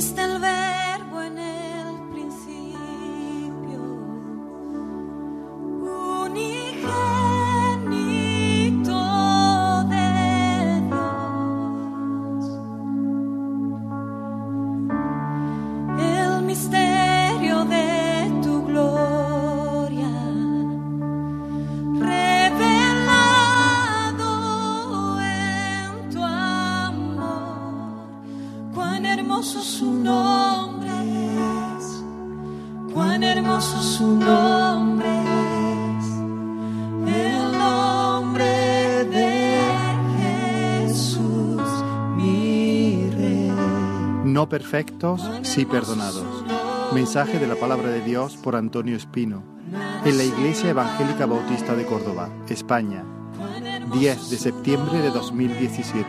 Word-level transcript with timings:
Existe 0.00 0.22
el 0.22 0.40
perfectos, 44.60 45.22
sí 45.42 45.64
perdonados. 45.64 46.44
Mensaje 46.92 47.38
de 47.38 47.46
la 47.46 47.54
palabra 47.54 47.88
de 47.88 48.02
Dios 48.02 48.36
por 48.36 48.56
Antonio 48.56 48.94
Espino, 48.94 49.42
en 50.04 50.18
la 50.18 50.24
Iglesia 50.24 50.68
Evangélica 50.68 51.24
Bautista 51.24 51.74
de 51.74 51.86
Córdoba, 51.86 52.28
España, 52.46 53.02
10 53.94 54.28
de 54.30 54.36
septiembre 54.36 54.98
de 54.98 55.08
2017. 55.08 56.06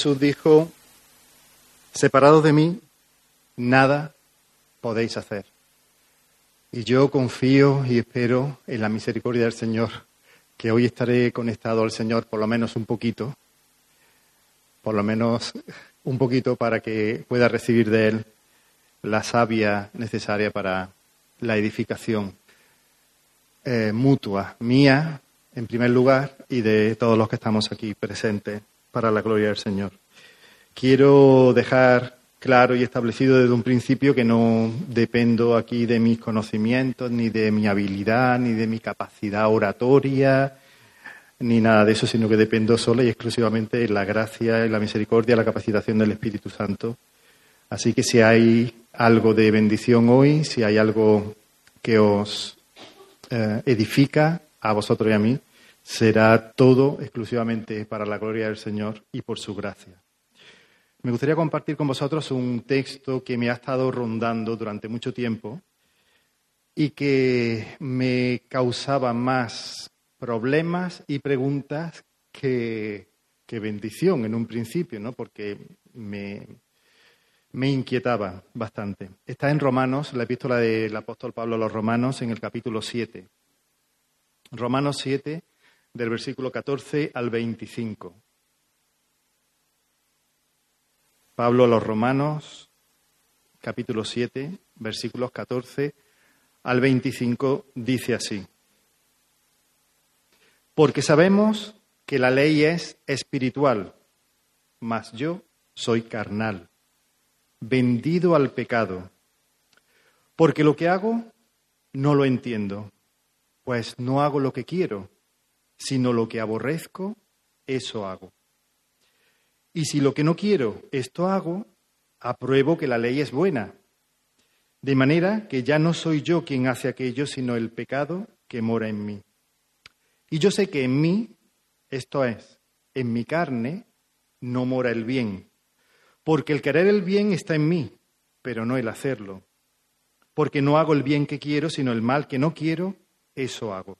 Jesús 0.00 0.18
dijo, 0.18 0.72
separados 1.92 2.42
de 2.42 2.54
mí, 2.54 2.80
nada 3.54 4.14
podéis 4.80 5.18
hacer. 5.18 5.44
Y 6.72 6.84
yo 6.84 7.10
confío 7.10 7.84
y 7.84 7.98
espero 7.98 8.60
en 8.66 8.80
la 8.80 8.88
misericordia 8.88 9.42
del 9.42 9.52
Señor, 9.52 9.90
que 10.56 10.72
hoy 10.72 10.86
estaré 10.86 11.32
conectado 11.32 11.82
al 11.82 11.90
Señor 11.90 12.24
por 12.24 12.40
lo 12.40 12.46
menos 12.46 12.76
un 12.76 12.86
poquito, 12.86 13.36
por 14.80 14.94
lo 14.94 15.02
menos 15.02 15.52
un 16.04 16.16
poquito 16.16 16.56
para 16.56 16.80
que 16.80 17.22
pueda 17.28 17.48
recibir 17.48 17.90
de 17.90 18.08
Él 18.08 18.24
la 19.02 19.22
savia 19.22 19.90
necesaria 19.92 20.50
para 20.50 20.92
la 21.40 21.58
edificación 21.58 22.34
eh, 23.64 23.92
mutua, 23.92 24.56
mía 24.60 25.20
en 25.54 25.66
primer 25.66 25.90
lugar 25.90 26.38
y 26.48 26.62
de 26.62 26.96
todos 26.96 27.18
los 27.18 27.28
que 27.28 27.36
estamos 27.36 27.70
aquí 27.70 27.92
presentes 27.92 28.62
para 28.90 29.10
la 29.10 29.22
gloria 29.22 29.48
del 29.48 29.56
Señor. 29.56 29.92
Quiero 30.74 31.52
dejar 31.54 32.18
claro 32.38 32.74
y 32.74 32.82
establecido 32.82 33.38
desde 33.38 33.52
un 33.52 33.62
principio 33.62 34.14
que 34.14 34.24
no 34.24 34.72
dependo 34.88 35.56
aquí 35.56 35.86
de 35.86 36.00
mis 36.00 36.18
conocimientos, 36.18 37.10
ni 37.10 37.28
de 37.28 37.52
mi 37.52 37.66
habilidad, 37.66 38.38
ni 38.38 38.52
de 38.52 38.66
mi 38.66 38.80
capacidad 38.80 39.48
oratoria, 39.48 40.56
ni 41.38 41.60
nada 41.60 41.84
de 41.84 41.92
eso, 41.92 42.06
sino 42.06 42.28
que 42.28 42.36
dependo 42.36 42.76
sola 42.78 43.04
y 43.04 43.08
exclusivamente 43.08 43.78
de 43.78 43.88
la 43.88 44.04
gracia, 44.04 44.64
y 44.64 44.68
la 44.68 44.80
misericordia, 44.80 45.36
la 45.36 45.44
capacitación 45.44 45.98
del 45.98 46.12
Espíritu 46.12 46.50
Santo. 46.50 46.96
Así 47.68 47.92
que 47.92 48.02
si 48.02 48.20
hay 48.20 48.74
algo 48.94 49.34
de 49.34 49.50
bendición 49.50 50.08
hoy, 50.08 50.44
si 50.44 50.62
hay 50.62 50.78
algo 50.78 51.34
que 51.82 51.98
os 51.98 52.58
eh, 53.30 53.62
edifica 53.66 54.42
a 54.60 54.72
vosotros 54.72 55.08
y 55.10 55.12
a 55.12 55.18
mí, 55.18 55.38
será 55.90 56.52
todo 56.52 56.98
exclusivamente 57.00 57.84
para 57.84 58.06
la 58.06 58.16
gloria 58.16 58.46
del 58.46 58.56
Señor 58.56 59.04
y 59.10 59.22
por 59.22 59.40
su 59.40 59.56
gracia. 59.56 60.00
Me 61.02 61.10
gustaría 61.10 61.34
compartir 61.34 61.76
con 61.76 61.88
vosotros 61.88 62.30
un 62.30 62.60
texto 62.60 63.24
que 63.24 63.36
me 63.36 63.50
ha 63.50 63.54
estado 63.54 63.90
rondando 63.90 64.54
durante 64.54 64.86
mucho 64.86 65.12
tiempo 65.12 65.60
y 66.76 66.90
que 66.90 67.74
me 67.80 68.42
causaba 68.48 69.12
más 69.12 69.90
problemas 70.16 71.02
y 71.08 71.18
preguntas 71.18 72.04
que, 72.30 73.08
que 73.44 73.58
bendición 73.58 74.24
en 74.24 74.36
un 74.36 74.46
principio, 74.46 75.00
¿no? 75.00 75.12
porque 75.12 75.58
me, 75.94 76.46
me 77.50 77.68
inquietaba 77.68 78.44
bastante. 78.54 79.10
Está 79.26 79.50
en 79.50 79.58
Romanos, 79.58 80.12
la 80.12 80.22
epístola 80.22 80.58
del 80.58 80.94
apóstol 80.94 81.32
Pablo 81.32 81.56
a 81.56 81.58
los 81.58 81.72
Romanos, 81.72 82.22
en 82.22 82.30
el 82.30 82.38
capítulo 82.38 82.80
7. 82.80 83.26
Romanos 84.52 84.98
7, 85.02 85.42
del 85.92 86.10
versículo 86.10 86.50
14 86.52 87.10
al 87.14 87.30
25. 87.30 88.14
Pablo 91.34 91.64
a 91.64 91.68
los 91.68 91.82
Romanos, 91.82 92.70
capítulo 93.60 94.04
7, 94.04 94.58
versículos 94.76 95.30
14 95.32 95.94
al 96.62 96.80
25, 96.80 97.66
dice 97.74 98.14
así. 98.14 98.46
Porque 100.74 101.02
sabemos 101.02 101.74
que 102.06 102.18
la 102.18 102.30
ley 102.30 102.64
es 102.64 102.98
espiritual, 103.06 103.94
mas 104.80 105.12
yo 105.12 105.42
soy 105.74 106.02
carnal, 106.02 106.68
vendido 107.60 108.34
al 108.34 108.52
pecado. 108.52 109.10
Porque 110.36 110.64
lo 110.64 110.76
que 110.76 110.88
hago 110.88 111.24
no 111.92 112.14
lo 112.14 112.24
entiendo, 112.24 112.90
pues 113.64 113.98
no 113.98 114.22
hago 114.22 114.40
lo 114.40 114.52
que 114.52 114.64
quiero, 114.64 115.08
sino 115.80 116.12
lo 116.12 116.28
que 116.28 116.40
aborrezco, 116.40 117.16
eso 117.66 118.06
hago. 118.06 118.32
Y 119.72 119.86
si 119.86 120.00
lo 120.00 120.12
que 120.12 120.22
no 120.22 120.36
quiero, 120.36 120.82
esto 120.92 121.28
hago, 121.28 121.66
apruebo 122.20 122.76
que 122.76 122.86
la 122.86 122.98
ley 122.98 123.20
es 123.20 123.30
buena. 123.30 123.74
De 124.82 124.94
manera 124.94 125.48
que 125.48 125.62
ya 125.62 125.78
no 125.78 125.94
soy 125.94 126.22
yo 126.22 126.44
quien 126.44 126.66
hace 126.66 126.88
aquello, 126.88 127.26
sino 127.26 127.56
el 127.56 127.70
pecado 127.70 128.28
que 128.46 128.60
mora 128.60 128.88
en 128.88 129.04
mí. 129.04 129.22
Y 130.28 130.38
yo 130.38 130.50
sé 130.50 130.68
que 130.68 130.84
en 130.84 131.00
mí, 131.00 131.36
esto 131.88 132.24
es, 132.24 132.60
en 132.92 133.12
mi 133.12 133.24
carne, 133.24 133.86
no 134.40 134.66
mora 134.66 134.90
el 134.90 135.04
bien. 135.04 135.50
Porque 136.22 136.52
el 136.52 136.60
querer 136.60 136.86
el 136.88 137.02
bien 137.02 137.32
está 137.32 137.54
en 137.54 137.68
mí, 137.68 137.98
pero 138.42 138.66
no 138.66 138.76
el 138.76 138.88
hacerlo. 138.88 139.44
Porque 140.34 140.60
no 140.60 140.78
hago 140.78 140.92
el 140.92 141.02
bien 141.02 141.26
que 141.26 141.38
quiero, 141.38 141.70
sino 141.70 141.90
el 141.92 142.02
mal 142.02 142.28
que 142.28 142.38
no 142.38 142.52
quiero, 142.52 142.96
eso 143.34 143.72
hago. 143.72 143.99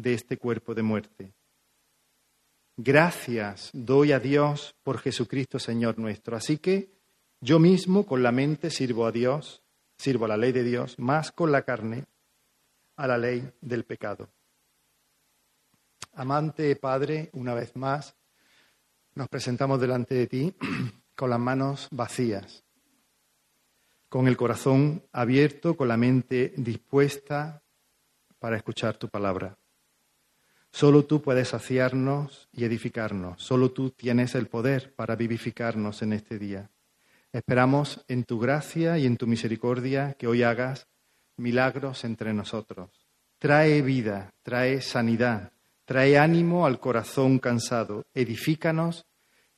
de 0.00 0.14
este 0.14 0.36
cuerpo 0.36 0.74
de 0.74 0.82
muerte? 0.82 1.34
Gracias 2.76 3.70
doy 3.74 4.12
a 4.12 4.20
Dios 4.20 4.74
por 4.82 4.98
Jesucristo 4.98 5.58
Señor 5.58 5.98
nuestro. 5.98 6.36
Así 6.36 6.58
que 6.58 6.90
yo 7.40 7.58
mismo 7.58 8.06
con 8.06 8.22
la 8.22 8.32
mente 8.32 8.70
sirvo 8.70 9.06
a 9.06 9.12
Dios, 9.12 9.62
sirvo 9.98 10.24
a 10.24 10.28
la 10.28 10.36
ley 10.36 10.52
de 10.52 10.64
Dios, 10.64 10.98
más 10.98 11.30
con 11.30 11.52
la 11.52 11.62
carne 11.62 12.06
a 12.96 13.06
la 13.06 13.18
ley 13.18 13.50
del 13.60 13.84
pecado. 13.84 14.28
Amante 16.14 16.74
Padre, 16.76 17.30
una 17.34 17.54
vez 17.54 17.76
más, 17.76 18.16
nos 19.14 19.28
presentamos 19.28 19.80
delante 19.80 20.14
de 20.14 20.26
ti 20.26 20.54
con 21.14 21.30
las 21.30 21.38
manos 21.38 21.88
vacías, 21.90 22.64
con 24.08 24.26
el 24.26 24.36
corazón 24.36 25.04
abierto, 25.12 25.76
con 25.76 25.88
la 25.88 25.96
mente 25.96 26.54
dispuesta 26.56 27.62
para 28.38 28.56
escuchar 28.56 28.96
tu 28.96 29.08
palabra. 29.08 29.59
Solo 30.72 31.04
tú 31.04 31.20
puedes 31.20 31.48
saciarnos 31.48 32.48
y 32.52 32.64
edificarnos. 32.64 33.42
Solo 33.42 33.72
tú 33.72 33.90
tienes 33.90 34.34
el 34.34 34.46
poder 34.46 34.94
para 34.94 35.16
vivificarnos 35.16 36.02
en 36.02 36.12
este 36.12 36.38
día. 36.38 36.70
Esperamos 37.32 38.04
en 38.08 38.24
tu 38.24 38.38
gracia 38.38 38.98
y 38.98 39.06
en 39.06 39.16
tu 39.16 39.26
misericordia 39.26 40.14
que 40.14 40.26
hoy 40.26 40.42
hagas 40.42 40.86
milagros 41.36 42.04
entre 42.04 42.32
nosotros. 42.32 42.90
Trae 43.38 43.82
vida, 43.82 44.32
trae 44.42 44.80
sanidad, 44.80 45.52
trae 45.84 46.18
ánimo 46.18 46.66
al 46.66 46.78
corazón 46.78 47.38
cansado. 47.38 48.04
Edifícanos 48.14 49.06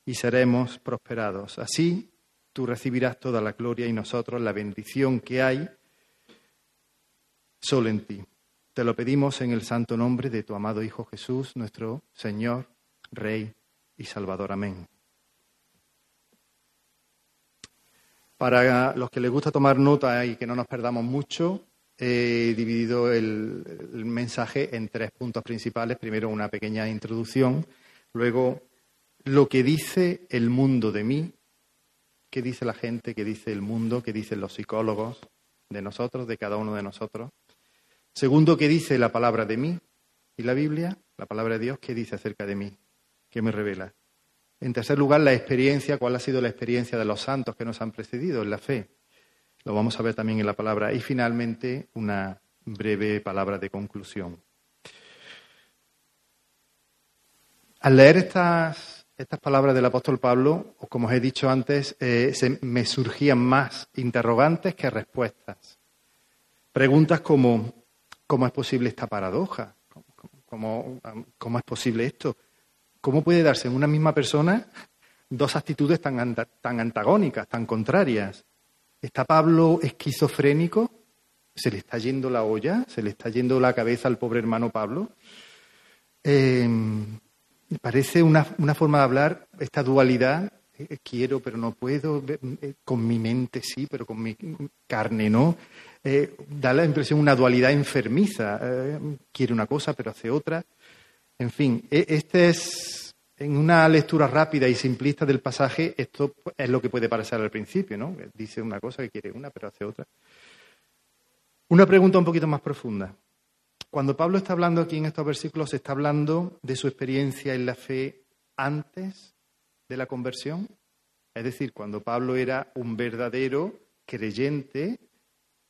y 0.05 0.15
seremos 0.15 0.79
prosperados. 0.79 1.59
Así 1.59 2.11
tú 2.53 2.65
recibirás 2.65 3.19
toda 3.19 3.41
la 3.41 3.53
gloria 3.53 3.87
y 3.87 3.93
nosotros 3.93 4.41
la 4.41 4.51
bendición 4.51 5.19
que 5.19 5.41
hay 5.41 5.69
solo 7.59 7.89
en 7.89 8.05
ti. 8.05 8.23
Te 8.73 8.83
lo 8.83 8.95
pedimos 8.95 9.39
en 9.41 9.51
el 9.51 9.61
santo 9.61 9.95
nombre 9.95 10.31
de 10.31 10.41
tu 10.41 10.55
amado 10.55 10.81
Hijo 10.81 11.05
Jesús, 11.05 11.55
nuestro 11.55 12.01
Señor, 12.11 12.65
Rey 13.11 13.53
y 13.97 14.05
Salvador. 14.05 14.51
Amén. 14.51 14.87
Para 18.35 18.95
los 18.95 19.11
que 19.11 19.19
les 19.19 19.29
gusta 19.29 19.51
tomar 19.51 19.77
nota 19.77 20.25
y 20.25 20.37
que 20.37 20.47
no 20.47 20.55
nos 20.55 20.65
perdamos 20.65 21.03
mucho, 21.03 21.67
he 21.99 22.55
dividido 22.57 23.13
el, 23.13 23.63
mensaje 24.05 24.75
en 24.75 24.89
tres 24.89 25.11
puntos 25.11 25.43
principales. 25.43 25.99
Primero, 25.99 26.29
una 26.29 26.49
pequeña 26.49 26.89
introducción. 26.89 27.63
Luego, 28.13 28.63
lo 29.25 29.47
que 29.47 29.61
dice 29.61 30.25
el 30.31 30.49
mundo 30.49 30.91
de 30.91 31.03
mí. 31.03 31.31
¿Qué 32.31 32.41
dice 32.41 32.65
la 32.65 32.73
gente? 32.73 33.13
¿Qué 33.13 33.23
dice 33.23 33.51
el 33.51 33.61
mundo? 33.61 34.01
¿Qué 34.01 34.13
dicen 34.13 34.41
los 34.41 34.53
psicólogos 34.53 35.19
de 35.69 35.83
nosotros, 35.83 36.27
de 36.27 36.39
cada 36.39 36.57
uno 36.57 36.73
de 36.73 36.81
nosotros? 36.81 37.29
Segundo, 38.13 38.57
¿qué 38.57 38.67
dice 38.67 38.99
la 38.99 39.11
palabra 39.11 39.45
de 39.45 39.57
mí? 39.57 39.79
Y 40.37 40.43
la 40.43 40.53
Biblia, 40.53 40.97
la 41.17 41.25
palabra 41.25 41.57
de 41.57 41.65
Dios, 41.65 41.79
¿qué 41.79 41.95
dice 41.95 42.15
acerca 42.15 42.45
de 42.45 42.55
mí? 42.55 42.77
¿Qué 43.29 43.41
me 43.41 43.51
revela? 43.51 43.93
En 44.59 44.71
tercer 44.71 44.97
lugar, 44.97 45.21
la 45.21 45.33
experiencia, 45.33 45.97
cuál 45.97 46.15
ha 46.15 46.19
sido 46.19 46.39
la 46.39 46.47
experiencia 46.47 46.97
de 46.97 47.05
los 47.05 47.21
santos 47.21 47.55
que 47.55 47.65
nos 47.65 47.81
han 47.81 47.91
precedido 47.91 48.43
en 48.43 48.49
la 48.49 48.59
fe. 48.59 48.89
Lo 49.65 49.73
vamos 49.73 49.99
a 49.99 50.03
ver 50.03 50.13
también 50.13 50.39
en 50.39 50.45
la 50.45 50.53
palabra. 50.53 50.93
Y 50.93 50.99
finalmente, 50.99 51.89
una 51.95 52.39
breve 52.65 53.19
palabra 53.19 53.57
de 53.57 53.69
conclusión. 53.69 54.41
Al 57.79 57.97
leer 57.97 58.17
estas, 58.17 59.05
estas 59.17 59.39
palabras 59.39 59.75
del 59.75 59.85
apóstol 59.85 60.19
Pablo, 60.19 60.75
como 60.87 61.07
os 61.07 61.13
he 61.13 61.19
dicho 61.19 61.49
antes, 61.49 61.97
eh, 61.99 62.31
se, 62.33 62.59
me 62.61 62.85
surgían 62.85 63.39
más 63.39 63.89
interrogantes 63.95 64.75
que 64.75 64.89
respuestas. 64.89 65.79
Preguntas 66.71 67.19
como, 67.19 67.82
¿Cómo 68.33 68.47
es 68.47 68.51
posible 68.51 68.89
esta 68.89 69.05
paradoja? 69.05 69.75
¿Cómo, 70.47 70.99
cómo, 71.37 71.59
es 71.59 71.63
posible 71.63 72.07
esto? 72.07 72.35
¿Cómo 72.99 73.23
puede 73.23 73.43
darse 73.43 73.67
en 73.67 73.75
una 73.75 73.85
misma 73.85 74.11
persona 74.11 74.65
dos 75.29 75.55
actitudes 75.55 76.01
tan, 76.01 76.33
tan 76.59 76.79
antagónicas, 76.79 77.47
tan 77.47 77.67
contrarias? 77.67 78.43
¿Está 78.99 79.23
Pablo 79.23 79.77
esquizofrénico? 79.83 80.89
¿Se 81.53 81.69
le 81.69 81.77
está 81.77 81.99
yendo 81.99 82.27
la 82.31 82.41
olla? 82.41 82.83
¿Se 82.87 83.03
le 83.03 83.11
está 83.11 83.29
yendo 83.29 83.59
la 83.59 83.73
cabeza 83.73 84.07
al 84.07 84.17
pobre 84.17 84.39
hermano 84.39 84.71
Pablo? 84.71 85.09
Eh, 86.23 86.67
parece 87.83 88.23
una, 88.23 88.47
una, 88.57 88.73
forma 88.73 88.97
de 88.97 89.03
hablar, 89.03 89.47
esta 89.59 89.83
dualidad, 89.83 90.51
eh, 90.77 90.97
quiero 91.03 91.39
pero 91.39 91.57
no 91.57 91.71
puedo, 91.71 92.23
eh, 92.27 92.73
con 92.83 93.05
mi 93.05 93.19
mente 93.19 93.61
sí, 93.61 93.87
pero 93.89 94.05
con 94.05 94.21
mi 94.21 94.35
carne 94.87 95.29
no. 95.29 95.55
Eh, 96.03 96.35
da 96.49 96.73
la 96.73 96.83
impresión 96.83 97.19
una 97.19 97.35
dualidad 97.35 97.71
enfermiza. 97.71 98.59
Eh, 98.61 99.17
quiere 99.31 99.53
una 99.53 99.67
cosa 99.67 99.93
pero 99.93 100.11
hace 100.11 100.29
otra. 100.29 100.63
En 101.37 101.49
fin, 101.49 101.87
e, 101.89 102.05
este 102.09 102.49
es, 102.49 103.15
en 103.37 103.57
una 103.57 103.87
lectura 103.87 104.27
rápida 104.27 104.67
y 104.67 104.75
simplista 104.75 105.25
del 105.25 105.39
pasaje, 105.39 105.93
esto 105.97 106.35
es 106.57 106.69
lo 106.69 106.81
que 106.81 106.89
puede 106.89 107.09
parecer 107.09 107.39
al 107.39 107.49
principio, 107.49 107.97
¿no? 107.97 108.15
Dice 108.33 108.61
una 108.61 108.79
cosa 108.79 109.03
que 109.03 109.09
quiere 109.09 109.31
una 109.31 109.49
pero 109.49 109.67
hace 109.67 109.85
otra. 109.85 110.05
Una 111.69 111.85
pregunta 111.85 112.17
un 112.19 112.25
poquito 112.25 112.47
más 112.47 112.61
profunda. 112.61 113.15
Cuando 113.89 114.17
Pablo 114.17 114.39
está 114.39 114.53
hablando 114.53 114.81
aquí 114.81 114.97
en 114.97 115.05
estos 115.05 115.25
versículos, 115.25 115.73
está 115.73 115.91
hablando 115.91 116.59
de 116.61 116.75
su 116.75 116.87
experiencia 116.87 117.53
en 117.53 117.65
la 117.65 117.75
fe 117.75 118.23
antes 118.57 119.32
de 119.87 119.97
la 119.97 120.05
conversión. 120.05 120.67
Es 121.33 121.43
decir, 121.43 121.73
cuando 121.73 122.01
Pablo 122.01 122.35
era 122.35 122.71
un 122.75 122.95
verdadero 122.95 123.79
creyente 124.05 124.99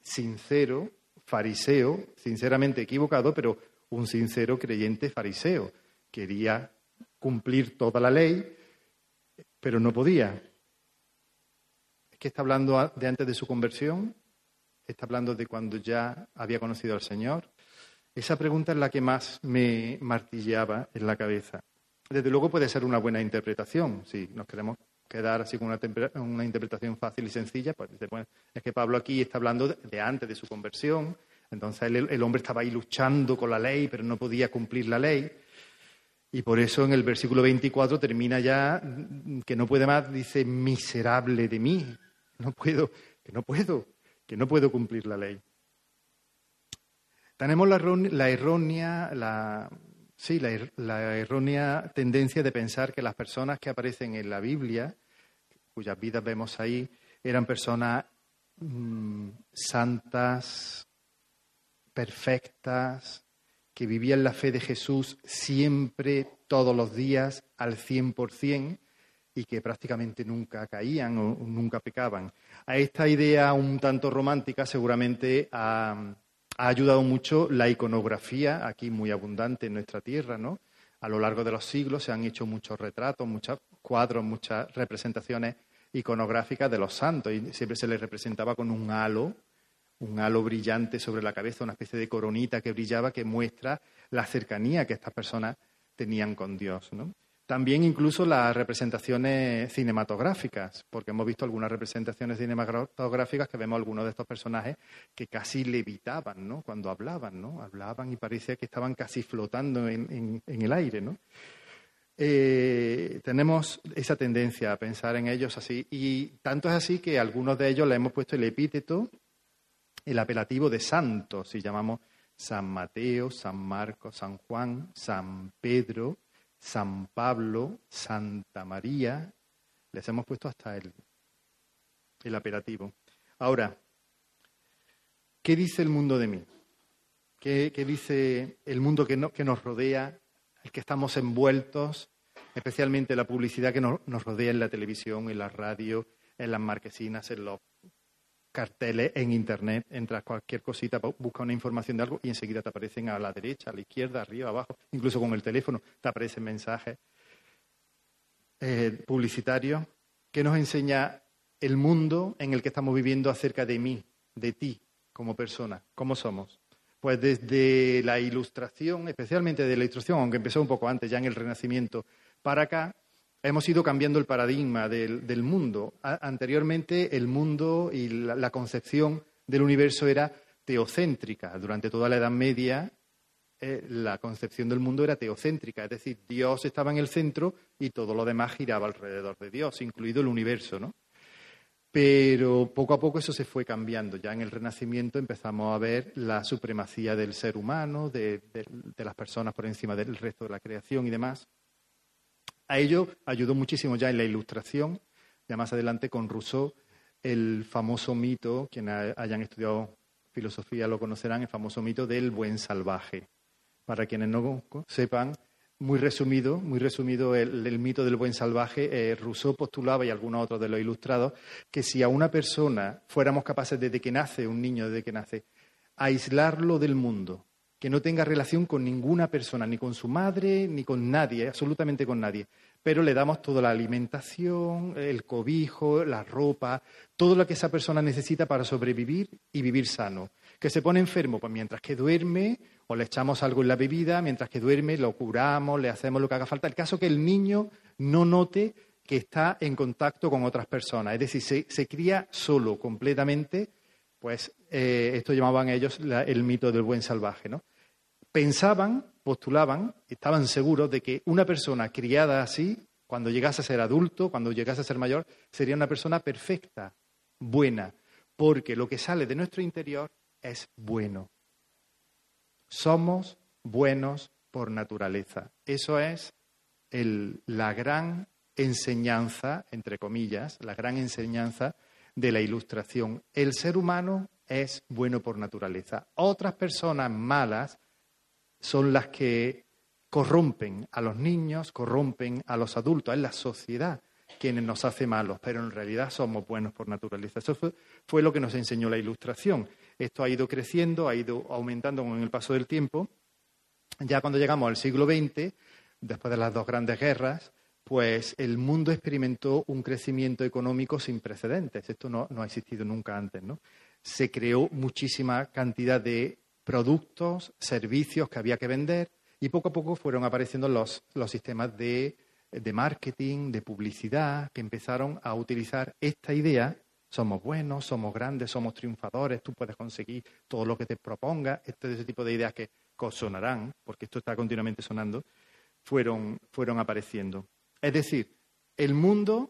sincero, 0.02 0.92
fariseo, 1.26 2.06
sinceramente 2.18 2.82
equivocado, 2.82 3.34
pero 3.34 3.58
un 3.90 4.08
sincero 4.08 4.60
creyente 4.60 5.10
fariseo. 5.10 5.72
Quería 6.12 6.70
cumplir 7.20 7.78
toda 7.78 8.00
la 8.00 8.12
ley, 8.12 8.56
pero 9.60 9.80
no 9.80 9.94
podía. 9.94 10.42
Es 12.12 12.18
que 12.18 12.28
está 12.28 12.42
hablando 12.42 12.92
de 12.96 13.08
antes 13.08 13.26
de 13.26 13.34
su 13.34 13.48
conversión, 13.48 14.16
está 14.86 15.06
hablando 15.06 15.34
de 15.34 15.48
cuando 15.48 15.78
ya 15.78 16.28
había 16.36 16.60
conocido 16.60 16.94
al 16.94 17.02
Señor. 17.02 17.50
Esa 18.14 18.38
pregunta 18.38 18.74
es 18.74 18.78
la 18.78 18.90
que 18.90 19.02
más 19.02 19.40
me 19.42 19.98
martilleaba 20.02 20.90
en 20.94 21.08
la 21.08 21.16
cabeza. 21.16 21.64
Desde 22.14 22.30
luego 22.30 22.48
puede 22.48 22.70
ser 22.70 22.86
una 22.86 23.00
buena 23.00 23.20
interpretación, 23.20 24.04
si 24.06 24.30
nos 24.36 24.46
queremos 24.46 24.78
quedar 25.10 25.42
así 25.42 25.58
con 25.58 25.68
una, 25.68 26.46
interpretación 26.46 26.96
fácil 26.96 27.26
y 27.26 27.30
sencilla, 27.32 27.74
pues 27.74 27.90
es 28.54 28.62
que 28.62 28.72
Pablo 28.72 28.98
aquí 28.98 29.22
está 29.22 29.40
hablando 29.40 29.68
de, 29.68 30.00
antes 30.00 30.30
de 30.30 30.36
su 30.36 30.46
conversión, 30.46 31.18
entonces 31.50 31.90
el, 31.90 32.22
hombre 32.22 32.38
estaba 32.40 32.62
ahí 32.62 32.70
luchando 32.70 33.36
con 33.36 33.50
la 33.50 33.58
ley, 33.58 33.88
pero 33.88 34.04
no 34.04 34.18
podía 34.18 34.52
cumplir 34.52 34.88
la 34.90 35.00
ley. 35.00 35.28
Y 36.32 36.44
por 36.44 36.60
eso 36.60 36.86
en 36.86 36.94
el 36.94 37.02
versículo 37.02 37.42
24 37.42 38.00
termina 38.00 38.40
ya 38.40 38.80
que 39.44 39.56
no 39.56 39.66
puede 39.66 39.88
más, 39.88 40.14
dice, 40.14 40.46
miserable 40.46 41.48
de 41.48 41.60
mí, 41.60 41.98
no 42.38 42.52
puedo, 42.52 42.92
que 43.24 43.32
no 43.32 43.42
puedo, 43.42 43.88
que 44.28 44.38
no 44.38 44.48
puedo 44.48 44.72
cumplir 44.72 45.08
la 45.08 45.18
ley. 45.18 45.42
Tenemos 47.38 47.68
la, 47.68 47.80
la 47.80 48.30
errónea, 48.30 49.12
la, 49.16 49.68
sí, 50.24 50.40
la, 50.40 50.58
la 50.78 51.18
errónea 51.18 51.92
tendencia 51.94 52.44
de 52.44 52.52
pensar 52.52 52.94
que 52.94 53.02
las 53.02 53.16
personas 53.16 53.60
que 53.60 53.70
aparecen 53.70 54.16
en 54.16 54.30
la 54.30 54.40
Biblia 54.40 54.96
cuyas 55.74 56.00
vidas 56.00 56.24
vemos 56.24 56.60
ahí, 56.60 56.90
eran 57.24 57.46
personas 57.46 58.06
mmm, 58.58 59.30
santas, 59.52 60.88
perfectas, 61.94 63.26
que 63.74 63.88
vivían 63.88 64.24
la 64.24 64.34
fe 64.34 64.52
de 64.52 64.60
Jesús 64.60 65.18
siempre, 65.24 66.28
todos 66.48 66.76
los 66.76 66.96
días, 66.96 67.44
al 67.58 67.76
cien 67.76 68.14
por 68.14 68.32
cien, 68.32 68.80
y 69.36 69.46
que 69.46 69.62
prácticamente 69.62 70.24
nunca 70.24 70.68
caían 70.68 71.18
o 71.18 71.36
nunca 71.36 71.80
pecaban. 71.80 72.32
A 72.68 72.78
esta 72.78 73.08
idea 73.08 73.52
un 73.54 73.80
tanto 73.80 74.12
romántica 74.12 74.68
seguramente 74.68 75.50
ha, 75.52 76.16
ha 76.64 76.70
ayudado 76.70 77.04
mucho 77.04 77.50
la 77.52 77.68
iconografía, 77.68 78.66
aquí 78.66 78.90
muy 78.90 79.12
abundante 79.12 79.66
en 79.66 79.74
nuestra 79.74 80.00
tierra, 80.00 80.38
¿no? 80.38 80.60
A 81.02 81.10
lo 81.10 81.20
largo 81.20 81.44
de 81.44 81.52
los 81.52 81.66
siglos 81.66 82.06
se 82.06 82.14
han 82.14 82.24
hecho 82.24 82.46
muchos 82.46 82.80
retratos, 82.80 83.28
muchos 83.28 83.60
cuadros, 83.82 84.24
muchas 84.24 84.74
representaciones 84.74 85.58
iconográficas 85.92 86.72
de 86.72 86.78
los 86.78 86.94
santos 86.94 87.34
y 87.34 87.52
siempre 87.52 87.76
se 87.76 87.86
les 87.86 88.00
representaba 88.00 88.56
con 88.56 88.72
un 88.72 88.90
halo, 88.92 89.36
un 90.00 90.22
halo 90.22 90.42
brillante 90.42 91.02
sobre 91.02 91.22
la 91.22 91.34
cabeza, 91.34 91.66
una 91.66 91.74
especie 91.74 92.00
de 92.00 92.08
coronita 92.08 92.62
que 92.62 92.72
brillaba 92.72 93.12
que 93.12 93.26
muestra 93.26 93.82
la 94.12 94.26
cercanía 94.26 94.88
que 94.88 94.94
estas 94.94 95.14
personas 95.14 95.58
tenían 95.98 96.34
con 96.34 96.58
Dios. 96.58 96.92
También 97.46 97.84
incluso 97.84 98.26
las 98.26 98.56
representaciones 98.56 99.72
cinematográficas, 99.74 100.86
porque 100.90 101.12
hemos 101.12 101.26
visto 101.26 101.44
algunas 101.44 101.70
representaciones 101.70 102.38
cinematográficas 102.38 103.50
que 103.50 103.58
vemos 103.58 103.78
algunos 103.78 104.06
de 104.06 104.12
estos 104.12 104.26
personajes 104.26 104.78
que 105.14 105.28
casi 105.28 105.66
levitaban 105.66 106.48
¿no? 106.48 106.62
cuando 106.62 106.90
hablaban, 106.90 107.42
¿no? 107.42 107.62
hablaban 107.62 108.12
y 108.14 108.16
parecía 108.16 108.56
que 108.56 108.66
estaban 108.66 108.96
casi 108.96 109.24
flotando 109.24 109.90
en, 109.90 110.42
en 110.46 110.62
el 110.62 110.72
aire. 110.72 111.02
¿no? 111.02 111.18
Eh, 112.16 113.22
tenemos 113.24 113.82
esa 113.96 114.16
tendencia 114.16 114.72
a 114.72 114.78
pensar 114.78 115.16
en 115.16 115.28
ellos 115.28 115.58
así. 115.58 115.86
Y 115.90 116.28
tanto 116.42 116.70
es 116.70 116.76
así 116.76 117.00
que 117.00 117.20
algunos 117.20 117.58
de 117.58 117.70
ellos 117.70 117.88
le 117.88 117.96
hemos 117.96 118.14
puesto 118.14 118.36
el 118.36 118.44
epíteto, 118.44 119.10
el 120.06 120.20
apelativo 120.20 120.70
de 120.70 120.80
santos, 120.80 121.50
si 121.50 121.62
llamamos 121.62 122.00
San 122.36 122.66
Mateo, 122.66 123.32
San 123.32 123.58
Marcos, 123.58 124.18
San 124.18 124.38
Juan, 124.38 124.92
San 124.94 125.52
Pedro, 125.60 126.18
San 126.64 127.08
Pablo, 127.08 127.82
Santa 127.90 128.64
María. 128.64 129.34
Les 129.92 130.08
hemos 130.08 130.26
puesto 130.26 130.48
hasta 130.48 130.78
el, 130.78 130.94
el 132.24 132.36
apelativo. 132.36 132.94
Ahora, 133.40 133.78
¿qué 135.42 135.58
dice 135.58 135.82
el 135.82 135.90
mundo 135.90 136.18
de 136.18 136.28
mí? 136.28 136.46
¿Qué, 137.38 137.74
qué 137.76 137.84
dice 137.84 138.60
el 138.66 138.80
mundo 138.80 139.06
que, 139.06 139.18
no, 139.18 139.30
que 139.34 139.44
nos 139.44 139.62
rodea 139.62 140.18
el 140.64 140.72
que 140.72 140.80
estamos 140.80 141.18
envueltos, 141.18 142.10
especialmente 142.56 143.18
la 143.18 143.28
publicidad 143.28 143.74
que 143.74 143.82
nos, 143.82 144.00
rodea 144.24 144.52
en 144.52 144.60
la 144.60 144.70
televisión, 144.70 145.30
en 145.30 145.40
la 145.40 145.50
radio, 145.50 146.08
en 146.38 146.50
las 146.50 146.62
marquesinas, 146.62 147.30
en 147.32 147.44
los 147.44 147.60
carteles 148.54 149.12
en 149.16 149.34
Internet, 149.34 149.86
entras 149.90 150.24
cualquier 150.24 150.62
cosita, 150.62 151.02
busca 151.18 151.44
una 151.44 151.52
información 151.52 151.98
de 151.98 152.04
algo 152.04 152.20
y 152.24 152.30
enseguida 152.30 152.62
te 152.62 152.70
aparecen 152.70 153.10
a 153.10 153.20
la 153.20 153.34
derecha, 153.34 153.72
a 153.72 153.74
la 153.74 153.82
izquierda, 153.82 154.22
arriba, 154.22 154.50
abajo, 154.50 154.78
incluso 154.92 155.20
con 155.20 155.34
el 155.34 155.42
teléfono 155.42 155.82
te 156.00 156.08
aparecen 156.08 156.44
mensajes 156.44 156.98
publicitarios 159.06 159.84
que 160.32 160.42
nos 160.42 160.56
enseña 160.56 161.22
el 161.60 161.76
mundo 161.76 162.36
en 162.40 162.54
el 162.54 162.62
que 162.62 162.70
estamos 162.70 162.96
viviendo 162.96 163.30
acerca 163.30 163.66
de 163.66 163.78
mí, 163.78 164.04
de 164.36 164.54
ti 164.54 164.80
como 165.12 165.36
persona, 165.36 165.84
cómo 165.96 166.16
somos. 166.16 166.60
Pues 167.00 167.20
desde 167.20 168.02
la 168.04 168.20
ilustración, 168.20 169.10
especialmente 169.10 169.64
de 169.64 169.76
la 169.76 169.84
ilustración, 169.84 170.20
aunque 170.20 170.38
empezó 170.38 170.62
un 170.62 170.68
poco 170.68 170.88
antes, 170.88 171.12
ya 171.12 171.18
en 171.18 171.26
el 171.26 171.36
Renacimiento, 171.36 172.06
para 172.42 172.62
acá, 172.62 172.96
hemos 173.44 173.68
ido 173.68 173.84
cambiando 173.84 174.18
el 174.18 174.26
paradigma 174.26 174.88
del, 174.88 175.44
mundo. 175.44 175.94
anteriormente, 176.02 177.16
el 177.16 177.28
mundo 177.28 177.92
y 177.94 178.08
la, 178.08 178.50
concepción 178.50 179.24
del 179.46 179.62
universo 179.62 180.08
era 180.08 180.32
teocéntrica. 180.66 181.58
Durante 181.60 181.90
toda 181.90 182.08
la 182.08 182.16
Edad 182.16 182.32
Media, 182.32 182.90
eh, 183.60 183.86
la 183.90 184.18
concepción 184.18 184.70
del 184.70 184.80
mundo 184.80 185.04
era 185.04 185.18
teocéntrica, 185.18 185.84
es 185.84 185.90
decir, 185.90 186.20
Dios 186.28 186.66
estaba 186.66 186.92
en 186.92 186.98
el 186.98 187.10
centro 187.10 187.54
y 187.78 187.90
todo 187.90 188.14
lo 188.14 188.26
demás 188.26 188.56
giraba 188.56 188.88
alrededor 188.88 189.38
de 189.38 189.52
Dios, 189.52 189.82
incluido 189.82 190.22
el 190.22 190.28
universo, 190.28 190.80
¿no? 190.80 190.94
Pero 191.92 192.72
poco 192.74 192.96
a 192.96 193.00
poco 193.00 193.20
eso 193.20 193.32
se 193.32 193.46
fue 193.46 193.64
cambiando. 193.64 194.18
Ya 194.18 194.34
en 194.34 194.42
el 194.42 194.50
Renacimiento 194.50 195.20
empezamos 195.20 195.76
a 195.76 195.78
ver 195.78 196.12
la 196.16 196.44
supremacía 196.44 197.16
del 197.16 197.36
ser 197.36 197.56
humano, 197.56 198.10
de, 198.10 198.42
las 198.98 199.14
personas 199.14 199.54
por 199.54 199.68
encima 199.68 199.96
del 199.96 200.16
resto 200.16 200.46
de 200.46 200.50
la 200.50 200.60
creación 200.60 201.06
y 201.06 201.12
demás. 201.12 201.48
A 202.68 202.80
ello 202.80 203.08
ayudó 203.26 203.56
muchísimo 203.56 203.96
ya 203.96 204.10
en 204.10 204.18
la 204.18 204.24
Ilustración, 204.24 205.00
ya 205.48 205.58
más 205.58 205.74
adelante 205.74 206.10
con 206.10 206.30
Rousseau, 206.30 206.74
el 207.22 207.66
famoso 207.70 208.16
mito, 208.16 208.68
quienes 208.72 209.18
hayan 209.18 209.42
estudiado 209.42 209.98
filosofía 210.32 210.88
lo 210.88 211.00
conocerán, 211.00 211.42
el 211.42 211.48
famoso 211.48 211.82
mito 211.82 212.08
del 212.08 212.32
buen 212.32 212.58
salvaje. 212.58 213.28
Para 213.86 214.06
quienes 214.06 214.30
no 214.30 214.64
sepan, 214.88 215.34
muy 215.80 216.00
resumido, 216.00 216.58
muy 216.58 216.80
resumido 216.80 217.36
el, 217.36 217.78
mito 217.80 218.06
del 218.06 218.16
buen 218.16 218.34
salvaje, 218.34 218.90
eh, 218.92 219.16
Rousseau 219.16 219.56
postulaba 219.56 220.06
y 220.06 220.10
algunos 220.10 220.44
otros 220.44 220.60
de 220.60 220.70
los 220.70 220.80
ilustrados 220.80 221.34
que 221.70 221.84
si 221.84 222.02
a 222.02 222.08
una 222.08 222.32
persona 222.32 223.02
fuéramos 223.08 223.44
capaces 223.44 223.80
desde 223.80 224.00
que 224.00 224.12
nace, 224.12 224.48
un 224.48 224.62
niño 224.62 224.90
desde 224.90 225.04
que 225.04 225.12
nace, 225.12 225.44
aislarlo 225.98 226.80
del 226.80 226.96
mundo, 226.96 227.46
que 227.84 227.90
no 227.90 228.02
tenga 228.02 228.24
relación 228.24 228.66
con 228.66 228.82
ninguna 228.82 229.28
persona, 229.28 229.68
ni 229.68 229.78
con 229.78 229.94
su 229.94 230.08
madre, 230.08 230.70
ni 230.70 230.86
con 230.86 231.12
nadie, 231.12 231.50
absolutamente 231.50 232.06
con 232.06 232.18
nadie, 232.18 232.48
pero 232.82 233.04
le 233.04 233.14
damos 233.14 233.42
toda 233.42 233.62
la 233.62 233.72
alimentación, 233.72 234.94
el 234.96 235.26
cobijo, 235.26 236.06
la 236.06 236.24
ropa, 236.24 236.82
todo 237.18 237.36
lo 237.36 237.46
que 237.46 237.56
esa 237.56 237.70
persona 237.70 238.02
necesita 238.02 238.46
para 238.46 238.64
sobrevivir 238.64 239.28
y 239.52 239.62
vivir 239.62 239.86
sano. 239.86 240.30
Que 240.58 240.70
se 240.70 240.82
pone 240.82 241.02
enfermo, 241.02 241.40
pues 241.40 241.52
mientras 241.52 241.82
que 241.82 241.98
duerme, 241.98 242.58
o 242.88 242.96
le 242.96 243.04
echamos 243.04 243.44
algo 243.44 243.62
en 243.64 243.68
la 243.68 243.76
bebida, 243.76 244.22
mientras 244.22 244.50
que 244.50 244.62
duerme, 244.62 244.98
lo 244.98 245.12
curamos, 245.12 245.78
le 245.82 245.90
hacemos 245.90 246.22
lo 246.22 246.30
que 246.30 246.36
haga 246.36 246.46
falta. 246.46 246.70
El 246.70 246.76
caso 246.76 246.96
es 246.96 247.02
que 247.02 247.08
el 247.08 247.26
niño 247.26 247.70
no 247.98 248.24
note 248.24 248.74
que 249.06 249.18
está 249.18 249.58
en 249.60 249.76
contacto 249.76 250.30
con 250.30 250.46
otras 250.46 250.68
personas, 250.68 251.16
es 251.16 251.20
decir, 251.20 251.66
se, 251.68 251.88
cría 251.90 252.30
solo, 252.32 252.80
completamente, 252.80 253.72
pues 254.20 254.54
eh, 254.72 255.12
esto 255.16 255.34
llamaban 255.34 255.68
ellos 255.68 256.00
el 256.00 256.44
mito 256.44 256.72
del 256.72 256.84
buen 256.84 257.02
salvaje, 257.02 257.50
¿no? 257.50 257.62
Pensaban, 258.34 259.06
postulaban, 259.22 259.94
estaban 260.10 260.48
seguros 260.48 260.90
de 260.90 261.02
que 261.02 261.22
una 261.26 261.46
persona 261.46 261.90
criada 261.90 262.42
así, 262.42 262.88
cuando 263.06 263.30
llegase 263.30 263.62
a 263.62 263.64
ser 263.64 263.80
adulto, 263.80 264.32
cuando 264.32 264.52
llegase 264.52 264.82
a 264.82 264.84
ser 264.84 264.98
mayor, 264.98 265.28
sería 265.52 265.76
una 265.76 265.88
persona 265.88 266.20
perfecta, 266.20 266.96
buena, 267.40 267.94
porque 268.36 268.76
lo 268.76 268.90
que 268.90 268.98
sale 268.98 269.28
de 269.28 269.36
nuestro 269.36 269.62
interior 269.62 270.10
es 270.42 270.68
bueno. 270.76 271.30
Somos 272.68 273.38
buenos 273.62 274.32
por 274.50 274.72
naturaleza. 274.72 275.52
Eso 275.64 276.00
es 276.00 276.34
la 276.92 277.74
gran 277.76 278.28
enseñanza, 278.56 279.64
entre 279.70 280.00
comillas, 280.00 280.58
la 280.62 280.74
gran 280.74 280.98
enseñanza 280.98 281.76
de 282.16 282.32
la 282.32 282.42
ilustración. 282.42 283.22
El 283.32 283.54
ser 283.54 283.78
humano 283.78 284.28
es 284.48 284.82
bueno 284.90 285.20
por 285.22 285.38
naturaleza. 285.38 286.08
Otras 286.16 286.54
personas 286.54 287.12
malas 287.12 287.78
son 288.64 288.94
las 288.94 289.10
que 289.10 289.66
corrompen 290.10 290.88
a 290.92 291.02
los 291.02 291.18
niños, 291.18 291.72
corrompen 291.72 292.42
a 292.48 292.56
los 292.56 292.78
adultos, 292.78 293.14
es 293.14 293.22
la 293.22 293.32
sociedad 293.32 294.02
quienes 294.40 294.64
nos 294.64 294.84
hace 294.84 295.06
malos, 295.06 295.38
pero 295.42 295.60
en 295.60 295.70
realidad 295.70 296.10
somos 296.10 296.48
buenos 296.48 296.74
por 296.74 296.88
naturaleza. 296.88 297.40
Eso 297.40 297.56
fue 298.06 298.22
lo 298.22 298.34
que 298.34 298.40
nos 298.40 298.56
enseñó 298.56 298.90
la 298.90 298.98
ilustración. 298.98 299.70
Esto 300.00 300.24
ha 300.24 300.30
ido 300.30 300.48
creciendo, 300.48 301.08
ha 301.08 301.16
ido 301.16 301.46
aumentando 301.50 302.04
con 302.04 302.22
el 302.22 302.30
paso 302.32 302.54
del 302.54 302.66
tiempo. 302.66 303.10
Ya 304.00 304.22
cuando 304.22 304.40
llegamos 304.40 304.68
al 304.70 304.76
siglo 304.76 305.06
XX, 305.06 305.54
después 306.02 306.32
de 306.32 306.38
las 306.38 306.54
dos 306.54 306.66
grandes 306.66 307.00
guerras, 307.00 307.52
pues 307.84 308.34
el 308.38 308.58
mundo 308.58 308.92
experimentó 308.92 309.64
un 309.68 309.84
crecimiento 309.84 310.44
económico 310.44 311.00
sin 311.00 311.20
precedentes. 311.20 311.90
Esto 311.90 312.10
no, 312.10 312.28
ha 312.36 312.46
existido 312.46 312.86
nunca 312.86 313.18
antes, 313.18 313.44
¿no? 313.44 313.60
Se 314.02 314.32
creó 314.32 314.68
muchísima 314.72 315.46
cantidad 315.48 316.02
de 316.02 316.38
productos, 316.64 317.54
servicios 317.60 318.30
que 318.30 318.40
había 318.40 318.58
que 318.58 318.68
vender 318.68 319.12
y 319.40 319.50
poco 319.50 319.70
a 319.70 319.74
poco 319.74 319.96
fueron 319.96 320.24
apareciendo 320.24 320.70
los, 320.70 321.04
los 321.14 321.30
sistemas 321.30 321.76
de, 321.78 322.18
de 322.52 322.74
marketing, 322.74 323.52
de 323.52 323.62
publicidad, 323.62 324.50
que 324.54 324.62
empezaron 324.62 325.20
a 325.24 325.34
utilizar 325.34 325.96
esta 326.00 326.34
idea 326.34 326.78
somos 327.14 327.44
buenos, 327.44 327.86
somos 327.86 328.12
grandes, 328.12 328.50
somos 328.50 328.74
triunfadores, 328.74 329.44
tú 329.44 329.54
puedes 329.54 329.76
conseguir 329.76 330.24
todo 330.48 330.66
lo 330.66 330.76
que 330.76 330.88
te 330.88 330.96
proponga, 330.96 331.62
este 331.64 331.94
ese 331.94 332.06
tipo 332.06 332.24
de 332.24 332.34
ideas 332.34 332.56
que 332.56 332.72
sonarán, 333.12 333.72
porque 333.84 334.06
esto 334.06 334.18
está 334.18 334.36
continuamente 334.36 334.82
sonando, 334.82 335.24
fueron, 335.84 336.38
fueron 336.52 336.80
apareciendo. 336.80 337.46
Es 337.80 337.94
decir, 337.94 338.36
el 338.78 338.96
mundo 338.96 339.50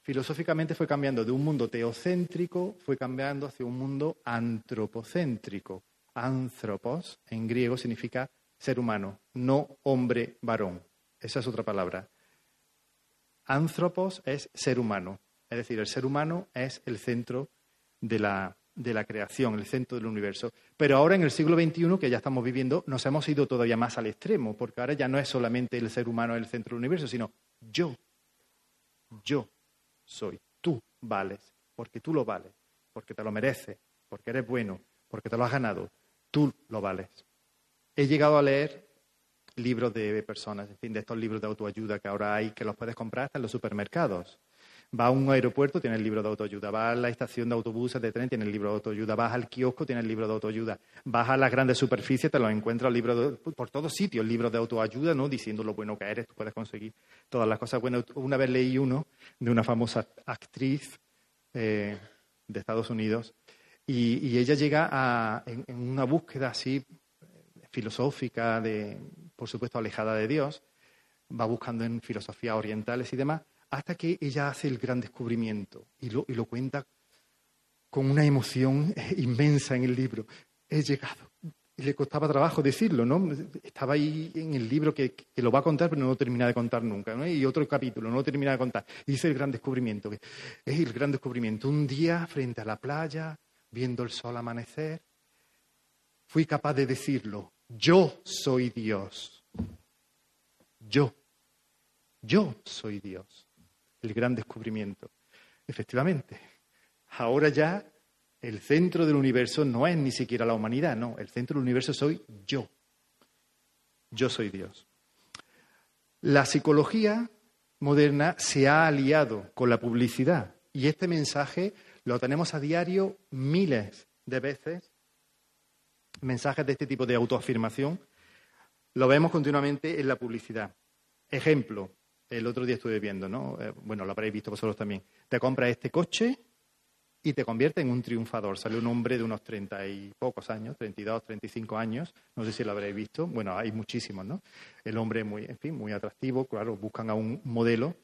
filosóficamente 0.00 0.74
fue 0.74 0.86
cambiando 0.86 1.24
de 1.26 1.32
un 1.32 1.44
mundo 1.44 1.68
teocéntrico, 1.68 2.76
fue 2.78 2.96
cambiando 2.96 3.48
hacia 3.48 3.66
un 3.66 3.76
mundo 3.76 4.16
antropocéntrico. 4.24 5.82
Anthropos 6.14 7.20
en 7.26 7.46
griego 7.46 7.76
significa 7.76 8.30
ser 8.56 8.78
humano, 8.78 9.20
no 9.34 9.78
hombre 9.82 10.38
varón. 10.40 10.82
Esa 11.20 11.40
es 11.40 11.46
otra 11.46 11.64
palabra. 11.64 12.08
Anthropos 13.46 14.22
es 14.24 14.48
ser 14.54 14.78
humano. 14.78 15.20
Es 15.50 15.58
decir, 15.58 15.78
el 15.78 15.86
ser 15.86 16.06
humano 16.06 16.48
es 16.54 16.82
el 16.86 16.98
centro 16.98 17.50
de 18.00 18.18
la, 18.18 18.56
creación, 19.06 19.54
el 19.54 19.66
centro 19.66 19.96
del 19.96 20.06
universo. 20.06 20.50
Pero 20.76 20.96
ahora 20.96 21.14
en 21.14 21.22
el 21.22 21.30
siglo 21.30 21.56
XXI, 21.56 21.98
que 21.98 22.10
ya 22.10 22.18
estamos 22.18 22.44
viviendo, 22.44 22.84
nos 22.86 23.04
hemos 23.06 23.28
ido 23.28 23.46
todavía 23.46 23.76
más 23.76 23.98
al 23.98 24.06
extremo, 24.06 24.56
porque 24.56 24.80
ahora 24.80 24.94
ya 24.94 25.08
no 25.08 25.18
es 25.18 25.28
solamente 25.28 25.76
el 25.76 25.90
ser 25.90 26.08
humano 26.08 26.34
el 26.34 26.46
centro 26.46 26.74
del 26.74 26.80
universo, 26.80 27.06
sino 27.06 27.32
yo. 27.60 27.94
Yo 29.24 29.48
soy. 30.04 30.40
Tú 30.60 30.82
vales, 31.00 31.54
porque 31.74 32.00
tú 32.00 32.14
lo 32.14 32.24
vales, 32.24 32.52
porque 32.92 33.14
te 33.14 33.22
lo 33.22 33.30
mereces, 33.30 33.78
porque 34.08 34.30
eres 34.30 34.46
bueno, 34.46 34.80
porque 35.08 35.28
te 35.28 35.36
lo 35.36 35.44
has 35.44 35.52
ganado. 35.52 35.90
Tú 36.34 36.52
lo 36.68 36.80
vales. 36.80 37.06
He 37.94 38.08
llegado 38.08 38.36
a 38.36 38.42
leer 38.42 38.88
libros 39.54 39.94
de 39.94 40.20
personas, 40.24 40.68
en 40.68 40.76
fin, 40.78 40.92
de 40.92 40.98
estos 40.98 41.16
libros 41.16 41.40
de 41.40 41.46
autoayuda 41.46 42.00
que 42.00 42.08
ahora 42.08 42.34
hay, 42.34 42.50
que 42.50 42.64
los 42.64 42.74
puedes 42.74 42.96
comprar 42.96 43.26
hasta 43.26 43.38
en 43.38 43.42
los 43.42 43.52
supermercados. 43.52 44.40
Va 44.98 45.06
a 45.06 45.10
un 45.10 45.30
aeropuerto, 45.30 45.80
tiene 45.80 45.94
el 45.94 46.02
libro 46.02 46.24
de 46.24 46.28
autoayuda. 46.30 46.72
Va 46.72 46.90
a 46.90 46.96
la 46.96 47.08
estación 47.08 47.48
de 47.48 47.54
autobuses 47.54 48.02
de 48.02 48.10
tren, 48.10 48.28
tiene 48.28 48.44
el 48.44 48.50
libro 48.50 48.70
de 48.70 48.74
autoayuda. 48.74 49.14
Vas 49.14 49.32
al 49.32 49.48
kiosco, 49.48 49.86
tiene 49.86 50.00
el 50.00 50.08
libro 50.08 50.26
de 50.26 50.32
autoayuda. 50.32 50.76
Vas 51.04 51.28
a 51.28 51.36
las 51.36 51.52
grandes 51.52 51.78
superficies, 51.78 52.32
te 52.32 52.40
lo 52.40 52.50
encuentras 52.50 52.92
libro 52.92 53.38
por 53.38 53.70
todos 53.70 53.92
sitios, 53.92 54.24
el 54.24 54.28
libro 54.28 54.50
de 54.50 54.58
autoayuda, 54.58 55.14
¿no? 55.14 55.28
Diciendo 55.28 55.62
lo 55.62 55.72
bueno 55.74 55.96
que 55.96 56.06
eres, 56.06 56.26
tú 56.26 56.34
puedes 56.34 56.52
conseguir 56.52 56.92
todas 57.28 57.46
las 57.46 57.60
cosas 57.60 57.80
buenas. 57.80 58.02
Una 58.16 58.36
vez 58.36 58.50
leí 58.50 58.76
uno 58.76 59.06
de 59.38 59.52
una 59.52 59.62
famosa 59.62 60.04
actriz 60.26 60.98
eh, 61.52 61.96
de 62.48 62.58
Estados 62.58 62.90
Unidos 62.90 63.32
y, 63.86 64.38
ella 64.38 64.54
llega 64.54 65.42
en, 65.46 65.64
en, 65.66 65.76
una 65.76 66.04
búsqueda 66.04 66.48
así 66.48 66.84
filosófica, 67.70 68.60
de, 68.60 68.98
por 69.36 69.48
supuesto 69.48 69.78
alejada 69.78 70.14
de 70.14 70.28
Dios, 70.28 70.62
va 71.38 71.44
buscando 71.44 71.84
en 71.84 72.00
filosofías 72.00 72.56
orientales 72.56 73.12
y 73.12 73.16
demás, 73.16 73.42
hasta 73.70 73.94
que 73.96 74.16
ella 74.20 74.48
hace 74.48 74.68
el 74.68 74.78
gran 74.78 75.00
descubrimiento 75.00 75.88
y 75.98 76.10
lo, 76.10 76.24
y 76.28 76.34
lo 76.34 76.44
cuenta 76.44 76.86
con 77.90 78.10
una 78.10 78.24
emoción 78.24 78.94
inmensa 79.16 79.76
en 79.76 79.84
el 79.84 79.94
libro. 79.94 80.26
He 80.68 80.82
llegado. 80.82 81.30
Le 81.76 81.92
costaba 81.92 82.28
trabajo 82.28 82.62
decirlo, 82.62 83.04
¿no? 83.04 83.32
Estaba 83.60 83.94
ahí 83.94 84.30
en 84.36 84.54
el 84.54 84.68
libro 84.68 84.94
que, 84.94 85.14
lo 85.36 85.50
va 85.50 85.58
a 85.58 85.62
contar, 85.62 85.90
pero 85.90 86.02
no 86.02 86.08
lo 86.08 86.16
termina 86.16 86.46
de 86.46 86.54
contar 86.54 86.84
nunca. 86.84 87.28
Y 87.28 87.44
otro 87.44 87.66
capítulo, 87.66 88.08
no 88.08 88.14
lo 88.14 88.22
termina 88.22 88.52
de 88.52 88.58
contar. 88.58 88.86
Dice 89.04 89.26
el 89.26 89.34
gran 89.34 89.50
descubrimiento, 89.50 90.08
que 90.08 90.20
es 90.64 90.78
el 90.78 90.92
gran 90.92 91.10
descubrimiento. 91.10 91.68
Un 91.68 91.84
día, 91.84 92.28
frente 92.28 92.60
a 92.60 92.64
la 92.64 92.76
playa, 92.76 93.36
viendo 93.74 94.02
el 94.04 94.10
sol 94.10 94.36
amanecer, 94.36 95.02
fui 96.26 96.46
capaz 96.46 96.72
de 96.74 96.86
decirlo, 96.86 97.52
yo 97.68 98.22
soy 98.24 98.70
Dios. 98.70 99.44
Yo. 100.78 101.12
Yo 102.22 102.54
soy 102.64 103.00
Dios 103.00 103.46
el 104.04 104.14
gran 104.14 104.34
descubrimiento. 104.34 105.10
Efectivamente, 105.66 106.38
ahora 107.18 107.48
ya 107.48 107.84
El 108.40 108.60
centro 108.60 109.06
del 109.06 109.16
universo 109.16 109.64
no 109.64 109.86
es 109.86 109.96
ni 109.96 110.12
siquiera 110.12 110.44
la 110.44 110.52
humanidad, 110.52 110.94
no. 110.94 111.16
El 111.16 111.30
centro 111.30 111.54
del 111.54 111.62
universo 111.62 111.94
soy 111.94 112.20
yo. 112.46 112.68
Yo 114.10 114.28
soy 114.28 114.50
Dios. 114.50 114.86
La 116.20 116.44
psicología 116.44 117.30
moderna 117.80 118.34
se 118.36 118.68
ha 118.68 118.86
aliado 118.86 119.50
con 119.54 119.70
la 119.70 119.80
publicidad 119.80 120.56
y 120.74 120.88
este 120.88 121.08
mensaje 121.08 121.72
lo 122.04 122.18
tenemos 122.18 122.54
a 122.54 122.60
diario 122.60 123.16
miles 123.30 124.08
de 124.26 124.40
veces, 124.40 124.92
mensajes 126.20 126.64
de 126.64 126.72
este 126.72 126.86
tipo 126.86 127.06
de 127.06 127.14
autoafirmación, 127.14 128.00
lo 128.94 129.08
vemos 129.08 129.30
continuamente 129.30 130.00
en 130.00 130.08
la 130.08 130.16
publicidad. 130.16 130.74
Ejemplo, 131.28 131.90
el 132.30 132.46
otro 132.46 132.64
día 132.64 132.76
estuve 132.76 133.00
viendo, 133.00 133.28
¿no? 133.28 133.58
Eh, 133.60 133.72
bueno, 133.82 134.04
lo 134.04 134.12
habréis 134.12 134.32
visto 134.32 134.50
vosotros 134.50 134.76
también. 134.76 135.02
Te 135.28 135.40
compras 135.40 135.70
este 135.70 135.90
coche 135.90 136.38
y 137.22 137.32
te 137.32 137.44
convierte 137.44 137.80
en 137.80 137.90
un 137.90 138.02
triunfador. 138.02 138.58
Sale 138.58 138.78
un 138.78 138.86
hombre 138.86 139.16
de 139.16 139.24
unos 139.24 139.42
treinta 139.42 139.86
y 139.86 140.12
pocos 140.18 140.50
años, 140.50 140.76
32, 140.76 141.24
35 141.24 141.76
años, 141.76 142.14
no 142.36 142.44
sé 142.44 142.52
si 142.52 142.62
lo 142.64 142.72
habréis 142.72 142.94
visto, 142.94 143.26
bueno, 143.26 143.56
hay 143.56 143.72
muchísimos, 143.72 144.26
¿no? 144.26 144.42
El 144.84 144.98
hombre 144.98 145.24
muy, 145.24 145.46
en 145.46 145.58
fin, 145.58 145.74
muy 145.74 145.92
atractivo, 145.92 146.44
claro, 146.44 146.76
buscan 146.76 147.08
a 147.08 147.14
un 147.14 147.40
modelo 147.44 147.96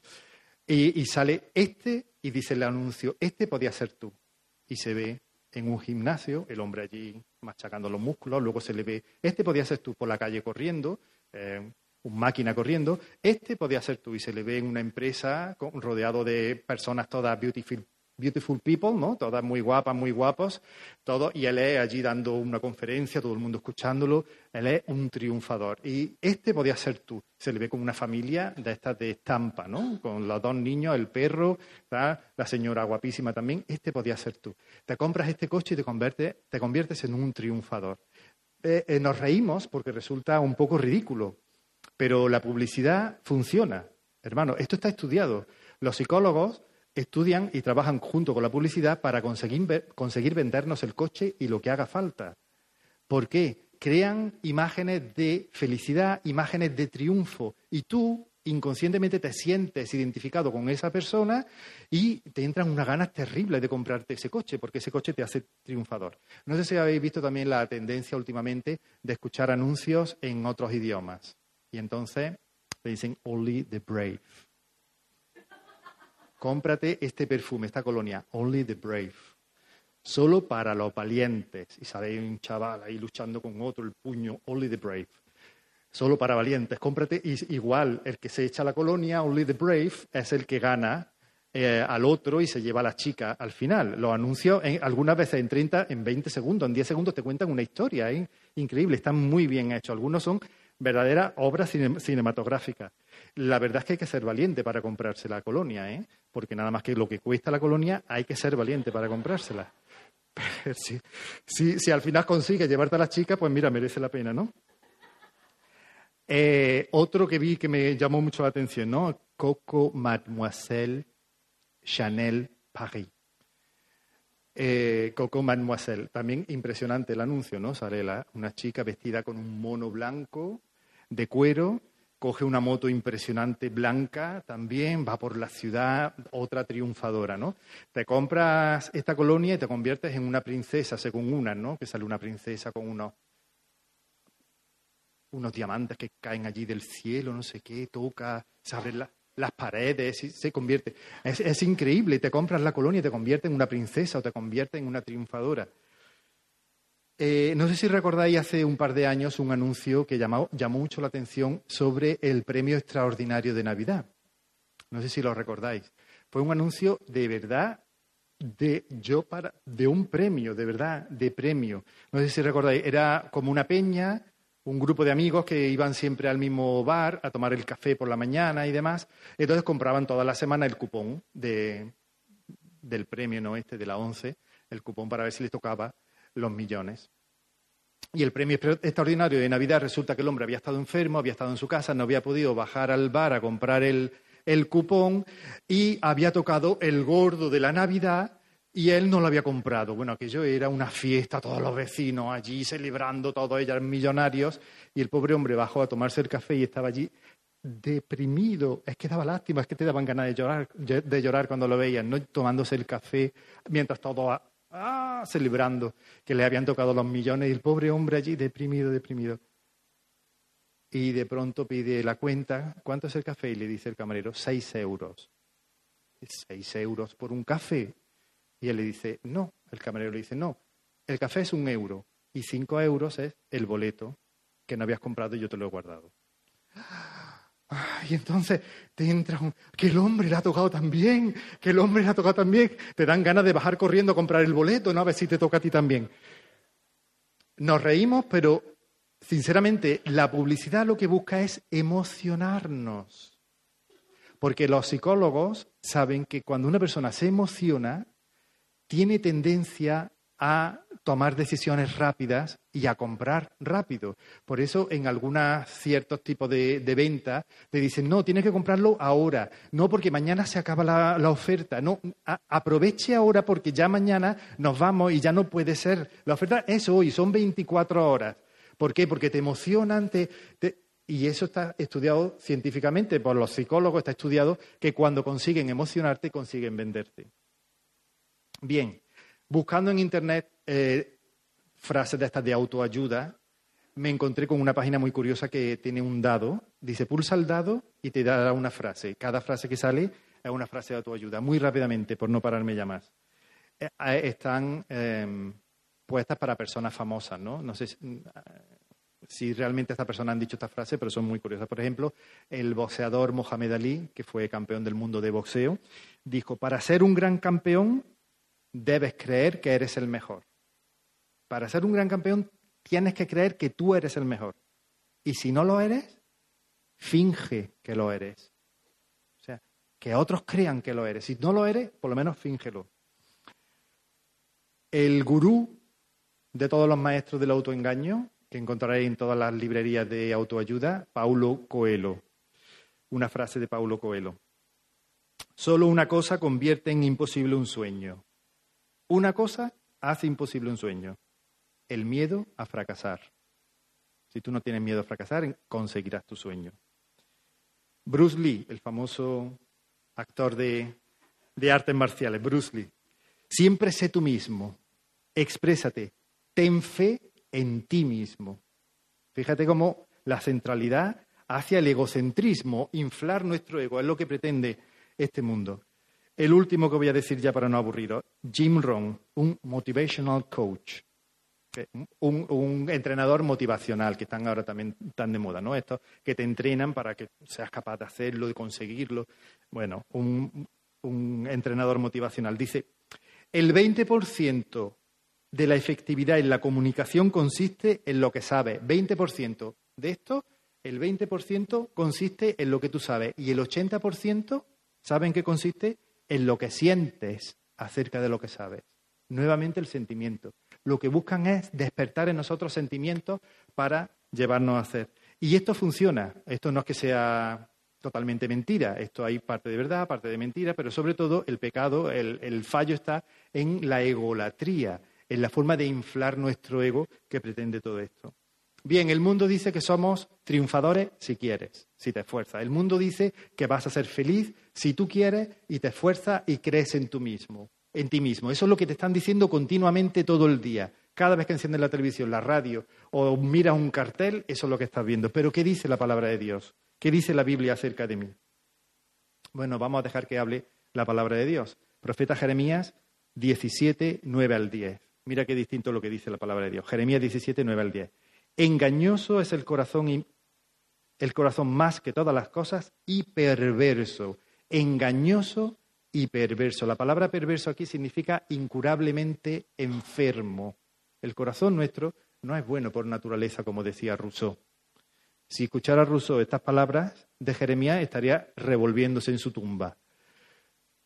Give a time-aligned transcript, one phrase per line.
[0.67, 4.13] y, y sale este y dice el anuncio, este podía ser tú.
[4.67, 5.21] Y se ve
[5.53, 9.65] en un gimnasio, el hombre allí machacando los músculos, luego se le ve, este podía
[9.65, 10.99] ser tú por la calle corriendo,
[11.33, 11.71] eh,
[12.03, 16.23] un máquina corriendo, este podía ser tú y se le ve en una empresa rodeado
[16.23, 17.85] de personas todas beautiful,
[18.21, 19.17] beautiful people, ¿no?
[19.17, 20.61] Todas muy guapas, muy guapos,
[21.03, 24.23] todo, y él es allí dando una conferencia, todo el mundo escuchándolo,
[24.53, 25.79] él es un triunfador.
[25.83, 27.21] Y este podía ser tú.
[27.37, 29.99] Se le ve con una familia de estas de estampa, ¿no?
[30.01, 31.57] Con los dos niños, el perro,
[31.89, 34.55] la señora guapísima también, este podía ser tú.
[34.85, 37.97] Te compras este coche y te conviertes, te conviertes en un triunfador.
[38.63, 41.37] Eh, eh, nos reímos porque resulta un poco ridículo,
[41.97, 43.85] pero la publicidad funciona.
[44.21, 45.47] Hermano, esto está estudiado.
[45.79, 46.61] Los psicólogos
[46.95, 51.61] estudian y trabajan junto con la publicidad para conseguir, conseguir vendernos el coche y lo
[51.61, 52.33] que haga falta.
[53.07, 53.69] ¿Por qué?
[53.79, 57.55] Crean imágenes de felicidad, imágenes de triunfo.
[57.69, 61.45] Y tú inconscientemente te sientes identificado con esa persona
[61.89, 65.45] y te entran unas ganas terribles de comprarte ese coche, porque ese coche te hace
[65.63, 66.17] triunfador.
[66.45, 71.35] No sé si habéis visto también la tendencia últimamente de escuchar anuncios en otros idiomas.
[71.71, 72.35] Y entonces
[72.83, 74.19] le dicen only the brave
[76.41, 79.13] cómprate este perfume, esta colonia, Only the Brave.
[80.01, 81.67] Solo para los valientes.
[81.79, 85.07] Y sale un chaval ahí luchando con otro, el puño, Only the Brave.
[85.91, 86.79] Solo para valientes.
[86.79, 90.57] Cómprate, y igual, el que se echa la colonia, Only the Brave, es el que
[90.57, 91.11] gana
[91.53, 94.01] eh, al otro y se lleva a la chica al final.
[94.01, 97.61] Los anuncios, algunas veces en 30, en 20 segundos, en 10 segundos te cuentan una
[97.61, 98.11] historia.
[98.11, 98.27] ¿eh?
[98.55, 99.93] Increíble, están muy bien hechos.
[99.93, 100.39] Algunos son
[100.79, 102.91] verdaderas obras cinematográficas.
[103.35, 106.05] La verdad es que hay que ser valiente para comprarse la colonia, ¿eh?
[106.31, 109.73] porque nada más que lo que cuesta la colonia, hay que ser valiente para comprársela.
[111.45, 114.51] si, al final consigues llevarte a la chica, pues mira, merece la pena, ¿no?
[116.27, 119.19] Eh, otro que vi que me llamó mucho la atención, ¿no?
[119.35, 121.05] Coco Mademoiselle
[121.83, 123.07] Chanel Paris.
[124.55, 126.07] Eh, Coco Mademoiselle.
[126.07, 127.75] También impresionante el anuncio, ¿no?
[127.75, 130.61] Sale una chica vestida con un mono blanco
[131.09, 131.81] de cuero
[132.21, 137.55] coge una moto impresionante blanca también, va por la ciudad, otra triunfadora, ¿no?
[137.91, 141.77] Te compras esta colonia y te conviertes en una princesa, según una, ¿no?
[141.79, 143.13] Que sale una princesa con unos,
[145.31, 149.03] unos diamantes que caen allí del cielo, no sé qué, toca, se abren
[149.35, 150.93] las paredes y se convierte.
[151.23, 154.31] Es, es increíble, te compras la colonia y te convierte en una princesa o te
[154.31, 155.67] convierte en una triunfadora.
[157.23, 161.01] Eh, no sé si recordáis hace un par de años un anuncio que llamó, mucho
[161.01, 164.07] la atención sobre el premio extraordinario de Navidad.
[164.89, 165.83] No sé si lo recordáis.
[166.31, 167.79] Fue un anuncio de verdad
[168.39, 171.85] de yo para de un premio, de verdad, de premio.
[172.11, 174.25] No sé si recordáis, era como una peña,
[174.63, 178.07] un grupo de amigos que iban siempre al mismo bar a tomar el café por
[178.07, 179.07] la mañana y demás.
[179.37, 181.93] Entonces compraban toda la semana el cupón de,
[182.81, 184.37] del premio no este de la once,
[184.71, 185.93] el cupón para ver si les tocaba
[186.35, 187.09] los millones.
[188.13, 191.51] Y el premio extraordinario de Navidad resulta que el hombre había estado enfermo, había estado
[191.51, 194.11] en su casa, no había podido bajar al bar a comprar el,
[194.45, 195.25] el cupón
[195.67, 198.41] y había tocado el gordo de la Navidad
[198.73, 199.95] y él no lo había comprado.
[199.95, 204.59] Bueno, aquello era una fiesta, todos los vecinos allí celebrando, todos ellos millonarios,
[204.93, 207.09] y el pobre hombre bajó a tomarse el café y estaba allí
[207.61, 208.83] deprimido.
[208.85, 211.77] Es que daba lástima, es que te daban ganas de llorar, de llorar cuando lo
[211.77, 212.21] veían, ¿no?
[212.21, 213.33] Tomándose el café
[213.69, 214.39] mientras todos
[214.71, 219.39] ah, celebrando que le habían tocado los millones y el pobre hombre allí deprimido, deprimido.
[220.89, 223.51] Y de pronto pide la cuenta, ¿cuánto es el café?
[223.51, 225.29] Y le dice el camarero, seis euros.
[226.21, 227.93] ¿Seis euros por un café?
[228.59, 229.53] Y él le dice, no.
[229.71, 230.57] El camarero le dice, no.
[231.07, 234.17] El café es un euro y cinco euros es el boleto
[234.65, 236.11] que no habías comprado y yo te lo he guardado.
[238.09, 238.61] Y entonces
[238.93, 242.13] te entra un, que el hombre le ha tocado también, que el hombre le ha
[242.13, 242.75] tocado también.
[242.95, 245.01] Te dan ganas de bajar corriendo a comprar el boleto, ¿no?
[245.01, 246.09] A ver si te toca a ti también.
[247.57, 248.63] Nos reímos, pero
[249.21, 253.37] sinceramente la publicidad lo que busca es emocionarnos.
[254.39, 258.07] Porque los psicólogos saben que cuando una persona se emociona,
[258.87, 264.17] tiene tendencia a tomar decisiones rápidas y a comprar rápido.
[264.43, 268.97] Por eso en algunos ciertos tipos de, de ventas te dicen, no, tienes que comprarlo
[268.99, 271.99] ahora, no porque mañana se acaba la, oferta, no,
[272.49, 276.09] aproveche ahora porque ya mañana nos vamos y ya no puede ser.
[276.25, 278.35] La oferta es hoy, son 24 horas.
[278.77, 279.07] ¿Por qué?
[279.07, 280.09] Porque te emocionan,
[281.05, 286.75] y eso está estudiado científicamente por los psicólogos, está estudiado que cuando consiguen emocionarte, consiguen
[286.75, 287.27] venderte.
[288.61, 289.01] Bien,
[289.51, 291.17] Buscando en Internet eh,
[291.75, 293.35] frases de estas de autoayuda,
[293.95, 296.63] me encontré con una página muy curiosa que tiene un dado.
[296.79, 299.13] Dice, pulsa el dado y te dará una frase.
[299.15, 300.09] Cada frase que sale
[300.41, 301.41] es una frase de autoayuda.
[301.41, 303.11] Muy rápidamente, por no pararme ya más.
[303.77, 305.53] Eh, eh, están em,
[306.05, 307.61] puestas para personas famosas, ¿no?
[307.61, 307.87] No sé
[309.27, 311.67] si, realmente estas personas han dicho esta frase, pero son muy curiosas.
[311.67, 312.13] Por ejemplo,
[312.49, 315.77] el boxeador Mohamed Ali, que fue campeón del mundo de boxeo,
[316.23, 318.05] dijo, para ser un gran campeón
[318.73, 320.43] debes creer que eres el mejor.
[321.47, 322.49] Para ser un gran campeón
[322.83, 324.55] tienes que creer que tú eres el mejor.
[325.23, 326.17] Y si no lo eres,
[326.97, 328.51] finge que lo eres.
[329.39, 329.61] O sea,
[329.99, 331.25] que otros crean que lo eres.
[331.25, 332.87] Si no lo eres, por lo menos fíngelo.
[334.89, 335.79] El gurú
[336.53, 341.65] de todos los maestros del autoengaño, que encontraréis en todas las librerías de autoayuda, Paulo
[341.67, 342.21] Coelho.
[343.09, 344.37] Una frase de Paulo Coelho.
[345.55, 348.23] Solo una cosa convierte en imposible un sueño.
[349.11, 351.17] Una cosa hace imposible un sueño,
[351.89, 353.19] el miedo a fracasar.
[354.29, 356.71] Si tú no tienes miedo a fracasar, conseguirás tu sueño.
[358.05, 359.59] Bruce Lee, el famoso
[360.15, 360.95] actor de,
[361.57, 362.89] de artes marciales, Bruce Lee,
[363.49, 364.77] siempre sé tú mismo,
[365.35, 366.13] exprésate,
[366.53, 367.19] ten fe
[367.51, 368.61] en ti mismo.
[369.33, 374.79] Fíjate cómo la centralidad hacia el egocentrismo, inflar nuestro ego, es lo que pretende
[375.17, 375.83] este mundo.
[376.41, 381.01] El último que voy a decir ya para no aburriros, Jim Rohn, un motivational coach,
[382.21, 385.75] un, entrenador motivacional, que están ahora también tan de moda, ¿no?
[385.75, 389.27] Estos que te entrenan para que seas capaz de hacerlo, de conseguirlo.
[389.69, 390.67] Bueno, un,
[391.03, 392.87] un entrenador motivacional dice,
[393.51, 394.95] el 20%
[395.51, 398.81] de la efectividad en la comunicación consiste en lo que sabes.
[398.81, 400.43] 20% de esto,
[400.81, 404.63] el 20% consiste en lo que tú sabes y el 80%
[405.01, 405.97] ¿saben qué consiste?
[406.31, 408.83] En lo que sientes acerca de lo que sabes.
[409.27, 410.53] Nuevamente el sentimiento.
[410.85, 413.41] Lo que buscan es despertar en nosotros sentimientos
[413.75, 415.09] para llevarnos a hacer.
[415.41, 416.33] Y esto funciona.
[416.45, 418.97] Esto no es que sea totalmente mentira.
[418.97, 422.63] Esto hay parte de verdad, parte de mentira, pero sobre todo el pecado, el, el
[422.63, 427.99] fallo está en la egolatría, en la forma de inflar nuestro ego que pretende todo
[427.99, 428.33] esto.
[428.83, 432.61] Bien, el mundo dice que somos triunfadores si quieres, si te esfuerzas.
[432.61, 436.57] El mundo dice que vas a ser feliz si tú quieres y te esfuerzas y
[436.57, 438.49] crees en tú mismo, en ti mismo.
[438.49, 440.91] Eso es lo que te están diciendo continuamente todo el día.
[441.13, 444.77] Cada vez que enciendes la televisión, la radio o miras un cartel, eso es lo
[444.77, 445.29] que estás viendo.
[445.31, 446.73] Pero ¿qué dice la palabra de Dios?
[446.97, 448.29] ¿Qué dice la Biblia acerca de mí?
[449.53, 451.77] Bueno, vamos a dejar que hable la palabra de Dios.
[451.99, 452.95] Profeta Jeremías
[453.35, 454.99] 17, 9 al 10.
[455.25, 456.87] Mira qué distinto lo que dice la palabra de Dios.
[456.87, 458.09] Jeremías 17, 9 al 10.
[458.57, 460.25] Engañoso es el corazón,
[461.19, 464.37] el corazón más que todas las cosas y perverso.
[464.69, 465.77] Engañoso
[466.11, 466.85] y perverso.
[466.85, 470.77] La palabra perverso aquí significa incurablemente enfermo.
[471.21, 474.57] El corazón nuestro no es bueno por naturaleza, como decía Rousseau.
[475.47, 479.97] Si escuchara Rousseau estas palabras de Jeremías, estaría revolviéndose en su tumba.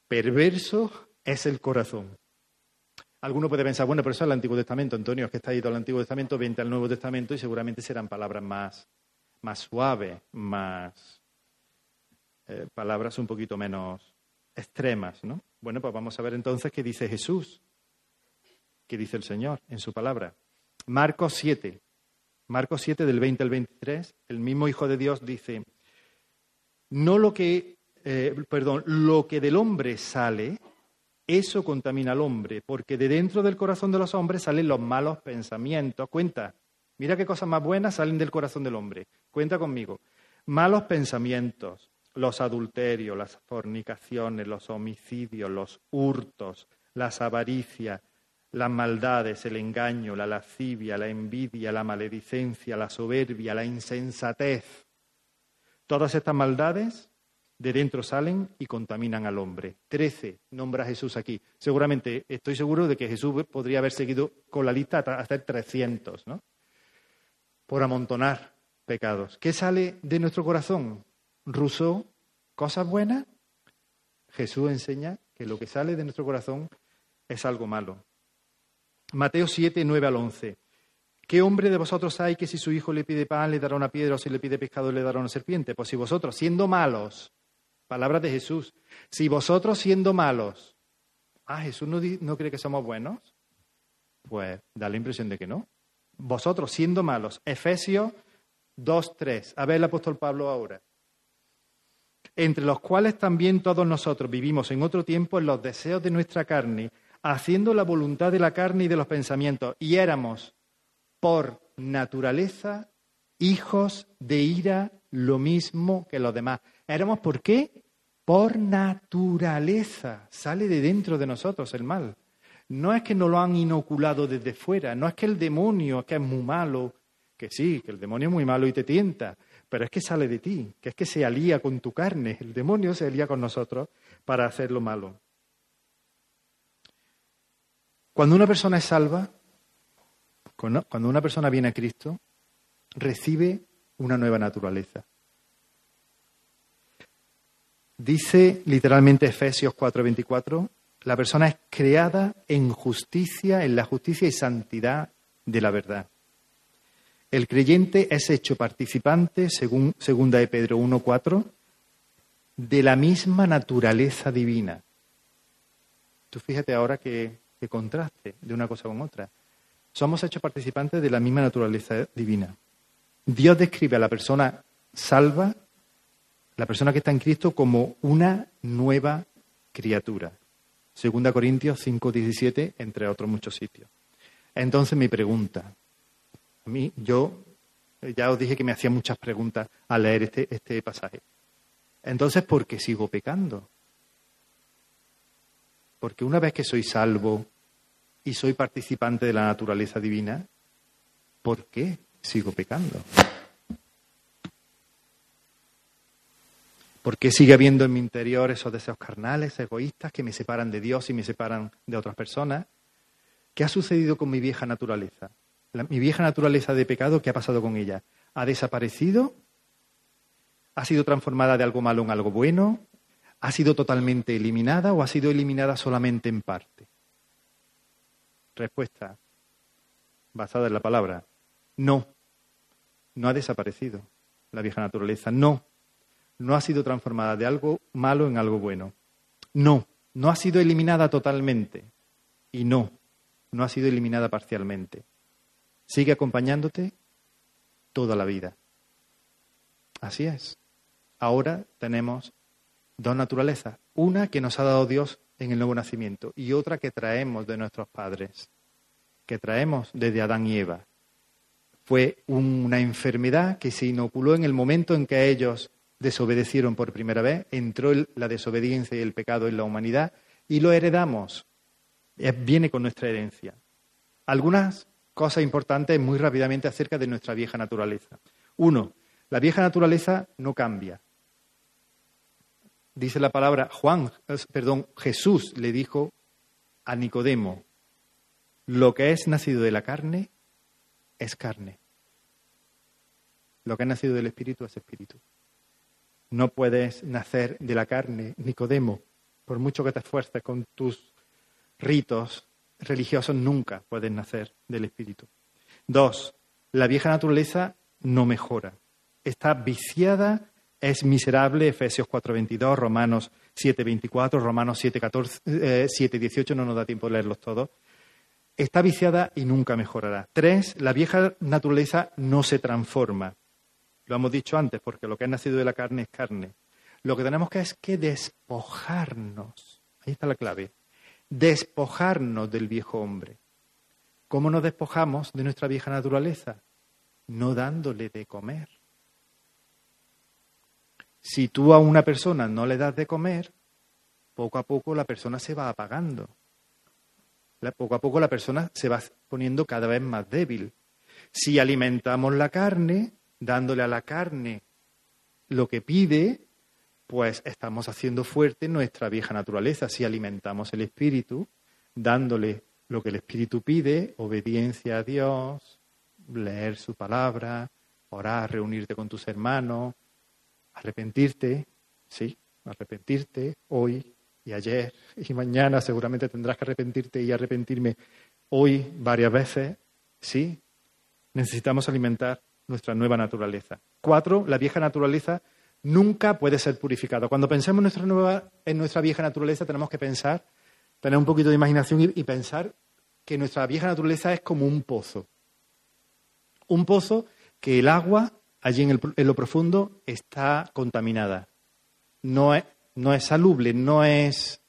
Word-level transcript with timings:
Perverso 0.08 1.10
es 1.24 1.46
el 1.46 1.60
corazón. 1.60 2.16
Alguno 3.26 3.50
puede 3.50 3.64
pensar, 3.64 3.88
bueno, 3.88 4.04
pero 4.04 4.12
eso 4.12 4.24
es 4.24 4.28
el 4.28 4.34
Antiguo 4.34 4.56
Testamento, 4.56 4.96
Antonio, 4.96 5.26
es 5.26 5.32
que 5.32 5.38
está 5.38 5.52
todo 5.60 5.70
el 5.70 5.78
Antiguo 5.78 6.00
Testamento, 6.00 6.38
vente 6.38 6.62
al 6.62 6.70
Nuevo 6.70 6.88
Testamento 6.88 7.34
y 7.34 7.40
seguramente 7.40 7.82
serán 7.82 8.08
palabras 8.08 8.44
más, 8.44 8.88
más 9.42 9.58
suaves, 9.58 10.22
más 10.34 11.20
eh, 12.46 12.68
palabras 12.72 13.18
un 13.18 13.26
poquito 13.26 13.58
menos 13.58 14.14
extremas, 14.56 15.24
¿no? 15.24 15.42
Bueno, 15.60 15.82
pues 15.82 15.92
vamos 15.92 16.20
a 16.20 16.22
ver 16.22 16.36
entonces 16.36 16.72
qué 16.72 16.84
dice 16.84 17.10
Jesús, 17.10 17.64
qué 18.86 18.96
dice 18.96 19.18
el 19.18 19.24
Señor 19.24 19.60
en 19.70 19.80
su 19.80 19.92
palabra. 19.92 20.36
Marcos 20.86 21.34
7, 21.34 21.82
Marcos 22.50 22.84
7 22.84 23.08
del 23.08 23.20
20 23.20 23.42
al 23.42 23.50
23, 23.50 24.14
el 24.28 24.40
mismo 24.40 24.68
Hijo 24.68 24.88
de 24.88 24.98
Dios 24.98 25.26
dice, 25.26 25.64
no 26.92 27.18
lo 27.18 27.34
que, 27.34 27.78
eh, 28.04 28.36
perdón, 28.48 28.84
lo 28.86 29.26
que 29.26 29.42
del 29.42 29.56
hombre 29.56 29.98
sale, 29.98 30.60
eso 31.28 31.64
contamina 31.64 32.12
al 32.12 32.22
hombre, 32.22 32.62
porque 32.62 32.98
de 32.98 33.08
dentro 33.08 33.42
del 33.42 33.58
corazón 33.58 33.92
de 33.92 34.00
los 34.00 34.14
hombres 34.14 34.44
salen 34.44 34.68
los 34.68 34.80
malos 34.80 35.18
pensamientos. 35.20 36.08
Cuenta, 36.10 36.54
mira 36.98 37.18
qué 37.18 37.26
cosas 37.26 37.50
más 37.50 37.64
buenas 37.64 37.96
salen 37.96 38.18
del 38.18 38.32
corazón 38.32 38.64
del 38.64 38.76
hombre. 38.76 39.08
Cuenta 39.32 39.58
conmigo. 39.58 40.00
Malos 40.46 40.84
pensamientos, 40.84 41.90
los 42.14 42.42
adulterios, 42.42 43.18
las 43.18 43.38
fornicaciones, 43.38 44.48
los 44.48 44.70
homicidios, 44.70 45.50
los 45.50 45.82
hurtos, 45.90 46.68
las 46.94 47.22
avaricias, 47.22 48.02
las 48.52 48.70
maldades, 48.70 49.46
el 49.46 49.58
engaño, 49.58 50.16
la 50.16 50.28
lascivia, 50.28 50.98
la 50.98 51.08
envidia, 51.08 51.72
la 51.72 51.84
maledicencia, 51.84 52.78
la 52.78 52.90
soberbia, 52.90 53.54
la 53.54 53.66
insensatez. 53.66 54.86
Todas 55.88 56.16
estas 56.16 56.36
maldades 56.36 57.10
de 57.58 57.74
dentro 57.74 58.04
salen 58.04 58.50
y 58.60 58.66
contaminan 58.66 59.26
al 59.26 59.38
hombre. 59.38 59.76
Trece 59.88 60.40
nombra 60.52 60.84
a 60.84 60.88
Jesús 60.88 61.18
aquí. 61.18 61.42
Seguramente, 61.58 62.26
estoy 62.28 62.56
seguro 62.56 62.88
de 62.88 62.98
que 62.98 63.08
Jesús 63.08 63.46
podría 63.46 63.80
haber 63.80 63.92
seguido 63.92 64.32
con 64.50 64.66
la 64.66 64.74
lista 64.74 65.00
hasta 65.00 65.44
trescientos, 65.44 66.28
¿no? 66.28 66.42
Por 67.66 67.82
amontonar 67.82 68.56
pecados. 68.86 69.38
¿Qué 69.38 69.54
sale 69.54 69.96
de 70.02 70.20
nuestro 70.20 70.44
corazón? 70.44 71.04
Rousseau, 71.46 72.06
cosas 72.56 72.88
buenas. 72.88 73.26
Jesús 74.30 74.70
enseña 74.70 75.18
que 75.34 75.46
lo 75.46 75.58
que 75.58 75.68
sale 75.68 75.96
de 75.96 76.04
nuestro 76.04 76.26
corazón 76.26 76.68
es 77.28 77.46
algo 77.46 77.68
malo. 77.68 78.04
Mateo 79.14 79.48
7, 79.48 79.86
9 79.86 80.08
al 80.08 80.16
11. 80.16 80.58
¿Qué 81.28 81.42
hombre 81.42 81.70
de 81.70 81.78
vosotros 81.78 82.20
hay 82.20 82.36
que 82.36 82.46
si 82.46 82.58
su 82.58 82.72
hijo 82.72 82.94
le 82.94 83.04
pide 83.04 83.26
pan 83.26 83.50
le 83.50 83.60
dará 83.60 83.76
una 83.76 83.90
piedra 83.90 84.16
o 84.16 84.18
si 84.18 84.30
le 84.30 84.40
pide 84.40 84.60
pescado 84.60 84.92
le 84.92 85.02
dará 85.02 85.20
una 85.20 85.30
serpiente? 85.30 85.74
Pues 85.74 85.90
si 85.90 85.96
vosotros, 85.96 86.36
siendo 86.36 86.68
malos, 86.68 87.32
palabras 87.88 88.22
de 88.22 88.32
Jesús, 88.32 88.74
si 89.12 89.28
vosotros 89.28 89.80
siendo 89.80 90.14
malos, 90.14 90.76
ah, 91.46 91.62
Jesús 91.62 91.88
no, 91.88 92.02
no 92.22 92.38
cree 92.38 92.52
que 92.52 92.58
somos 92.58 92.84
buenos, 92.84 93.20
pues 94.28 94.60
da 94.74 94.90
la 94.90 94.98
impresión 94.98 95.30
de 95.30 95.38
que 95.38 95.48
no. 95.48 95.68
Vosotros 96.18 96.72
siendo 96.72 97.04
malos, 97.04 97.42
Efesios 97.46 98.12
2, 98.78 99.18
3. 99.18 99.54
A 99.58 99.66
ver 99.66 99.78
el 99.78 99.84
apóstol 99.84 100.18
Pablo 100.18 100.50
ahora. 100.50 100.82
Entre 102.36 102.66
los 102.66 102.80
cuales 102.80 103.18
también 103.18 103.62
todos 103.62 103.86
nosotros 103.86 104.30
vivimos 104.30 104.72
en 104.72 104.84
otro 104.84 105.04
tiempo 105.06 105.40
en 105.40 105.46
los 105.46 105.62
deseos 105.62 106.02
de 106.04 106.12
nuestra 106.12 106.46
carne, 106.46 106.90
haciendo 107.22 107.74
la 107.74 107.84
voluntad 107.84 108.32
de 108.32 108.40
la 108.40 108.52
carne 108.52 108.86
y 108.86 108.88
de 108.88 108.98
los 108.98 109.08
pensamientos, 109.08 109.76
y 109.80 109.96
éramos 109.96 110.54
por 111.20 111.62
naturaleza 111.78 112.90
hijos 113.40 114.08
de 114.20 114.42
ira 114.42 114.92
lo 115.12 115.40
mismo 115.40 116.08
que 116.10 116.20
los 116.20 116.34
demás. 116.34 116.60
Éramos 116.88 117.20
por 117.20 117.42
qué? 117.42 117.84
Por 118.24 118.58
naturaleza. 118.58 120.28
Sale 120.30 120.68
de 120.68 120.82
dentro 120.82 121.18
de 121.18 121.28
nosotros 121.28 121.74
el 121.74 121.84
mal. 121.84 122.16
No 122.70 122.94
es 122.94 123.04
que 123.04 123.16
nos 123.16 123.30
lo 123.30 123.40
han 123.40 123.56
inoculado 123.56 124.28
desde 124.28 124.54
fuera, 124.54 124.96
no 124.96 125.08
es 125.08 125.14
que 125.14 125.28
el 125.28 125.38
demonio, 125.38 126.04
que 126.04 126.16
es 126.16 126.22
muy 126.22 126.42
malo, 126.42 126.96
que 127.38 127.50
sí, 127.52 127.82
que 127.82 127.92
el 127.92 128.00
demonio 128.00 128.30
es 128.30 128.34
muy 128.34 128.46
malo 128.46 128.66
y 128.66 128.74
te 128.74 128.84
tienta, 128.84 129.38
pero 129.70 129.84
es 129.86 129.92
que 129.92 130.02
sale 130.02 130.28
de 130.28 130.40
ti, 130.40 130.74
que 130.82 130.90
es 130.90 130.96
que 130.96 131.06
se 131.06 131.24
alía 131.24 131.60
con 131.60 131.80
tu 131.80 131.92
carne. 131.92 132.38
El 132.40 132.54
demonio 132.54 132.96
se 132.96 133.06
alía 133.06 133.28
con 133.28 133.40
nosotros 133.40 133.90
para 134.24 134.48
hacer 134.48 134.72
lo 134.72 134.82
malo. 134.82 135.20
Cuando 138.14 138.36
una 138.36 138.48
persona 138.48 138.78
es 138.78 138.86
salva, 138.86 139.30
cuando 140.56 141.10
una 141.10 141.22
persona 141.22 141.50
viene 141.50 141.68
a 141.68 141.74
Cristo, 141.74 142.18
recibe 142.96 143.60
una 143.98 144.18
nueva 144.18 144.40
naturaleza. 144.40 145.06
Dice 147.98 148.62
literalmente 148.66 149.26
Efesios 149.26 149.74
4:24, 149.76 150.70
la 151.04 151.16
persona 151.16 151.48
es 151.48 151.58
creada 151.70 152.36
en 152.48 152.70
justicia, 152.70 153.64
en 153.64 153.76
la 153.76 153.86
justicia 153.86 154.28
y 154.28 154.32
santidad 154.32 155.10
de 155.46 155.62
la 155.62 155.72
verdad. 155.72 156.08
El 157.32 157.48
creyente 157.48 158.08
es 158.14 158.30
hecho 158.30 158.56
participante, 158.56 159.50
según 159.50 159.94
segunda 159.98 160.40
de 160.40 160.48
Pedro 160.48 160.78
1:4, 160.78 161.44
de 162.58 162.84
la 162.84 162.96
misma 162.96 163.48
naturaleza 163.48 164.32
divina. 164.32 164.82
Tú 166.30 166.40
fíjate 166.40 166.74
ahora 166.74 166.98
qué 166.98 167.40
contraste 167.70 168.36
de 168.42 168.54
una 168.54 168.68
cosa 168.68 168.84
con 168.84 169.02
otra 169.02 169.30
somos 169.96 170.22
hechos 170.26 170.42
participantes 170.42 171.02
de 171.02 171.10
la 171.10 171.22
misma 171.22 171.42
naturaleza 171.42 172.06
divina. 172.14 172.54
Dios 173.26 173.58
describe 173.58 173.96
a 173.96 174.00
la 174.00 174.10
persona 174.10 174.62
salva, 174.94 175.56
la 176.58 176.66
persona 176.66 176.92
que 176.92 177.00
está 177.00 177.12
en 177.12 177.20
Cristo, 177.20 177.52
como 177.52 177.98
una 178.02 178.48
nueva 178.62 179.26
criatura. 179.72 180.32
Segunda 180.94 181.34
Corintios 181.34 181.80
5, 181.82 182.12
17, 182.12 182.76
entre 182.78 183.08
otros 183.08 183.30
muchos 183.30 183.56
sitios. 183.56 183.90
Entonces 184.54 184.98
mi 184.98 185.08
pregunta, 185.08 185.74
a 186.66 186.70
mí, 186.70 186.92
yo 186.96 187.44
ya 188.16 188.32
os 188.32 188.40
dije 188.40 188.56
que 188.56 188.64
me 188.64 188.72
hacía 188.72 188.90
muchas 188.90 189.18
preguntas 189.18 189.68
al 189.90 190.04
leer 190.04 190.24
este, 190.24 190.48
este 190.50 190.82
pasaje. 190.82 191.20
Entonces, 192.04 192.44
¿por 192.44 192.66
qué 192.66 192.80
sigo 192.80 193.08
pecando? 193.08 193.68
Porque 196.00 196.24
una 196.24 196.40
vez 196.40 196.54
que 196.54 196.64
soy 196.64 196.84
salvo, 196.84 197.46
y 198.26 198.34
soy 198.34 198.54
participante 198.54 199.28
de 199.28 199.34
la 199.34 199.46
naturaleza 199.46 200.00
divina, 200.00 200.46
¿por 201.42 201.66
qué 201.68 202.00
sigo 202.22 202.52
pecando? 202.52 203.00
¿Por 207.06 207.20
qué 207.20 207.30
sigue 207.30 207.54
habiendo 207.54 207.86
en 207.86 207.94
mi 207.94 208.00
interior 208.00 208.50
esos 208.50 208.74
deseos 208.74 208.98
carnales, 208.98 209.60
egoístas, 209.60 210.12
que 210.12 210.24
me 210.24 210.34
separan 210.34 210.72
de 210.72 210.82
Dios 210.82 211.08
y 211.12 211.14
me 211.14 211.22
separan 211.22 211.72
de 211.86 211.98
otras 211.98 212.16
personas? 212.16 212.66
¿Qué 213.54 213.64
ha 213.64 213.68
sucedido 213.68 214.18
con 214.18 214.32
mi 214.32 214.40
vieja 214.40 214.66
naturaleza? 214.66 215.30
mi 215.90 216.00
vieja 216.00 216.24
naturaleza 216.24 216.74
de 216.74 216.84
pecado, 216.84 217.22
¿qué 217.22 217.30
ha 217.30 217.34
pasado 217.34 217.62
con 217.62 217.78
ella? 217.78 218.02
¿Ha 218.34 218.48
desaparecido? 218.48 219.36
¿Ha 220.74 220.84
sido 220.84 221.04
transformada 221.04 221.60
de 221.60 221.64
algo 221.64 221.80
malo 221.80 222.02
en 222.02 222.10
algo 222.10 222.32
bueno? 222.32 222.80
¿Ha 223.40 223.52
sido 223.52 223.76
totalmente 223.76 224.36
eliminada 224.36 224.92
o 224.92 225.04
ha 225.04 225.08
sido 225.08 225.30
eliminada 225.30 225.78
solamente 225.78 226.28
en 226.30 226.42
parte? 226.42 226.88
Respuesta 228.56 229.16
basada 230.34 230.66
en 230.66 230.74
la 230.74 230.80
palabra. 230.80 231.24
No, 231.78 232.08
no 233.14 233.28
ha 233.28 233.34
desaparecido 233.34 234.02
la 234.52 234.64
vieja 234.64 234.82
naturaleza. 234.82 235.30
No, 235.30 235.64
no 236.38 236.56
ha 236.56 236.62
sido 236.62 236.84
transformada 236.84 237.36
de 237.36 237.46
algo 237.46 237.80
malo 237.94 238.28
en 238.28 238.38
algo 238.38 238.60
bueno. 238.60 238.94
No, 239.54 239.88
no 240.14 240.30
ha 240.30 240.36
sido 240.36 240.60
eliminada 240.60 241.10
totalmente. 241.10 241.86
Y 242.52 242.64
no, 242.64 242.92
no 243.52 243.64
ha 243.64 243.70
sido 243.70 243.88
eliminada 243.88 244.30
parcialmente. 244.30 245.04
Sigue 245.86 246.12
acompañándote 246.12 246.94
toda 247.94 248.16
la 248.16 248.26
vida. 248.26 248.56
Así 250.02 250.26
es. 250.26 250.58
Ahora 251.20 251.66
tenemos 251.78 252.34
dos 252.98 253.16
naturalezas. 253.16 253.78
Una 253.94 254.28
que 254.28 254.42
nos 254.42 254.60
ha 254.60 254.64
dado 254.64 254.86
Dios 254.86 255.20
en 255.40 255.52
el 255.52 255.60
nuevo 255.60 255.76
nacimiento 255.76 256.34
y 256.36 256.54
otra 256.54 256.78
que 256.78 256.92
traemos 256.92 257.48
de 257.48 257.58
nuestros 257.58 257.88
padres, 257.88 258.50
que 259.26 259.38
traemos 259.38 259.90
desde 259.94 260.22
Adán 260.22 260.48
y 260.48 260.58
Eva. 260.58 260.86
Fue 261.86 262.24
una 262.28 262.80
enfermedad 262.80 263.58
que 263.60 263.72
se 263.72 263.86
inoculó 263.86 264.36
en 264.36 264.44
el 264.44 264.54
momento 264.54 264.96
en 264.96 265.06
que 265.06 265.30
ellos 265.30 265.72
desobedecieron 266.00 266.76
por 266.76 266.92
primera 266.92 267.22
vez, 267.22 267.46
entró 267.52 267.92
la 268.16 268.28
desobediencia 268.28 268.98
y 268.98 269.02
el 269.02 269.14
pecado 269.14 269.48
en 269.48 269.58
la 269.58 269.64
humanidad 269.64 270.14
y 270.48 270.60
lo 270.60 270.72
heredamos. 270.72 271.46
Viene 272.16 272.70
con 272.70 272.82
nuestra 272.82 273.10
herencia. 273.10 273.56
Algunas 274.26 274.88
cosas 275.14 275.44
importantes 275.44 276.00
muy 276.00 276.18
rápidamente 276.18 276.68
acerca 276.68 276.98
de 276.98 277.08
nuestra 277.08 277.34
vieja 277.34 277.58
naturaleza. 277.58 278.20
Uno, 278.58 278.94
la 279.30 279.40
vieja 279.40 279.62
naturaleza 279.62 280.28
no 280.38 280.54
cambia 280.54 281.02
dice 282.96 283.20
la 283.20 283.30
palabra, 283.30 283.70
Juan, 283.72 284.12
perdón, 284.52 284.88
Jesús 284.98 285.56
le 285.58 285.72
dijo 285.72 286.12
a 286.86 286.96
Nicodemo, 286.96 287.64
lo 288.66 288.94
que 288.94 289.12
es 289.12 289.28
nacido 289.28 289.62
de 289.62 289.72
la 289.72 289.84
carne 289.84 290.32
es 291.20 291.36
carne. 291.36 291.78
Lo 293.66 293.78
que 293.78 293.84
es 293.84 293.88
nacido 293.88 294.16
del 294.16 294.28
espíritu 294.28 294.66
es 294.66 294.76
espíritu. 294.78 295.20
No 296.32 296.50
puedes 296.50 297.04
nacer 297.04 297.58
de 297.60 297.76
la 297.76 297.86
carne, 297.86 298.34
Nicodemo, 298.38 299.02
por 299.46 299.60
mucho 299.60 299.84
que 299.84 299.92
te 299.92 300.00
esfuerces 300.00 300.42
con 300.42 300.66
tus 300.76 301.14
ritos 301.80 302.46
religiosos, 302.80 303.36
nunca 303.36 303.84
puedes 303.88 304.12
nacer 304.12 304.54
del 304.68 304.86
espíritu. 304.86 305.28
Dos, 305.88 306.34
la 306.72 306.88
vieja 306.88 307.10
naturaleza 307.10 307.76
no 308.02 308.26
mejora. 308.26 308.74
Está 309.24 309.54
viciada 309.54 310.52
es 310.86 311.04
miserable, 311.04 311.68
Efesios 311.68 312.08
4.22, 312.08 312.76
Romanos 312.76 313.32
7.24, 313.56 314.40
Romanos 314.40 314.84
7.18, 314.84 316.52
eh, 316.52 316.56
no 316.56 316.64
nos 316.64 316.76
da 316.76 316.86
tiempo 316.86 317.08
de 317.08 317.14
leerlos 317.14 317.40
todos. 317.40 317.70
Está 318.56 318.84
viciada 318.84 319.32
y 319.36 319.46
nunca 319.46 319.76
mejorará. 319.76 320.30
Tres, 320.32 320.80
la 320.80 320.94
vieja 320.94 321.36
naturaleza 321.40 322.12
no 322.18 322.44
se 322.44 322.60
transforma. 322.60 323.34
Lo 324.08 324.16
hemos 324.16 324.32
dicho 324.32 324.58
antes, 324.58 324.80
porque 324.82 325.08
lo 325.08 325.18
que 325.18 325.24
ha 325.24 325.28
nacido 325.28 325.58
de 325.58 325.66
la 325.66 325.74
carne 325.74 326.04
es 326.04 326.08
carne. 326.10 326.54
Lo 327.04 327.16
que 327.16 327.24
tenemos 327.24 327.50
que 327.50 327.60
es 327.60 327.74
que 327.76 327.98
despojarnos. 327.98 329.82
Ahí 330.06 330.14
está 330.14 330.28
la 330.28 330.36
clave. 330.36 330.72
Despojarnos 331.30 332.50
del 332.52 332.68
viejo 332.68 333.00
hombre. 333.00 333.38
¿Cómo 334.28 334.50
nos 334.50 334.64
despojamos 334.64 335.32
de 335.34 335.44
nuestra 335.44 335.68
vieja 335.68 335.92
naturaleza? 335.92 336.62
No 337.28 337.56
dándole 337.56 338.10
de 338.10 338.26
comer. 338.26 338.70
Si 341.22 341.48
tú 341.48 341.74
a 341.74 341.80
una 341.80 342.04
persona 342.04 342.48
no 342.48 342.66
le 342.66 342.78
das 342.78 342.96
de 342.96 343.08
comer, 343.08 343.52
poco 344.36 344.60
a 344.60 344.64
poco 344.64 344.94
la 344.94 345.06
persona 345.06 345.40
se 345.40 345.56
va 345.56 345.70
apagando. 345.70 346.30
Poco 347.78 347.96
a 347.96 348.00
poco 348.00 348.20
la 348.20 348.30
persona 348.30 348.70
se 348.76 348.90
va 348.90 349.02
poniendo 349.28 349.66
cada 349.66 349.88
vez 349.88 350.02
más 350.02 350.30
débil. 350.30 350.72
Si 351.32 351.58
alimentamos 351.58 352.34
la 352.34 352.50
carne, 352.50 353.14
dándole 353.40 353.84
a 353.84 353.88
la 353.88 354.02
carne 354.02 354.62
lo 355.48 355.68
que 355.68 355.82
pide, 355.82 356.42
pues 357.08 357.42
estamos 357.46 357.88
haciendo 357.88 358.24
fuerte 358.24 358.68
nuestra 358.68 359.10
vieja 359.10 359.34
naturaleza. 359.34 359.90
Si 359.90 360.04
alimentamos 360.04 360.74
el 360.74 360.82
espíritu, 360.82 361.48
dándole 361.94 362.64
lo 362.88 363.02
que 363.02 363.10
el 363.10 363.16
espíritu 363.16 363.62
pide, 363.62 364.16
obediencia 364.18 364.98
a 364.98 365.04
Dios, 365.04 365.80
leer 366.34 366.78
su 366.78 366.96
palabra, 366.96 367.70
orar, 368.10 368.52
reunirte 368.52 368.96
con 368.96 369.10
tus 369.10 369.28
hermanos, 369.28 369.94
Arrepentirte, 370.76 371.66
sí, 372.10 372.38
arrepentirte 372.66 373.56
hoy 373.70 374.14
y 374.44 374.52
ayer 374.52 374.94
y 375.16 375.34
mañana 375.34 375.80
seguramente 375.80 376.28
tendrás 376.28 376.58
que 376.58 376.66
arrepentirte 376.66 377.24
y 377.24 377.32
arrepentirme 377.32 377.96
hoy 378.50 378.86
varias 378.98 379.32
veces, 379.32 379.78
sí, 380.20 380.60
necesitamos 381.34 381.88
alimentar 381.88 382.42
nuestra 382.68 382.96
nueva 382.96 383.18
naturaleza. 383.18 383.80
Cuatro, 384.02 384.46
la 384.48 384.58
vieja 384.58 384.80
naturaleza 384.80 385.42
nunca 385.84 386.40
puede 386.40 386.60
ser 386.60 386.80
purificada. 386.80 387.28
Cuando 387.28 387.48
pensemos 387.48 387.80
en 387.80 387.84
nuestra, 387.84 388.06
nueva, 388.06 388.50
en 388.66 388.78
nuestra 388.78 389.02
vieja 389.02 389.22
naturaleza, 389.22 389.66
tenemos 389.66 389.90
que 389.90 390.00
pensar, 390.00 390.44
tener 391.00 391.18
un 391.18 391.26
poquito 391.26 391.50
de 391.50 391.56
imaginación 391.56 392.02
y, 392.02 392.24
pensar 392.24 392.74
que 393.24 393.38
nuestra 393.38 393.68
vieja 393.68 393.88
naturaleza 393.88 394.34
es 394.34 394.42
como 394.42 394.66
un 394.66 394.82
pozo. 394.82 395.28
Un 396.68 396.86
pozo 396.86 397.26
que 397.60 397.80
el 397.80 397.88
agua, 397.88 398.32
allí 398.62 398.84
en, 398.84 398.92
el, 398.92 399.00
en 399.16 399.28
lo 399.28 399.36
profundo, 399.36 400.02
está 400.06 400.70
contaminada. 400.74 401.48
No 402.24 402.56
es, 402.56 402.64
no 402.96 403.14
es 403.14 403.24
salubre, 403.24 403.74
no 403.74 404.04
es, 404.04 404.62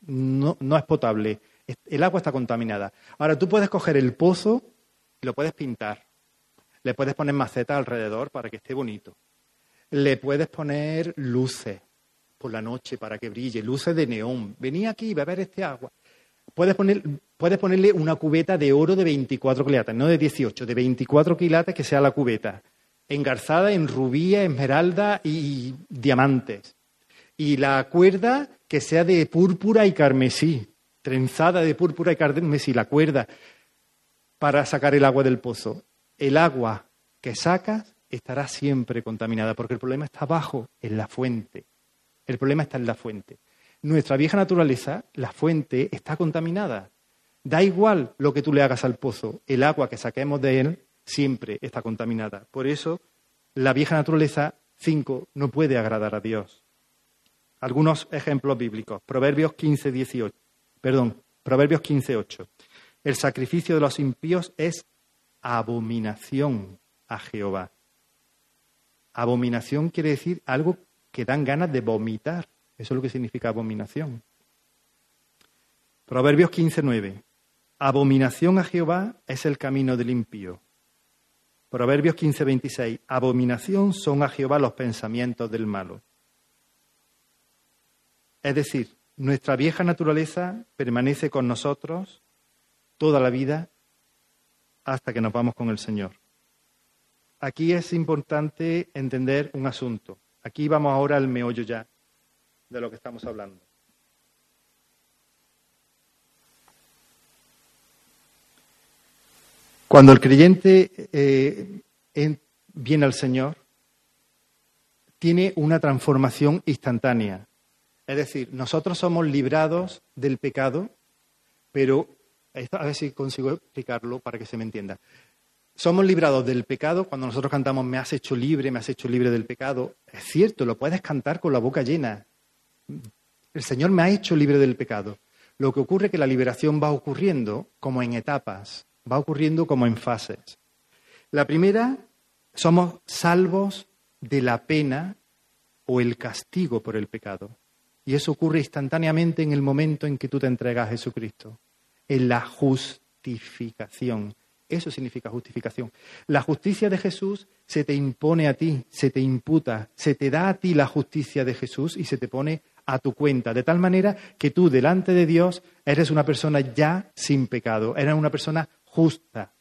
no, 0.00 0.56
no 0.58 0.76
es 0.76 0.82
potable. 0.82 1.40
El 1.86 2.02
agua 2.02 2.18
está 2.18 2.32
contaminada. 2.32 2.92
Ahora 3.18 3.38
tú 3.38 3.48
puedes 3.48 3.68
coger 3.68 3.96
el 3.96 4.14
pozo 4.14 4.62
y 5.20 5.26
lo 5.26 5.34
puedes 5.34 5.52
pintar. 5.52 6.04
Le 6.84 6.94
puedes 6.94 7.14
poner 7.14 7.34
macetas 7.34 7.76
alrededor 7.76 8.30
para 8.30 8.48
que 8.48 8.56
esté 8.56 8.74
bonito. 8.74 9.16
Le 9.90 10.16
puedes 10.16 10.48
poner 10.48 11.12
luces 11.16 11.80
por 12.38 12.52
la 12.52 12.60
noche 12.60 12.98
para 12.98 13.18
que 13.18 13.30
brille, 13.30 13.62
luces 13.62 13.96
de 13.96 14.06
neón. 14.06 14.54
Venía 14.58 14.90
aquí 14.90 15.08
y 15.10 15.14
beber 15.14 15.40
este 15.40 15.64
agua. 15.64 15.90
Puedes, 16.52 16.74
poner, 16.74 17.02
puedes 17.38 17.58
ponerle 17.58 17.90
una 17.90 18.16
cubeta 18.16 18.58
de 18.58 18.72
oro 18.72 18.94
de 18.94 19.04
24 19.04 19.64
quilates, 19.64 19.94
no 19.94 20.06
de 20.06 20.18
18, 20.18 20.66
de 20.66 20.74
24 20.74 21.36
quilates 21.38 21.74
que 21.74 21.84
sea 21.84 22.02
la 22.02 22.10
cubeta, 22.10 22.62
engarzada 23.08 23.72
en 23.72 23.88
rubíes, 23.88 24.40
esmeralda 24.40 25.22
y 25.24 25.74
diamantes. 25.88 26.76
Y 27.38 27.56
la 27.56 27.88
cuerda 27.88 28.50
que 28.68 28.82
sea 28.82 29.04
de 29.04 29.24
púrpura 29.24 29.86
y 29.86 29.92
carmesí, 29.92 30.74
trenzada 31.00 31.62
de 31.62 31.74
púrpura 31.74 32.12
y 32.12 32.16
carmesí, 32.16 32.74
la 32.74 32.84
cuerda 32.84 33.26
para 34.38 34.66
sacar 34.66 34.94
el 34.94 35.06
agua 35.06 35.22
del 35.22 35.38
pozo. 35.38 35.82
El 36.18 36.36
agua 36.36 36.86
que 37.20 37.34
sacas 37.34 37.94
estará 38.08 38.48
siempre 38.48 39.02
contaminada, 39.02 39.54
porque 39.54 39.74
el 39.74 39.80
problema 39.80 40.04
está 40.04 40.20
abajo, 40.20 40.68
en 40.80 40.96
la 40.96 41.08
fuente. 41.08 41.64
El 42.26 42.38
problema 42.38 42.62
está 42.62 42.76
en 42.76 42.86
la 42.86 42.94
fuente. 42.94 43.38
Nuestra 43.82 44.16
vieja 44.16 44.36
naturaleza, 44.36 45.04
la 45.14 45.32
fuente, 45.32 45.88
está 45.92 46.16
contaminada. 46.16 46.90
Da 47.42 47.62
igual 47.62 48.14
lo 48.18 48.32
que 48.32 48.42
tú 48.42 48.52
le 48.52 48.62
hagas 48.62 48.84
al 48.84 48.96
pozo, 48.96 49.42
el 49.46 49.62
agua 49.62 49.88
que 49.88 49.96
saquemos 49.96 50.40
de 50.40 50.60
él 50.60 50.78
siempre 51.04 51.58
está 51.60 51.82
contaminada. 51.82 52.46
Por 52.50 52.66
eso, 52.66 53.00
la 53.54 53.72
vieja 53.72 53.94
naturaleza 53.96 54.54
5 54.76 55.28
no 55.34 55.48
puede 55.48 55.76
agradar 55.76 56.14
a 56.14 56.20
Dios. 56.20 56.64
Algunos 57.60 58.08
ejemplos 58.10 58.56
bíblicos. 58.56 59.02
Proverbios 59.04 59.54
15, 59.54 59.92
18. 59.92 60.34
Perdón, 60.80 61.22
Proverbios 61.42 61.80
15, 61.82 62.16
8. 62.16 62.48
El 63.04 63.16
sacrificio 63.16 63.74
de 63.74 63.80
los 63.80 63.98
impíos 63.98 64.52
es 64.56 64.86
abominación 65.44 66.80
a 67.06 67.18
Jehová. 67.18 67.70
Abominación 69.12 69.90
quiere 69.90 70.08
decir 70.08 70.42
algo 70.46 70.78
que 71.12 71.26
dan 71.26 71.44
ganas 71.44 71.70
de 71.70 71.82
vomitar. 71.82 72.48
Eso 72.78 72.94
es 72.94 72.96
lo 72.96 73.02
que 73.02 73.10
significa 73.10 73.50
abominación. 73.50 74.22
Proverbios 76.06 76.50
15:9. 76.50 77.22
Abominación 77.78 78.58
a 78.58 78.64
Jehová 78.64 79.16
es 79.26 79.44
el 79.44 79.58
camino 79.58 79.98
del 79.98 80.10
impío. 80.10 80.60
Proverbios 81.68 82.16
15:26. 82.16 83.00
Abominación 83.06 83.92
son 83.92 84.22
a 84.22 84.30
Jehová 84.30 84.58
los 84.58 84.72
pensamientos 84.72 85.50
del 85.50 85.66
malo. 85.66 86.00
Es 88.42 88.54
decir, 88.54 88.96
nuestra 89.16 89.56
vieja 89.56 89.84
naturaleza 89.84 90.64
permanece 90.76 91.28
con 91.28 91.46
nosotros 91.46 92.22
toda 92.96 93.20
la 93.20 93.28
vida 93.28 93.68
hasta 94.84 95.12
que 95.12 95.20
nos 95.20 95.32
vamos 95.32 95.54
con 95.54 95.70
el 95.70 95.78
Señor. 95.78 96.12
Aquí 97.40 97.72
es 97.72 97.92
importante 97.92 98.90
entender 98.94 99.50
un 99.54 99.66
asunto. 99.66 100.18
Aquí 100.42 100.68
vamos 100.68 100.92
ahora 100.92 101.16
al 101.16 101.28
meollo 101.28 101.62
ya 101.62 101.86
de 102.68 102.80
lo 102.80 102.90
que 102.90 102.96
estamos 102.96 103.24
hablando. 103.24 103.60
Cuando 109.88 110.12
el 110.12 110.20
creyente 110.20 110.90
eh, 111.12 111.80
viene 112.72 113.04
al 113.04 113.14
Señor, 113.14 113.56
tiene 115.18 115.52
una 115.56 115.78
transformación 115.78 116.62
instantánea. 116.66 117.46
Es 118.06 118.16
decir, 118.16 118.48
nosotros 118.52 118.98
somos 118.98 119.26
librados 119.26 120.02
del 120.14 120.38
pecado, 120.38 120.90
pero 121.72 122.08
a 122.54 122.84
ver 122.84 122.94
si 122.94 123.10
consigo 123.12 123.52
explicarlo 123.52 124.20
para 124.20 124.38
que 124.38 124.46
se 124.46 124.56
me 124.56 124.64
entienda. 124.64 124.98
Somos 125.76 126.04
librados 126.04 126.46
del 126.46 126.64
pecado 126.64 127.08
cuando 127.08 127.26
nosotros 127.26 127.50
cantamos 127.50 127.84
me 127.84 127.98
has 127.98 128.12
hecho 128.12 128.36
libre, 128.36 128.70
me 128.70 128.78
has 128.78 128.88
hecho 128.88 129.08
libre 129.08 129.30
del 129.30 129.44
pecado. 129.44 129.96
Es 130.12 130.24
cierto, 130.24 130.64
lo 130.64 130.78
puedes 130.78 131.00
cantar 131.00 131.40
con 131.40 131.52
la 131.52 131.58
boca 131.58 131.82
llena. 131.82 132.26
El 133.52 133.62
Señor 133.62 133.90
me 133.90 134.02
ha 134.02 134.10
hecho 134.10 134.36
libre 134.36 134.58
del 134.58 134.76
pecado. 134.76 135.18
Lo 135.58 135.72
que 135.72 135.80
ocurre 135.80 136.06
es 136.06 136.12
que 136.12 136.18
la 136.18 136.26
liberación 136.26 136.80
va 136.82 136.90
ocurriendo 136.90 137.70
como 137.80 138.02
en 138.02 138.14
etapas, 138.14 138.86
va 139.10 139.18
ocurriendo 139.18 139.66
como 139.66 139.86
en 139.86 139.96
fases. 139.96 140.58
La 141.30 141.46
primera, 141.46 141.98
somos 142.54 143.00
salvos 143.06 143.88
de 144.20 144.42
la 144.42 144.66
pena 144.66 145.16
o 145.86 146.00
el 146.00 146.16
castigo 146.16 146.82
por 146.82 146.96
el 146.96 147.08
pecado. 147.08 147.56
Y 148.04 148.14
eso 148.14 148.32
ocurre 148.32 148.58
instantáneamente 148.60 149.42
en 149.42 149.52
el 149.52 149.62
momento 149.62 150.06
en 150.06 150.18
que 150.18 150.28
tú 150.28 150.38
te 150.38 150.46
entregas 150.46 150.86
a 150.86 150.90
Jesucristo, 150.90 151.58
en 152.08 152.28
la 152.28 152.40
justificación. 152.40 154.34
Eso 154.68 154.90
significa 154.90 155.30
justificación. 155.30 155.92
La 156.26 156.42
justicia 156.42 156.88
de 156.88 156.98
Jesús 156.98 157.46
se 157.66 157.84
te 157.84 157.94
impone 157.94 158.48
a 158.48 158.54
ti, 158.54 158.84
se 158.88 159.10
te 159.10 159.20
imputa, 159.20 159.90
se 159.94 160.14
te 160.14 160.30
da 160.30 160.48
a 160.48 160.54
ti 160.54 160.74
la 160.74 160.86
justicia 160.86 161.44
de 161.44 161.54
Jesús 161.54 161.96
y 161.96 162.04
se 162.04 162.16
te 162.16 162.28
pone 162.28 162.62
a 162.86 162.98
tu 162.98 163.12
cuenta, 163.12 163.54
de 163.54 163.62
tal 163.62 163.78
manera 163.78 164.16
que 164.38 164.50
tú 164.50 164.68
delante 164.68 165.12
de 165.12 165.26
Dios 165.26 165.62
eres 165.84 166.10
una 166.10 166.24
persona 166.24 166.60
ya 166.60 167.10
sin 167.14 167.46
pecado, 167.46 167.96
eres 167.96 168.14
una 168.14 168.30
persona 168.30 168.68
justa, 168.84 169.54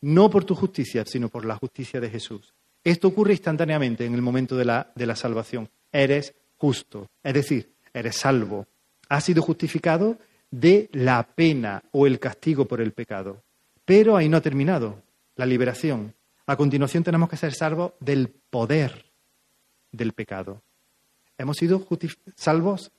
no 0.00 0.30
por 0.30 0.44
tu 0.44 0.54
justicia, 0.54 1.04
sino 1.06 1.28
por 1.28 1.44
la 1.44 1.56
justicia 1.56 2.00
de 2.00 2.10
Jesús. 2.10 2.54
Esto 2.84 3.08
ocurre 3.08 3.32
instantáneamente 3.32 4.04
en 4.04 4.14
el 4.14 4.22
momento 4.22 4.56
de 4.56 4.64
la, 4.64 4.92
de 4.94 5.06
la 5.06 5.14
salvación. 5.14 5.68
Eres 5.92 6.34
justo, 6.56 7.08
es 7.22 7.34
decir, 7.34 7.74
eres 7.92 8.16
salvo. 8.16 8.66
Has 9.08 9.24
sido 9.24 9.42
justificado 9.42 10.18
de 10.52 10.88
la 10.92 11.24
pena 11.24 11.82
o 11.90 12.06
el 12.06 12.20
castigo 12.20 12.66
por 12.66 12.80
el 12.80 12.92
pecado. 12.92 13.42
Pero 13.84 14.16
ahí 14.16 14.28
no 14.28 14.36
ha 14.36 14.42
terminado 14.42 15.02
la 15.34 15.46
liberación. 15.46 16.14
A 16.46 16.56
continuación 16.56 17.02
tenemos 17.02 17.28
que 17.28 17.36
ser 17.36 17.54
salvos 17.54 17.92
del 17.98 18.28
poder 18.28 19.06
del 19.90 20.12
pecado. 20.12 20.62
Hemos 21.38 21.56
sido 21.56 21.84
salvos, 22.36 22.92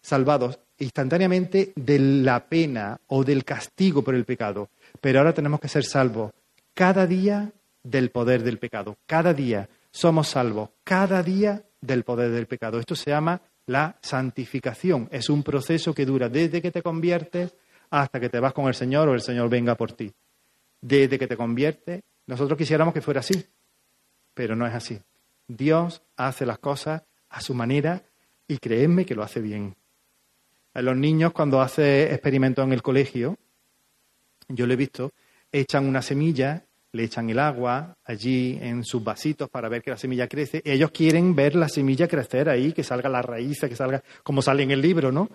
salvados 0.00 0.58
instantáneamente 0.78 1.72
de 1.76 1.98
la 1.98 2.46
pena 2.46 2.98
o 3.06 3.22
del 3.22 3.44
castigo 3.44 4.02
por 4.02 4.14
el 4.14 4.24
pecado. 4.24 4.70
Pero 5.00 5.18
ahora 5.18 5.34
tenemos 5.34 5.60
que 5.60 5.68
ser 5.68 5.84
salvos 5.84 6.32
cada 6.72 7.06
día 7.06 7.52
del 7.82 8.10
poder 8.10 8.42
del 8.42 8.58
pecado. 8.58 8.96
Cada 9.06 9.34
día 9.34 9.68
somos 9.90 10.28
salvos. 10.28 10.70
Cada 10.82 11.22
día 11.22 11.62
del 11.80 12.02
poder 12.02 12.30
del 12.30 12.46
pecado. 12.46 12.80
Esto 12.80 12.96
se 12.96 13.10
llama 13.10 13.40
la 13.66 13.98
santificación. 14.02 15.08
Es 15.10 15.28
un 15.28 15.42
proceso 15.42 15.94
que 15.94 16.06
dura 16.06 16.28
desde 16.28 16.60
que 16.60 16.70
te 16.70 16.82
conviertes 16.82 17.54
hasta 17.90 18.20
que 18.20 18.28
te 18.28 18.40
vas 18.40 18.52
con 18.52 18.66
el 18.66 18.74
Señor 18.74 19.08
o 19.08 19.14
el 19.14 19.20
Señor 19.20 19.48
venga 19.48 19.74
por 19.74 19.92
ti. 19.92 20.12
Desde 20.80 21.18
que 21.18 21.26
te 21.26 21.36
conviertes, 21.36 22.02
nosotros 22.26 22.58
quisiéramos 22.58 22.92
que 22.92 23.00
fuera 23.00 23.20
así, 23.20 23.44
pero 24.34 24.56
no 24.56 24.66
es 24.66 24.74
así. 24.74 25.00
Dios 25.46 26.02
hace 26.16 26.46
las 26.46 26.58
cosas 26.58 27.02
a 27.28 27.40
su 27.40 27.54
manera 27.54 28.02
y 28.48 28.58
creedme 28.58 29.06
que 29.06 29.14
lo 29.14 29.22
hace 29.22 29.40
bien. 29.40 29.76
A 30.74 30.82
los 30.82 30.96
niños 30.96 31.32
cuando 31.32 31.60
hace 31.60 32.12
experimentos 32.12 32.64
en 32.64 32.72
el 32.72 32.82
colegio, 32.82 33.38
yo 34.48 34.66
lo 34.66 34.72
he 34.72 34.76
visto, 34.76 35.12
echan 35.52 35.86
una 35.86 36.02
semilla 36.02 36.64
le 36.94 37.02
echan 37.02 37.28
el 37.28 37.40
agua 37.40 37.96
allí 38.04 38.56
en 38.62 38.84
sus 38.84 39.02
vasitos 39.02 39.50
para 39.50 39.68
ver 39.68 39.82
que 39.82 39.90
la 39.90 39.96
semilla 39.96 40.28
crece. 40.28 40.62
Ellos 40.64 40.92
quieren 40.92 41.34
ver 41.34 41.56
la 41.56 41.68
semilla 41.68 42.06
crecer 42.06 42.48
ahí, 42.48 42.72
que 42.72 42.84
salga 42.84 43.08
la 43.08 43.20
raíz, 43.20 43.58
que 43.60 43.74
salga 43.74 44.02
como 44.22 44.40
sale 44.40 44.62
en 44.62 44.70
el 44.70 44.80
libro, 44.80 45.10
¿no? 45.10 45.28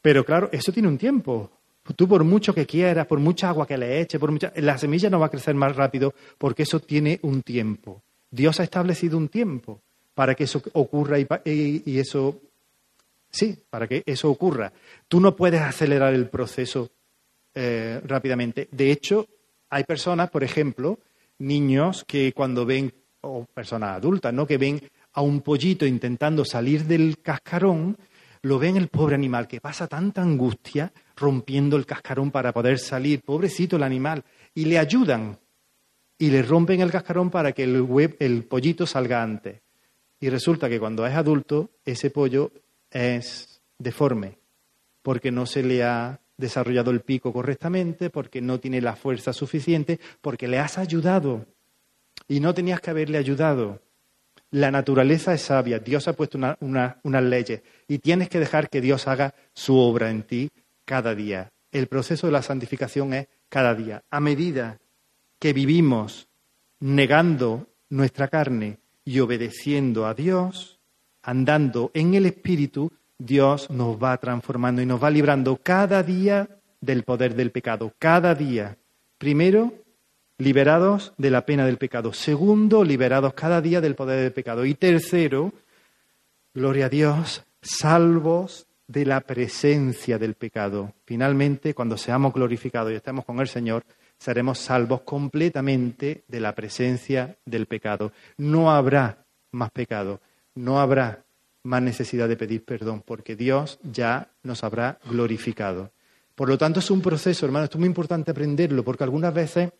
Pero 0.00 0.24
claro, 0.24 0.48
eso 0.52 0.70
tiene 0.70 0.86
un 0.86 0.98
tiempo. 0.98 1.50
Tú 1.96 2.06
por 2.06 2.22
mucho 2.22 2.54
que 2.54 2.64
quieras, 2.64 3.08
por 3.08 3.18
mucha 3.18 3.48
agua 3.48 3.66
que 3.66 3.76
le 3.76 4.00
eches, 4.00 4.20
por 4.20 4.30
mucha... 4.30 4.52
la 4.54 4.78
semilla 4.78 5.10
no 5.10 5.18
va 5.18 5.26
a 5.26 5.30
crecer 5.30 5.56
más 5.56 5.74
rápido 5.74 6.14
porque 6.38 6.62
eso 6.62 6.78
tiene 6.78 7.18
un 7.22 7.42
tiempo. 7.42 8.02
Dios 8.30 8.60
ha 8.60 8.64
establecido 8.64 9.18
un 9.18 9.28
tiempo 9.28 9.80
para 10.14 10.36
que 10.36 10.44
eso 10.44 10.62
ocurra 10.74 11.18
y, 11.18 11.98
eso, 11.98 12.40
sí, 13.32 13.58
para 13.68 13.88
que 13.88 14.04
eso 14.06 14.30
ocurra. 14.30 14.72
Tú 15.08 15.18
no 15.18 15.34
puedes 15.34 15.60
acelerar 15.60 16.14
el 16.14 16.28
proceso 16.28 16.88
eh, 17.52 18.00
rápidamente. 18.04 18.68
De 18.70 18.92
hecho, 18.92 19.26
hay 19.70 19.84
personas, 19.84 20.30
por 20.30 20.44
ejemplo, 20.44 20.98
niños 21.38 22.04
que 22.06 22.32
cuando 22.32 22.66
ven, 22.66 22.92
o 23.22 23.44
personas 23.44 23.96
adultas, 23.96 24.34
¿no? 24.34 24.46
Que 24.46 24.58
ven 24.58 24.80
a 25.12 25.22
un 25.22 25.40
pollito 25.40 25.86
intentando 25.86 26.44
salir 26.44 26.84
del 26.84 27.18
cascarón, 27.22 27.96
lo 28.42 28.58
ven 28.58 28.76
el 28.76 28.88
pobre 28.88 29.14
animal 29.14 29.46
que 29.46 29.60
pasa 29.60 29.86
tanta 29.86 30.22
angustia 30.22 30.92
rompiendo 31.16 31.76
el 31.76 31.86
cascarón 31.86 32.30
para 32.30 32.52
poder 32.52 32.78
salir, 32.78 33.20
pobrecito 33.20 33.76
el 33.76 33.82
animal, 33.82 34.24
y 34.54 34.64
le 34.64 34.78
ayudan 34.78 35.38
y 36.18 36.30
le 36.30 36.42
rompen 36.42 36.80
el 36.80 36.90
cascarón 36.90 37.30
para 37.30 37.52
que 37.52 37.64
el, 37.64 37.86
el 38.18 38.44
pollito 38.44 38.86
salga 38.86 39.22
antes. 39.22 39.60
Y 40.20 40.28
resulta 40.28 40.68
que 40.68 40.78
cuando 40.80 41.06
es 41.06 41.14
adulto, 41.14 41.70
ese 41.84 42.10
pollo 42.10 42.52
es 42.90 43.62
deforme, 43.78 44.38
porque 45.02 45.30
no 45.30 45.46
se 45.46 45.62
le 45.62 45.82
ha 45.82 46.20
desarrollado 46.40 46.90
el 46.90 47.00
pico 47.00 47.32
correctamente, 47.32 48.10
porque 48.10 48.40
no 48.40 48.58
tiene 48.58 48.80
la 48.80 48.96
fuerza 48.96 49.32
suficiente, 49.32 50.00
porque 50.20 50.48
le 50.48 50.58
has 50.58 50.78
ayudado 50.78 51.46
y 52.26 52.40
no 52.40 52.54
tenías 52.54 52.80
que 52.80 52.90
haberle 52.90 53.18
ayudado. 53.18 53.80
La 54.50 54.70
naturaleza 54.70 55.32
es 55.32 55.42
sabia, 55.42 55.78
Dios 55.78 56.08
ha 56.08 56.14
puesto 56.14 56.38
unas 56.60 57.22
leyes 57.22 57.62
y 57.86 57.98
tienes 57.98 58.28
que 58.28 58.40
dejar 58.40 58.68
que 58.68 58.80
Dios 58.80 59.06
haga 59.06 59.34
su 59.54 59.76
obra 59.76 60.10
en 60.10 60.24
ti 60.24 60.50
cada 60.84 61.14
día. 61.14 61.52
El 61.70 61.86
proceso 61.86 62.26
de 62.26 62.32
la 62.32 62.42
santificación 62.42 63.14
es 63.14 63.28
cada 63.48 63.76
día. 63.76 64.02
A 64.10 64.18
medida 64.18 64.78
que 65.38 65.52
vivimos 65.52 66.26
negando 66.80 67.68
nuestra 67.90 68.28
carne 68.28 68.78
y 69.04 69.20
obedeciendo 69.20 70.06
a 70.06 70.14
Dios, 70.14 70.80
andando 71.22 71.90
en 71.94 72.14
el 72.14 72.26
Espíritu, 72.26 72.92
Dios 73.20 73.68
nos 73.68 74.02
va 74.02 74.16
transformando 74.16 74.80
y 74.80 74.86
nos 74.86 75.02
va 75.02 75.10
librando 75.10 75.60
cada 75.62 76.02
día 76.02 76.48
del 76.80 77.02
poder 77.02 77.34
del 77.34 77.50
pecado. 77.50 77.92
Cada 77.98 78.34
día. 78.34 78.78
Primero, 79.18 79.74
liberados 80.38 81.12
de 81.18 81.30
la 81.30 81.44
pena 81.44 81.66
del 81.66 81.76
pecado. 81.76 82.14
Segundo, 82.14 82.82
liberados 82.82 83.34
cada 83.34 83.60
día 83.60 83.82
del 83.82 83.94
poder 83.94 84.22
del 84.22 84.32
pecado. 84.32 84.64
Y 84.64 84.74
tercero, 84.74 85.52
gloria 86.54 86.86
a 86.86 86.88
Dios, 86.88 87.44
salvos 87.60 88.66
de 88.88 89.04
la 89.04 89.20
presencia 89.20 90.18
del 90.18 90.34
pecado. 90.34 90.94
Finalmente, 91.04 91.74
cuando 91.74 91.98
seamos 91.98 92.32
glorificados 92.32 92.90
y 92.90 92.96
estemos 92.96 93.26
con 93.26 93.38
el 93.38 93.48
Señor, 93.48 93.84
seremos 94.18 94.58
salvos 94.58 95.02
completamente 95.02 96.24
de 96.26 96.40
la 96.40 96.54
presencia 96.54 97.36
del 97.44 97.66
pecado. 97.66 98.12
No 98.38 98.70
habrá 98.70 99.26
más 99.52 99.70
pecado, 99.72 100.20
no 100.54 100.80
habrá 100.80 101.22
más 101.62 101.82
necesidad 101.82 102.28
de 102.28 102.36
pedir 102.36 102.64
perdón, 102.64 103.02
porque 103.04 103.36
Dios 103.36 103.78
ya 103.82 104.30
nos 104.42 104.64
habrá 104.64 104.98
glorificado. 105.04 105.92
Por 106.34 106.48
lo 106.48 106.56
tanto, 106.56 106.80
es 106.80 106.90
un 106.90 107.02
proceso, 107.02 107.44
hermano, 107.44 107.64
esto 107.64 107.76
es 107.76 107.80
muy 107.80 107.88
importante 107.88 108.30
aprenderlo, 108.30 108.82
porque 108.82 109.04
algunas 109.04 109.34
veces 109.34 109.70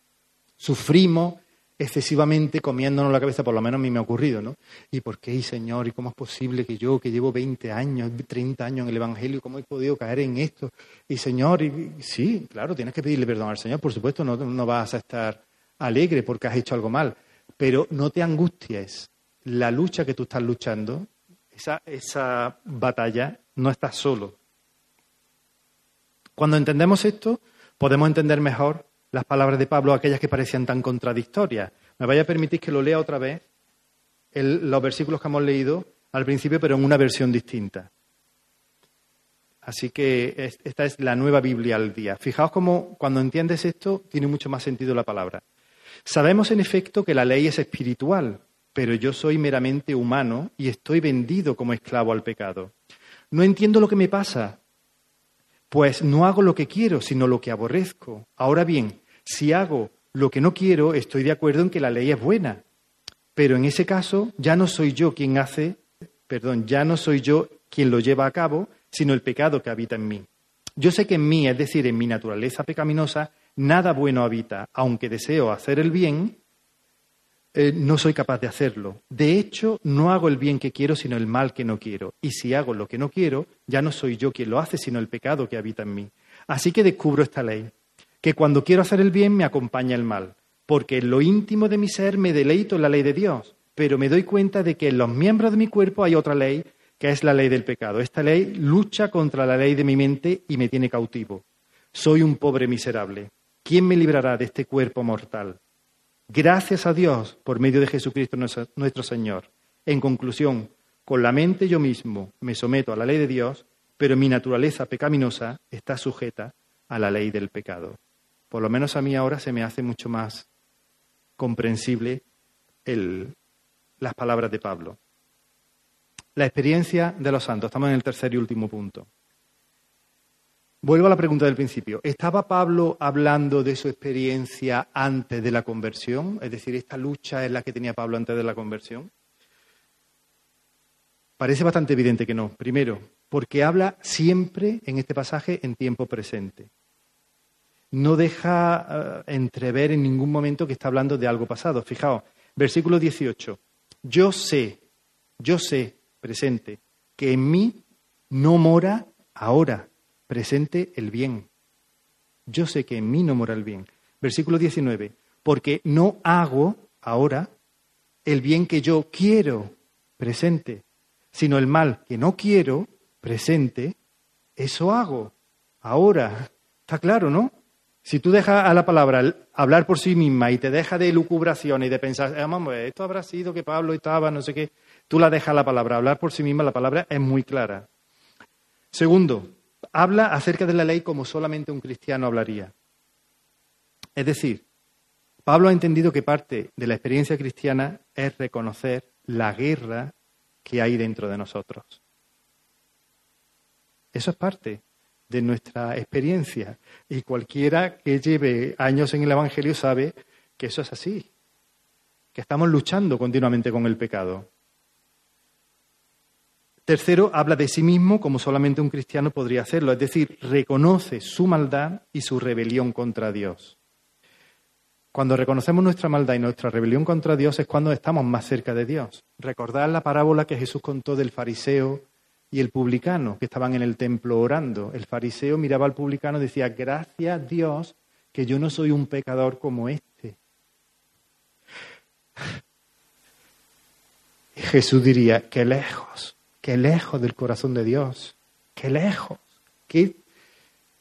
sufrimos 0.57 1.35
excesivamente 1.79 2.61
comiéndonos 2.61 3.11
la 3.11 3.19
cabeza, 3.19 3.43
por 3.43 3.55
lo 3.55 3.63
menos 3.63 3.79
a 3.79 3.83
mí 3.83 3.91
me 3.91 3.99
ha 3.99 4.03
ocurrido, 4.03 4.43
¿no? 4.43 4.55
¿Y 4.91 5.01
por 5.01 5.19
qué, 5.19 5.43
Señor? 5.43 5.89
¿Y 5.89 5.93
cómo 5.93 6.11
es 6.11 6.15
posible 6.15 6.67
que 6.67 6.77
yo, 6.77 6.99
que 6.99 7.11
llevo 7.11 7.33
20 7.33 7.73
años, 7.73 8.13
30 8.27 8.63
años 8.63 8.85
en 8.85 8.91
el 8.91 8.97
Evangelio, 8.97 9.41
cómo 9.41 9.59
he 9.59 9.63
podido 9.63 9.97
caer 9.97 10.19
en 10.19 10.37
esto? 10.37 10.69
Y 11.09 11.17
Señor, 11.17 11.63
y, 11.63 11.95
sí, 12.01 12.47
claro, 12.51 12.75
tienes 12.75 12.93
que 12.93 13.03
pedirle 13.03 13.25
perdón 13.25 13.49
al 13.49 13.57
Señor, 13.57 13.81
por 13.81 13.95
supuesto, 13.95 14.23
no, 14.23 14.37
no 14.37 14.67
vas 14.67 14.93
a 14.93 14.99
estar 14.99 15.43
alegre 15.79 16.23
porque 16.23 16.47
has 16.49 16.57
hecho 16.57 16.75
algo 16.75 16.91
mal, 16.91 17.17
pero 17.57 17.87
no 17.89 18.11
te 18.11 18.23
angusties. 18.23 19.09
La 19.45 19.71
lucha 19.71 20.05
que 20.05 20.13
tú 20.13 20.25
estás 20.25 20.43
luchando, 20.43 21.07
esa, 21.85 22.59
batalla, 22.65 23.39
no 23.57 23.71
estás 23.71 23.97
solo. 23.97 24.39
Cuando 26.35 26.57
entendemos 26.57 27.05
esto, 27.05 27.41
podemos 27.77 28.09
entender 28.09 28.41
mejor 28.41 28.87
las 29.13 29.25
palabras 29.25 29.59
de 29.59 29.67
Pablo, 29.67 29.93
aquellas 29.93 30.21
que 30.21 30.29
parecían 30.29 30.67
tan 30.67 30.83
contradictorias. 30.83 31.73
Me 31.99 32.07
vaya 32.07 32.23
a 32.23 32.27
permitir 32.27 32.61
que 32.61 32.73
lo 32.73 32.83
lea 32.83 32.99
otra 32.99 33.19
vez, 33.19 33.43
los 34.33 34.83
versículos 34.83 35.21
que 35.21 35.29
hemos 35.29 35.43
leído 35.43 35.85
al 36.13 36.25
principio, 36.25 36.61
pero 36.61 36.77
en 36.77 36.85
una 36.85 36.97
versión 36.97 37.31
distinta. 37.31 37.91
Así 39.61 39.91
que 39.91 40.51
esta 40.65 40.85
es 40.85 40.99
la 41.01 41.15
nueva 41.15 41.41
Biblia 41.41 41.77
al 41.77 41.93
día. 41.93 42.17
Fijaos 42.17 42.51
cómo 42.51 42.97
cuando 42.99 43.21
entiendes 43.21 43.65
esto 43.65 44.03
tiene 44.09 44.27
mucho 44.27 44.49
más 44.49 44.63
sentido 44.63 44.95
la 44.95 45.05
palabra. 45.05 45.43
Sabemos 46.05 46.51
en 46.51 46.61
efecto 46.61 47.05
que 47.05 47.15
la 47.15 47.25
ley 47.25 47.47
es 47.47 47.59
espiritual, 47.59 48.41
pero 48.73 48.95
yo 48.95 49.13
soy 49.13 49.39
meramente 49.39 49.95
humano 49.95 50.51
y 50.57 50.69
estoy 50.69 51.01
vendido 51.01 51.57
como 51.57 51.73
esclavo 51.73 52.13
al 52.13 52.23
pecado. 52.23 52.73
No 53.31 53.43
entiendo 53.43 53.81
lo 53.81 53.89
que 53.89 53.97
me 53.97 54.09
pasa, 54.09 54.61
pues 55.69 56.03
no 56.03 56.27
hago 56.27 56.43
lo 56.43 56.55
que 56.55 56.67
quiero, 56.67 57.01
sino 57.01 57.27
lo 57.27 57.41
que 57.41 57.51
aborrezco. 57.51 58.27
Ahora 58.37 58.65
bien, 58.65 59.01
si 59.25 59.53
hago 59.53 59.91
lo 60.13 60.31
que 60.31 60.41
no 60.41 60.53
quiero, 60.53 60.95
estoy 60.95 61.23
de 61.23 61.31
acuerdo 61.31 61.63
en 61.63 61.71
que 61.71 61.81
la 61.81 61.91
ley 61.91 62.11
es 62.11 62.21
buena. 62.21 62.65
Pero 63.35 63.57
en 63.57 63.65
ese 63.65 63.87
caso 63.87 64.33
ya 64.37 64.57
no 64.57 64.67
soy 64.67 64.93
yo 64.93 65.15
quien 65.15 65.39
hace, 65.39 65.77
perdón, 66.27 66.67
ya 66.67 66.85
no 66.85 66.97
soy 66.97 67.21
yo 67.21 67.49
quien 67.69 67.91
lo 67.91 68.01
lleva 68.01 68.27
a 68.27 68.31
cabo, 68.33 68.69
sino 68.91 69.15
el 69.15 69.23
pecado 69.23 69.63
que 69.63 69.71
habita 69.71 69.95
en 69.95 70.09
mí. 70.09 70.25
Yo 70.75 70.91
sé 70.91 71.07
que 71.07 71.15
en 71.15 71.29
mí, 71.29 71.47
es 71.49 71.57
decir, 71.57 71.87
en 71.87 71.97
mi 71.97 72.07
naturaleza 72.07 72.65
pecaminosa, 72.65 73.33
nada 73.57 73.93
bueno 73.93 74.25
habita, 74.25 74.69
aunque 74.73 75.09
deseo 75.09 75.53
hacer 75.53 75.79
el 75.79 75.91
bien, 75.91 76.39
eh, 77.53 77.73
no 77.75 77.99
soy 77.99 78.15
capaz 78.15 78.41
de 78.41 78.47
hacerlo. 78.47 79.03
De 79.09 79.39
hecho, 79.39 79.79
no 79.83 80.13
hago 80.13 80.29
el 80.29 80.37
bien 80.37 80.59
que 80.59 80.71
quiero, 80.71 80.95
sino 80.95 81.17
el 81.17 81.27
mal 81.27 81.53
que 81.53 81.65
no 81.65 81.79
quiero. 81.79 82.15
Y 82.23 82.31
si 82.31 82.55
hago 82.55 82.75
lo 82.75 82.87
que 82.87 82.99
no 82.99 83.09
quiero, 83.09 83.47
ya 83.67 83.83
no 83.83 83.91
soy 83.91 84.17
yo 84.17 84.33
quien 84.33 84.51
lo 84.51 84.59
hace, 84.59 84.79
sino 84.79 84.99
el 84.99 85.09
pecado 85.09 85.49
que 85.49 85.57
habita 85.57 85.83
en 85.83 85.95
mí. 85.95 86.09
Así 86.47 86.71
que 86.71 86.85
descubro 86.85 87.23
esta 87.23 87.43
ley, 87.43 87.69
que 88.21 88.35
cuando 88.35 88.63
quiero 88.63 88.83
hacer 88.83 89.01
el 89.01 89.11
bien 89.11 89.35
me 89.35 89.45
acompaña 89.45 89.97
el 89.97 90.05
mal, 90.05 90.35
porque 90.67 90.99
en 90.99 91.11
lo 91.11 91.21
íntimo 91.21 91.69
de 91.69 91.79
mi 91.79 91.89
ser 91.89 92.19
me 92.19 92.33
deleito 92.33 92.77
en 92.77 92.83
la 92.83 92.89
ley 92.89 93.03
de 93.03 93.13
Dios, 93.13 93.57
pero 93.75 93.99
me 93.99 94.09
doy 94.09 94.23
cuenta 94.23 94.63
de 94.63 94.77
que 94.77 94.89
en 94.89 94.99
los 94.99 95.09
miembros 95.09 95.51
de 95.51 95.57
mi 95.57 95.67
cuerpo 95.67 96.05
hay 96.05 96.15
otra 96.15 96.35
ley, 96.35 96.65
que 96.99 97.11
es 97.11 97.25
la 97.25 97.35
ley 97.35 97.49
del 97.49 97.65
pecado. 97.65 98.01
Esta 98.01 98.23
ley 98.23 98.55
lucha 98.55 99.11
contra 99.11 99.47
la 99.47 99.57
ley 99.57 99.75
de 99.75 99.85
mi 99.85 99.97
mente 99.97 100.43
y 100.47 100.57
me 100.57 100.69
tiene 100.69 100.91
cautivo. 100.91 101.43
Soy 101.93 102.23
un 102.23 102.37
pobre 102.37 102.69
miserable. 102.69 103.31
¿Quién 103.63 103.87
me 103.89 103.97
librará 103.97 104.37
de 104.37 104.45
este 104.45 104.67
cuerpo 104.67 105.03
mortal? 105.03 105.59
Gracias 106.33 106.87
a 106.87 106.95
Dios 106.95 107.37
por 107.43 107.59
medio 107.59 107.81
de 107.81 107.89
Jesucristo 107.89 108.37
nuestro 108.37 109.03
Señor. 109.03 109.51
En 109.85 110.01
conclusión, 110.01 110.71
con 111.05 111.25
la 111.25 111.33
mente 111.33 111.67
yo 111.67 111.81
mismo 111.81 112.33
me 112.39 112.55
someto 112.55 112.93
a 112.93 112.97
la 112.97 113.05
ley 113.05 113.19
de 113.19 113.27
Dios, 113.27 113.67
pero 113.97 114.17
mi 114.17 114.29
naturaleza 114.29 114.87
pecaminosa 114.87 115.61
está 115.73 115.97
sujeta 115.97 116.55
a 116.87 117.01
la 117.01 117.11
ley 117.11 117.33
del 117.33 117.49
pecado. 117.49 117.97
Por 118.49 118.63
lo 118.63 118.71
menos 118.71 118.95
a 118.95 119.03
mí 119.03 119.17
ahora 119.17 119.41
se 119.41 119.53
me 119.53 119.65
hace 119.65 119.83
mucho 119.83 120.09
más 120.09 120.49
comprensible 121.35 122.23
las 122.85 124.15
palabras 124.15 124.53
de 124.53 124.61
Pablo. 124.61 124.99
La 126.37 126.47
experiencia 126.47 127.13
de 127.19 127.33
los 127.33 127.43
santos. 127.43 127.71
Estamos 127.71 127.89
en 127.89 127.97
el 127.97 128.05
tercer 128.05 128.33
y 128.35 128.37
último 128.37 128.69
punto. 128.69 129.05
Vuelvo 130.83 131.09
a 131.09 131.11
la 131.11 131.17
pregunta 131.17 131.45
del 131.45 131.57
principio. 131.57 132.01
¿Estaba 132.03 132.49
Pablo 132.49 132.97
hablando 133.01 133.63
de 133.63 133.77
su 133.77 133.89
experiencia 133.89 134.89
antes 134.95 135.43
de 135.43 135.51
la 135.51 135.63
conversión? 135.63 136.39
Es 136.41 136.51
decir, 136.51 136.75
¿esta 136.75 136.97
lucha 136.97 137.45
es 137.45 137.51
la 137.51 137.61
que 137.61 137.75
tenía 137.75 137.93
Pablo 137.93 138.17
antes 138.17 138.35
de 138.35 138.43
la 138.43 138.55
conversión? 138.55 139.11
Parece 141.37 141.65
bastante 141.65 141.93
evidente 141.93 142.27
que 142.27 142.33
no. 142.33 142.49
Primero, 142.57 142.99
porque 143.29 143.63
habla 143.63 143.99
siempre 144.01 144.81
en 144.87 144.97
este 144.97 145.13
pasaje 145.13 145.61
en 145.63 145.75
tiempo 145.75 146.07
presente. 146.07 146.71
No 147.91 148.17
deja 148.17 148.87
eh, 148.89 149.35
entrever 149.35 149.93
en 149.93 150.03
ningún 150.03 150.33
momento 150.33 150.67
que 150.67 150.73
está 150.73 150.89
hablando 150.89 151.19
de 151.19 151.27
algo 151.27 151.45
pasado. 151.45 151.83
Fijaos, 151.83 152.23
versículo 152.57 152.99
18. 152.99 153.59
Yo 154.03 154.33
sé, 154.33 154.81
yo 155.39 155.59
sé, 155.59 155.99
presente, 156.21 156.81
que 157.17 157.33
en 157.33 157.51
mí 157.51 157.85
no 158.31 158.57
mora 158.57 159.07
ahora 159.35 159.90
presente 160.31 160.93
el 160.95 161.11
bien. 161.11 161.49
Yo 162.47 162.65
sé 162.65 162.85
que 162.85 162.97
en 162.97 163.11
mí 163.11 163.25
no 163.25 163.35
mora 163.35 163.53
el 163.53 163.65
bien. 163.65 163.89
Versículo 164.21 164.59
19, 164.59 165.11
porque 165.43 165.81
no 165.83 166.19
hago 166.23 166.77
ahora 167.01 167.51
el 168.25 168.41
bien 168.41 168.69
que 168.69 168.81
yo 168.81 169.09
quiero, 169.11 169.75
presente, 170.17 170.85
sino 171.33 171.59
el 171.59 171.67
mal 171.67 172.05
que 172.07 172.17
no 172.17 172.37
quiero, 172.37 172.87
presente, 173.21 173.97
eso 174.55 174.93
hago 174.93 175.33
ahora. 175.81 176.53
Está 176.83 177.01
claro, 177.01 177.29
¿no? 177.29 177.51
Si 178.01 178.21
tú 178.21 178.31
dejas 178.31 178.69
a 178.69 178.73
la 178.73 178.87
palabra 178.87 179.35
hablar 179.53 179.85
por 179.85 179.99
sí 179.99 180.15
misma 180.15 180.53
y 180.53 180.59
te 180.59 180.71
deja 180.71 180.97
de 180.97 181.13
lucubración 181.13 181.83
y 181.83 181.89
de 181.89 181.99
pensar, 181.99 182.39
eh, 182.39 182.87
esto 182.87 183.03
habrá 183.03 183.25
sido 183.25 183.53
que 183.53 183.65
Pablo 183.65 183.95
estaba, 183.95 184.31
no 184.31 184.43
sé 184.43 184.55
qué, 184.55 184.71
tú 185.09 185.19
la 185.19 185.29
dejas 185.29 185.49
a 185.49 185.55
la 185.55 185.65
palabra 185.65 185.97
hablar 185.97 186.21
por 186.21 186.31
sí 186.31 186.45
misma, 186.45 186.63
la 186.63 186.73
palabra 186.73 187.05
es 187.11 187.19
muy 187.19 187.43
clara. 187.43 187.89
Segundo, 188.93 189.60
habla 189.93 190.27
acerca 190.27 190.67
de 190.67 190.75
la 190.75 190.85
ley 190.85 191.01
como 191.01 191.25
solamente 191.25 191.73
un 191.73 191.81
cristiano 191.81 192.27
hablaría. 192.27 192.73
Es 194.15 194.27
decir, 194.27 194.67
Pablo 195.45 195.69
ha 195.69 195.73
entendido 195.73 196.13
que 196.13 196.23
parte 196.23 196.71
de 196.77 196.87
la 196.87 196.95
experiencia 196.95 197.39
cristiana 197.39 198.01
es 198.15 198.37
reconocer 198.39 199.05
la 199.27 199.53
guerra 199.53 200.13
que 200.63 200.83
hay 200.83 200.97
dentro 200.97 201.29
de 201.29 201.39
nosotros. 201.39 201.85
Eso 204.13 204.31
es 204.31 204.37
parte 204.37 204.83
de 205.29 205.43
nuestra 205.43 205.97
experiencia. 205.97 206.79
Y 207.09 207.23
cualquiera 207.23 207.97
que 207.99 208.21
lleve 208.21 208.75
años 208.79 209.15
en 209.15 209.23
el 209.23 209.31
Evangelio 209.31 209.75
sabe 209.75 210.15
que 210.57 210.67
eso 210.67 210.83
es 210.83 210.93
así, 210.93 211.33
que 212.33 212.43
estamos 212.43 212.69
luchando 212.69 213.17
continuamente 213.17 213.71
con 213.71 213.87
el 213.87 213.97
pecado. 213.97 214.51
Tercero, 216.91 217.31
habla 217.33 217.55
de 217.55 217.69
sí 217.69 217.85
mismo 217.85 218.21
como 218.21 218.41
solamente 218.41 218.81
un 218.81 218.91
cristiano 218.91 219.31
podría 219.31 219.63
hacerlo, 219.63 219.93
es 219.93 219.99
decir, 220.01 220.37
reconoce 220.43 221.21
su 221.21 221.47
maldad 221.47 222.03
y 222.13 222.23
su 222.23 222.41
rebelión 222.41 222.91
contra 222.91 223.31
Dios. 223.31 223.79
Cuando 225.13 225.37
reconocemos 225.37 225.85
nuestra 225.85 226.09
maldad 226.09 226.35
y 226.35 226.41
nuestra 226.41 226.69
rebelión 226.69 227.05
contra 227.05 227.37
Dios 227.37 227.61
es 227.61 227.69
cuando 227.69 227.93
estamos 227.93 228.25
más 228.25 228.45
cerca 228.45 228.75
de 228.75 228.87
Dios. 228.87 229.23
Recordad 229.39 229.89
la 229.89 230.01
parábola 230.01 230.49
que 230.49 230.57
Jesús 230.57 230.83
contó 230.83 231.15
del 231.15 231.31
fariseo 231.31 232.03
y 232.51 232.59
el 232.59 232.71
publicano 232.71 233.39
que 233.39 233.45
estaban 233.45 233.77
en 233.77 233.83
el 233.83 233.97
templo 233.97 234.41
orando. 234.41 234.91
El 234.93 235.07
fariseo 235.07 235.57
miraba 235.59 235.87
al 235.87 235.95
publicano 235.95 236.39
y 236.39 236.41
decía, 236.41 236.71
gracias 236.71 237.49
Dios 237.49 237.95
que 238.33 238.47
yo 238.47 238.59
no 238.59 238.69
soy 238.69 238.91
un 238.91 239.07
pecador 239.07 239.61
como 239.61 239.89
este. 239.89 240.35
Jesús 244.57 245.05
diría, 245.05 245.49
qué 245.49 245.65
lejos, 245.65 246.37
qué 246.61 246.77
lejos 246.77 247.21
del 247.21 247.35
corazón 247.35 247.75
de 247.75 247.85
Dios, 247.85 248.37
qué 248.75 248.91
lejos, 248.91 249.39
qué 249.87 250.21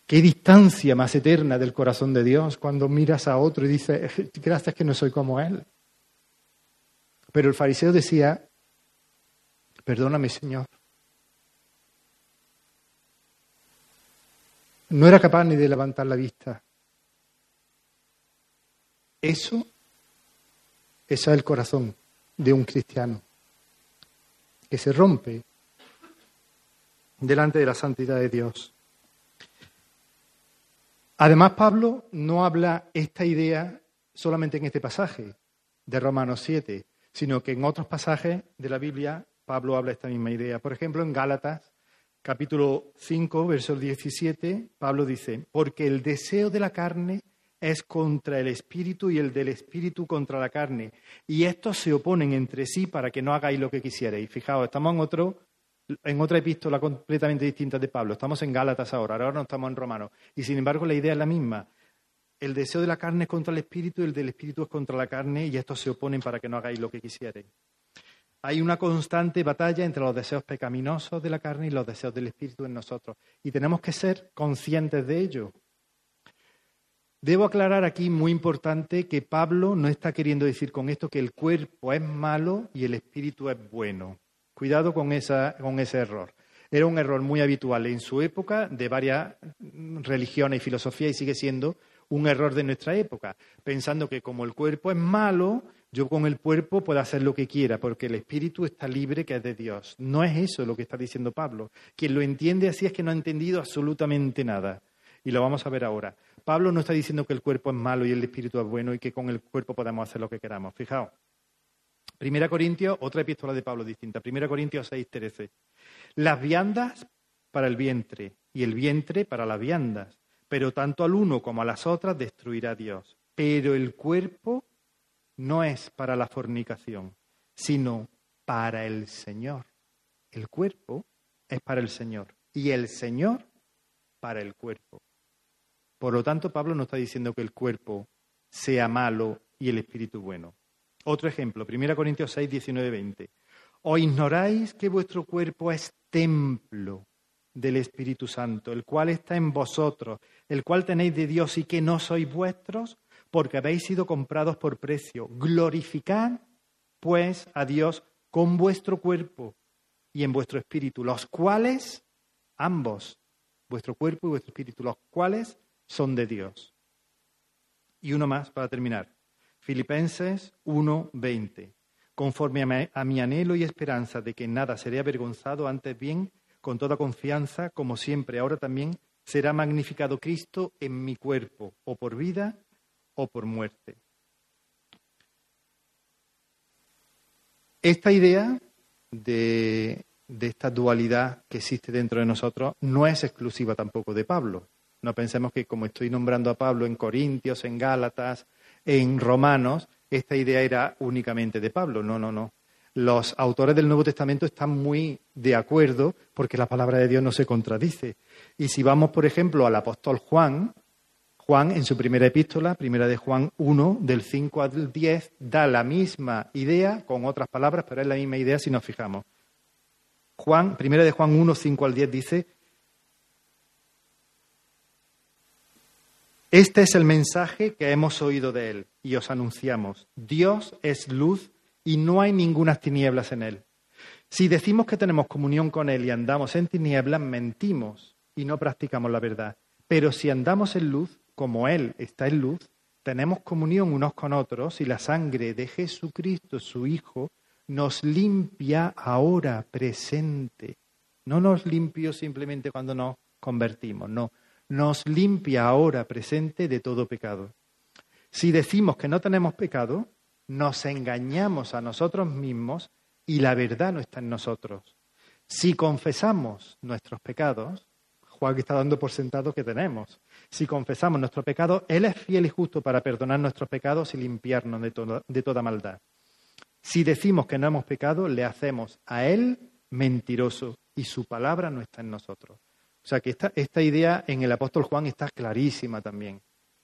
Qué 0.09 0.23
distancia 0.23 0.95
más 0.95 1.13
eterna 1.13 1.59
del 1.59 1.71
corazón 1.71 2.15
de 2.15 2.23
Dios 2.23 2.57
cuando 2.57 2.89
miras 2.89 3.27
a 3.27 3.37
otro 3.37 3.63
y 3.63 3.69
dices, 3.69 4.11
gracias 4.41 4.73
que 4.73 4.83
no 4.83 4.95
soy 4.95 5.11
como 5.11 5.39
Él. 5.39 5.63
Pero 7.31 7.47
el 7.47 7.53
fariseo 7.53 7.91
decía, 7.91 8.43
perdóname 9.83 10.27
Señor. 10.29 10.65
No 14.89 15.07
era 15.07 15.19
capaz 15.19 15.43
ni 15.43 15.55
de 15.55 15.69
levantar 15.69 16.07
la 16.07 16.15
vista. 16.15 16.59
Eso, 19.21 19.67
ese 21.07 21.31
es 21.31 21.37
el 21.37 21.43
corazón 21.43 21.95
de 22.35 22.51
un 22.51 22.63
cristiano, 22.63 23.21
que 24.67 24.77
se 24.79 24.91
rompe 24.91 25.43
delante 27.19 27.59
de 27.59 27.65
la 27.65 27.73
santidad 27.73 28.19
de 28.19 28.29
Dios. 28.29 28.73
Además, 31.17 31.53
Pablo 31.53 32.05
no 32.11 32.45
habla 32.45 32.85
esta 32.93 33.25
idea 33.25 33.81
solamente 34.13 34.57
en 34.57 34.65
este 34.65 34.79
pasaje 34.79 35.35
de 35.85 35.99
Romanos 35.99 36.41
7, 36.41 36.85
sino 37.11 37.41
que 37.43 37.51
en 37.51 37.63
otros 37.63 37.87
pasajes 37.87 38.43
de 38.57 38.69
la 38.69 38.77
Biblia 38.77 39.25
Pablo 39.45 39.75
habla 39.75 39.91
esta 39.93 40.07
misma 40.07 40.31
idea. 40.31 40.59
Por 40.59 40.73
ejemplo, 40.73 41.01
en 41.01 41.11
Gálatas, 41.11 41.73
capítulo 42.21 42.93
5, 42.97 43.47
verso 43.47 43.75
17, 43.75 44.69
Pablo 44.77 45.05
dice, 45.05 45.45
porque 45.51 45.87
el 45.87 46.03
deseo 46.03 46.49
de 46.49 46.59
la 46.59 46.69
carne 46.69 47.21
es 47.59 47.83
contra 47.83 48.39
el 48.39 48.47
espíritu 48.47 49.09
y 49.09 49.17
el 49.17 49.33
del 49.33 49.49
espíritu 49.49 50.05
contra 50.07 50.39
la 50.39 50.49
carne. 50.49 50.93
Y 51.27 51.45
estos 51.45 51.77
se 51.77 51.91
oponen 51.91 52.33
entre 52.33 52.65
sí 52.65 52.87
para 52.87 53.11
que 53.11 53.21
no 53.21 53.33
hagáis 53.33 53.59
lo 53.59 53.69
que 53.69 53.81
quisierais. 53.81 54.29
Fijaos, 54.29 54.65
estamos 54.65 54.93
en 54.93 54.99
otro 54.99 55.39
en 56.03 56.21
otra 56.21 56.37
epístola 56.37 56.79
completamente 56.79 57.45
distinta 57.45 57.79
de 57.79 57.87
Pablo. 57.87 58.13
Estamos 58.13 58.41
en 58.41 58.53
Gálatas 58.53 58.93
ahora, 58.93 59.15
ahora 59.15 59.31
no 59.31 59.41
estamos 59.41 59.69
en 59.69 59.75
Romanos. 59.75 60.11
Y 60.35 60.43
sin 60.43 60.57
embargo 60.57 60.85
la 60.85 60.93
idea 60.93 61.13
es 61.13 61.17
la 61.17 61.25
misma. 61.25 61.67
El 62.39 62.53
deseo 62.53 62.81
de 62.81 62.87
la 62.87 62.97
carne 62.97 63.23
es 63.23 63.27
contra 63.27 63.51
el 63.51 63.57
espíritu, 63.57 64.03
el 64.03 64.13
del 64.13 64.29
espíritu 64.29 64.63
es 64.63 64.69
contra 64.69 64.95
la 64.95 65.07
carne 65.07 65.47
y 65.47 65.57
estos 65.57 65.79
se 65.79 65.89
oponen 65.89 66.21
para 66.21 66.39
que 66.39 66.47
no 66.47 66.57
hagáis 66.57 66.79
lo 66.79 66.89
que 66.89 67.01
quisierais. 67.01 67.45
Hay 68.41 68.61
una 68.61 68.77
constante 68.77 69.43
batalla 69.43 69.83
entre 69.83 70.01
los 70.01 70.15
deseos 70.15 70.43
pecaminosos 70.43 71.21
de 71.21 71.29
la 71.29 71.39
carne 71.39 71.67
y 71.67 71.71
los 71.71 71.85
deseos 71.85 72.13
del 72.13 72.27
espíritu 72.27 72.63
en 72.63 72.73
nosotros. 72.73 73.17
Y 73.43 73.51
tenemos 73.51 73.81
que 73.81 73.91
ser 73.91 74.31
conscientes 74.33 75.05
de 75.05 75.19
ello. 75.19 75.51
Debo 77.21 77.43
aclarar 77.43 77.83
aquí, 77.83 78.09
muy 78.09 78.31
importante, 78.31 79.09
que 79.09 79.21
Pablo 79.21 79.75
no 79.75 79.89
está 79.89 80.13
queriendo 80.13 80.45
decir 80.45 80.71
con 80.71 80.87
esto 80.87 81.09
que 81.09 81.19
el 81.19 81.33
cuerpo 81.33 81.91
es 81.91 82.01
malo 82.01 82.69
y 82.73 82.85
el 82.85 82.93
espíritu 82.93 83.49
es 83.49 83.57
bueno. 83.69 84.17
Cuidado 84.59 84.93
con, 84.93 85.13
esa, 85.13 85.55
con 85.57 85.79
ese 85.79 85.99
error. 85.99 86.33
Era 86.69 86.85
un 86.85 86.99
error 86.99 87.21
muy 87.21 87.39
habitual 87.39 87.85
en 87.85 88.01
su 88.01 88.21
época 88.21 88.67
de 88.67 88.89
varias 88.89 89.35
religiones 90.01 90.57
y 90.57 90.59
filosofías 90.59 91.11
y 91.11 91.13
sigue 91.13 91.33
siendo 91.33 91.77
un 92.09 92.27
error 92.27 92.53
de 92.53 92.63
nuestra 92.63 92.93
época, 92.97 93.37
pensando 93.63 94.09
que 94.09 94.21
como 94.21 94.43
el 94.43 94.53
cuerpo 94.53 94.91
es 94.91 94.97
malo, 94.97 95.63
yo 95.93 96.09
con 96.09 96.25
el 96.25 96.41
cuerpo 96.41 96.83
puedo 96.83 96.99
hacer 96.99 97.23
lo 97.23 97.33
que 97.33 97.47
quiera, 97.47 97.77
porque 97.77 98.07
el 98.07 98.15
espíritu 98.15 98.65
está 98.65 98.85
libre, 98.85 99.23
que 99.23 99.37
es 99.37 99.43
de 99.43 99.55
Dios. 99.55 99.95
No 99.97 100.25
es 100.25 100.35
eso 100.35 100.65
lo 100.65 100.75
que 100.75 100.81
está 100.81 100.97
diciendo 100.97 101.31
Pablo. 101.31 101.71
Quien 101.95 102.13
lo 102.13 102.21
entiende 102.21 102.67
así 102.67 102.85
es 102.85 102.91
que 102.91 103.01
no 103.01 103.11
ha 103.11 103.13
entendido 103.13 103.59
absolutamente 103.59 104.43
nada. 104.43 104.81
Y 105.23 105.31
lo 105.31 105.41
vamos 105.41 105.65
a 105.65 105.69
ver 105.69 105.85
ahora. 105.85 106.17
Pablo 106.43 106.73
no 106.73 106.81
está 106.81 106.91
diciendo 106.91 107.23
que 107.23 107.31
el 107.31 107.41
cuerpo 107.41 107.69
es 107.69 107.77
malo 107.77 108.05
y 108.05 108.11
el 108.11 108.21
espíritu 108.21 108.59
es 108.59 108.65
bueno 108.65 108.93
y 108.93 108.99
que 108.99 109.13
con 109.13 109.29
el 109.29 109.39
cuerpo 109.39 109.73
podemos 109.73 110.09
hacer 110.09 110.19
lo 110.19 110.27
que 110.27 110.39
queramos. 110.39 110.75
Fijaos. 110.75 111.11
Primera 112.19 112.49
Corintios, 112.49 112.97
otra 112.99 113.21
epístola 113.21 113.53
de 113.53 113.61
Pablo 113.61 113.85
distinta. 113.85 114.19
Primera 114.19 114.49
Corintios 114.49 114.87
6, 114.87 115.07
13. 115.09 115.49
Las 116.15 116.41
viandas 116.41 117.07
para 117.49 117.67
el 117.67 117.77
vientre 117.77 118.35
y 118.51 118.63
el 118.63 118.73
vientre 118.73 119.23
para 119.23 119.45
las 119.45 119.57
viandas, 119.57 120.19
pero 120.49 120.73
tanto 120.73 121.05
al 121.05 121.15
uno 121.15 121.41
como 121.41 121.61
a 121.61 121.65
las 121.65 121.87
otras 121.87 122.17
destruirá 122.17 122.75
Dios. 122.75 123.15
Pero 123.35 123.73
el 123.73 123.95
cuerpo 123.95 124.65
no 125.37 125.63
es 125.63 125.91
para 125.91 126.17
la 126.17 126.27
fornicación, 126.27 127.15
sino 127.55 128.09
para 128.43 128.85
el 128.85 129.07
Señor. 129.07 129.65
El 130.29 130.49
cuerpo 130.49 131.05
es 131.47 131.61
para 131.61 131.79
el 131.79 131.87
Señor 131.87 132.35
y 132.51 132.71
el 132.71 132.89
Señor 132.89 133.45
para 134.19 134.41
el 134.41 134.55
cuerpo. 134.55 135.01
Por 135.97 136.13
lo 136.13 136.21
tanto, 136.21 136.51
Pablo 136.51 136.75
no 136.75 136.83
está 136.83 136.97
diciendo 136.97 137.33
que 137.33 137.43
el 137.43 137.53
cuerpo 137.53 138.09
sea 138.49 138.89
malo 138.89 139.39
y 139.57 139.69
el 139.69 139.77
espíritu 139.77 140.19
bueno. 140.19 140.58
Otro 141.05 141.29
ejemplo, 141.29 141.65
1 141.67 141.95
Corintios 141.95 142.31
6, 142.31 142.49
19, 142.49 142.89
20. 142.89 143.29
¿O 143.83 143.97
ignoráis 143.97 144.73
que 144.73 144.89
vuestro 144.89 145.23
cuerpo 145.23 145.71
es 145.71 145.93
templo 146.09 147.07
del 147.53 147.77
Espíritu 147.77 148.27
Santo, 148.27 148.71
el 148.71 148.83
cual 148.83 149.09
está 149.09 149.35
en 149.35 149.51
vosotros, 149.51 150.19
el 150.47 150.63
cual 150.63 150.85
tenéis 150.85 151.15
de 151.15 151.27
Dios 151.27 151.57
y 151.57 151.63
que 151.63 151.81
no 151.81 151.99
sois 151.99 152.31
vuestros, 152.31 152.97
porque 153.31 153.57
habéis 153.57 153.83
sido 153.83 154.05
comprados 154.05 154.57
por 154.57 154.79
precio? 154.79 155.27
Glorificad, 155.29 156.41
pues, 156.99 157.49
a 157.53 157.65
Dios 157.65 158.03
con 158.29 158.57
vuestro 158.57 158.99
cuerpo 158.99 159.55
y 160.13 160.23
en 160.23 160.33
vuestro 160.33 160.59
espíritu, 160.59 161.03
los 161.03 161.25
cuales, 161.27 162.03
ambos, 162.57 163.19
vuestro 163.69 163.95
cuerpo 163.95 164.27
y 164.27 164.29
vuestro 164.31 164.49
espíritu, 164.49 164.83
los 164.83 164.97
cuales 165.09 165.57
son 165.87 166.15
de 166.15 166.27
Dios. 166.27 166.73
Y 168.01 168.13
uno 168.13 168.27
más 168.27 168.51
para 168.51 168.67
terminar. 168.67 169.18
Filipenses 169.59 170.53
1:20. 170.63 171.73
Conforme 172.15 172.89
a 172.93 173.05
mi 173.05 173.21
anhelo 173.21 173.55
y 173.55 173.63
esperanza 173.63 174.21
de 174.21 174.33
que 174.33 174.47
nada 174.47 174.75
seré 174.77 174.99
avergonzado, 174.99 175.67
antes 175.67 175.97
bien, 175.97 176.31
con 176.59 176.77
toda 176.77 176.97
confianza, 176.97 177.69
como 177.69 177.95
siempre, 177.95 178.39
ahora 178.39 178.57
también, 178.57 178.99
será 179.23 179.53
magnificado 179.53 180.17
Cristo 180.17 180.73
en 180.79 181.03
mi 181.05 181.15
cuerpo, 181.15 181.75
o 181.85 181.95
por 181.95 182.15
vida 182.15 182.57
o 183.13 183.27
por 183.27 183.45
muerte. 183.45 183.97
Esta 187.81 188.11
idea 188.11 188.59
de, 189.11 190.05
de, 190.27 190.47
esta 190.47 190.69
dualidad 190.69 191.45
que 191.47 191.59
existe 191.59 191.91
dentro 191.91 192.19
de 192.19 192.25
nosotros 192.25 192.73
no 192.81 193.07
es 193.07 193.23
exclusiva 193.23 193.75
tampoco 193.75 194.13
de 194.13 194.25
Pablo. 194.25 194.67
No 195.01 195.13
pensemos 195.13 195.53
que 195.53 195.65
como 195.65 195.85
estoy 195.85 196.09
nombrando 196.09 196.49
a 196.49 196.55
Pablo 196.55 196.85
en 196.85 196.95
Corintios, 196.95 197.63
en 197.63 197.77
Gálatas, 197.77 198.47
en 198.85 199.19
Romanos, 199.19 199.87
esta 200.09 200.35
idea 200.35 200.61
era 200.61 200.95
únicamente 200.99 201.59
de 201.59 201.69
Pablo. 201.69 202.03
No, 202.03 202.17
no, 202.17 202.31
no. 202.31 202.53
Los 202.95 203.35
autores 203.37 203.75
del 203.75 203.87
Nuevo 203.87 204.03
Testamento 204.03 204.45
están 204.45 204.71
muy 204.71 205.19
de 205.35 205.55
acuerdo 205.55 206.15
porque 206.33 206.57
la 206.57 206.65
palabra 206.65 206.97
de 206.97 207.07
Dios 207.07 207.23
no 207.23 207.31
se 207.31 207.45
contradice. 207.45 208.15
Y 208.57 208.67
si 208.67 208.83
vamos, 208.83 209.11
por 209.11 209.25
ejemplo, 209.25 209.65
al 209.65 209.75
apóstol 209.75 210.17
Juan, 210.17 210.73
Juan 211.37 211.71
en 211.71 211.83
su 211.83 211.95
primera 211.95 212.25
epístola, 212.25 212.75
primera 212.75 213.07
de 213.07 213.17
Juan 213.17 213.51
1, 213.57 213.99
del 214.01 214.21
5 214.21 214.61
al 214.61 214.91
10, 214.91 215.33
da 215.39 215.67
la 215.67 215.83
misma 215.83 216.49
idea 216.53 217.05
con 217.05 217.25
otras 217.25 217.47
palabras, 217.47 217.85
pero 217.87 218.01
es 218.01 218.07
la 218.07 218.15
misma 218.15 218.37
idea 218.37 218.59
si 218.59 218.69
nos 218.69 218.83
fijamos. 218.83 219.23
Juan, 220.35 220.77
primera 220.77 221.03
de 221.03 221.11
Juan 221.11 221.31
1, 221.31 221.55
5 221.55 221.85
al 221.85 221.93
10 221.93 222.11
dice, 222.11 222.47
Este 226.51 226.81
es 226.81 226.95
el 226.95 227.05
mensaje 227.05 227.75
que 227.75 227.91
hemos 227.91 228.23
oído 228.23 228.51
de 228.51 228.71
Él 228.71 228.87
y 229.03 229.15
os 229.17 229.29
anunciamos. 229.29 230.07
Dios 230.15 230.75
es 230.81 231.07
luz 231.07 231.51
y 231.83 231.97
no 231.97 232.21
hay 232.21 232.33
ninguna 232.33 232.73
tinieblas 232.73 233.31
en 233.31 233.43
Él. 233.43 233.63
Si 234.31 234.47
decimos 234.47 234.87
que 234.87 234.97
tenemos 234.97 235.27
comunión 235.27 235.69
con 235.69 235.89
Él 235.91 236.05
y 236.05 236.09
andamos 236.09 236.55
en 236.55 236.65
tinieblas, 236.65 237.21
mentimos 237.21 238.15
y 238.35 238.45
no 238.45 238.57
practicamos 238.57 239.11
la 239.11 239.19
verdad. 239.19 239.57
Pero 239.87 240.11
si 240.11 240.31
andamos 240.31 240.75
en 240.75 240.89
luz, 240.89 241.19
como 241.35 241.67
Él 241.67 241.93
está 241.99 242.25
en 242.27 242.39
luz, 242.39 242.67
tenemos 243.03 243.41
comunión 243.41 243.93
unos 243.93 244.15
con 244.15 244.33
otros 244.33 244.81
y 244.81 244.85
la 244.85 244.97
sangre 244.97 245.53
de 245.53 245.67
Jesucristo, 245.67 246.59
su 246.59 246.87
Hijo, 246.87 247.29
nos 247.67 248.03
limpia 248.03 248.91
ahora 248.97 249.67
presente. 249.69 250.77
No 251.25 251.39
nos 251.39 251.67
limpió 251.67 252.11
simplemente 252.11 252.71
cuando 252.71 252.95
nos 252.95 253.17
convertimos, 253.39 254.09
no, 254.09 254.31
nos 254.69 255.05
limpia 255.07 255.67
ahora 255.67 256.07
presente 256.07 256.67
de 256.67 256.79
todo 256.79 257.07
pecado. 257.07 257.53
Si 258.31 258.51
decimos 258.51 258.95
que 258.95 259.07
no 259.07 259.19
tenemos 259.19 259.55
pecado, 259.55 260.07
nos 260.47 260.85
engañamos 260.85 261.73
a 261.73 261.81
nosotros 261.81 262.27
mismos 262.27 262.91
y 263.25 263.39
la 263.39 263.55
verdad 263.55 263.93
no 263.93 263.99
está 263.99 264.19
en 264.19 264.29
nosotros. 264.29 264.83
Si 265.47 265.73
confesamos 265.73 266.77
nuestros 266.81 267.19
pecados, 267.21 267.87
Juan 268.21 268.57
está 268.57 268.75
dando 268.75 268.97
por 268.97 269.11
sentado 269.11 269.53
que 269.53 269.63
tenemos. 269.63 270.21
Si 270.49 270.65
confesamos 270.65 271.19
nuestros 271.19 271.43
pecados, 271.43 271.83
Él 271.87 272.05
es 272.05 272.15
fiel 272.15 272.45
y 272.45 272.49
justo 272.49 272.81
para 272.81 273.01
perdonar 273.01 273.39
nuestros 273.39 273.67
pecados 273.67 274.13
y 274.13 274.17
limpiarnos 274.17 274.81
de, 274.81 275.21
de 275.27 275.43
toda 275.43 275.61
maldad. 275.61 275.99
Si 276.81 277.03
decimos 277.03 277.47
que 277.47 277.57
no 277.57 277.67
hemos 277.67 277.85
pecado, 277.85 278.27
le 278.27 278.45
hacemos 278.45 278.99
a 279.05 279.25
Él 279.25 279.71
mentiroso 279.89 280.77
y 280.95 281.03
su 281.03 281.25
palabra 281.25 281.69
no 281.69 281.81
está 281.81 282.01
en 282.01 282.11
nosotros. 282.11 282.59
Sea 283.09 283.21
que 283.21 283.31
esta, 283.31 283.51
esta 283.55 283.81
idea 283.81 284.23
en 284.27 284.43
el 284.43 284.51
apóstol 284.51 284.83
Juan 284.83 285.07
está 285.07 285.27
clarísima 285.29 285.99
también. 285.99 286.43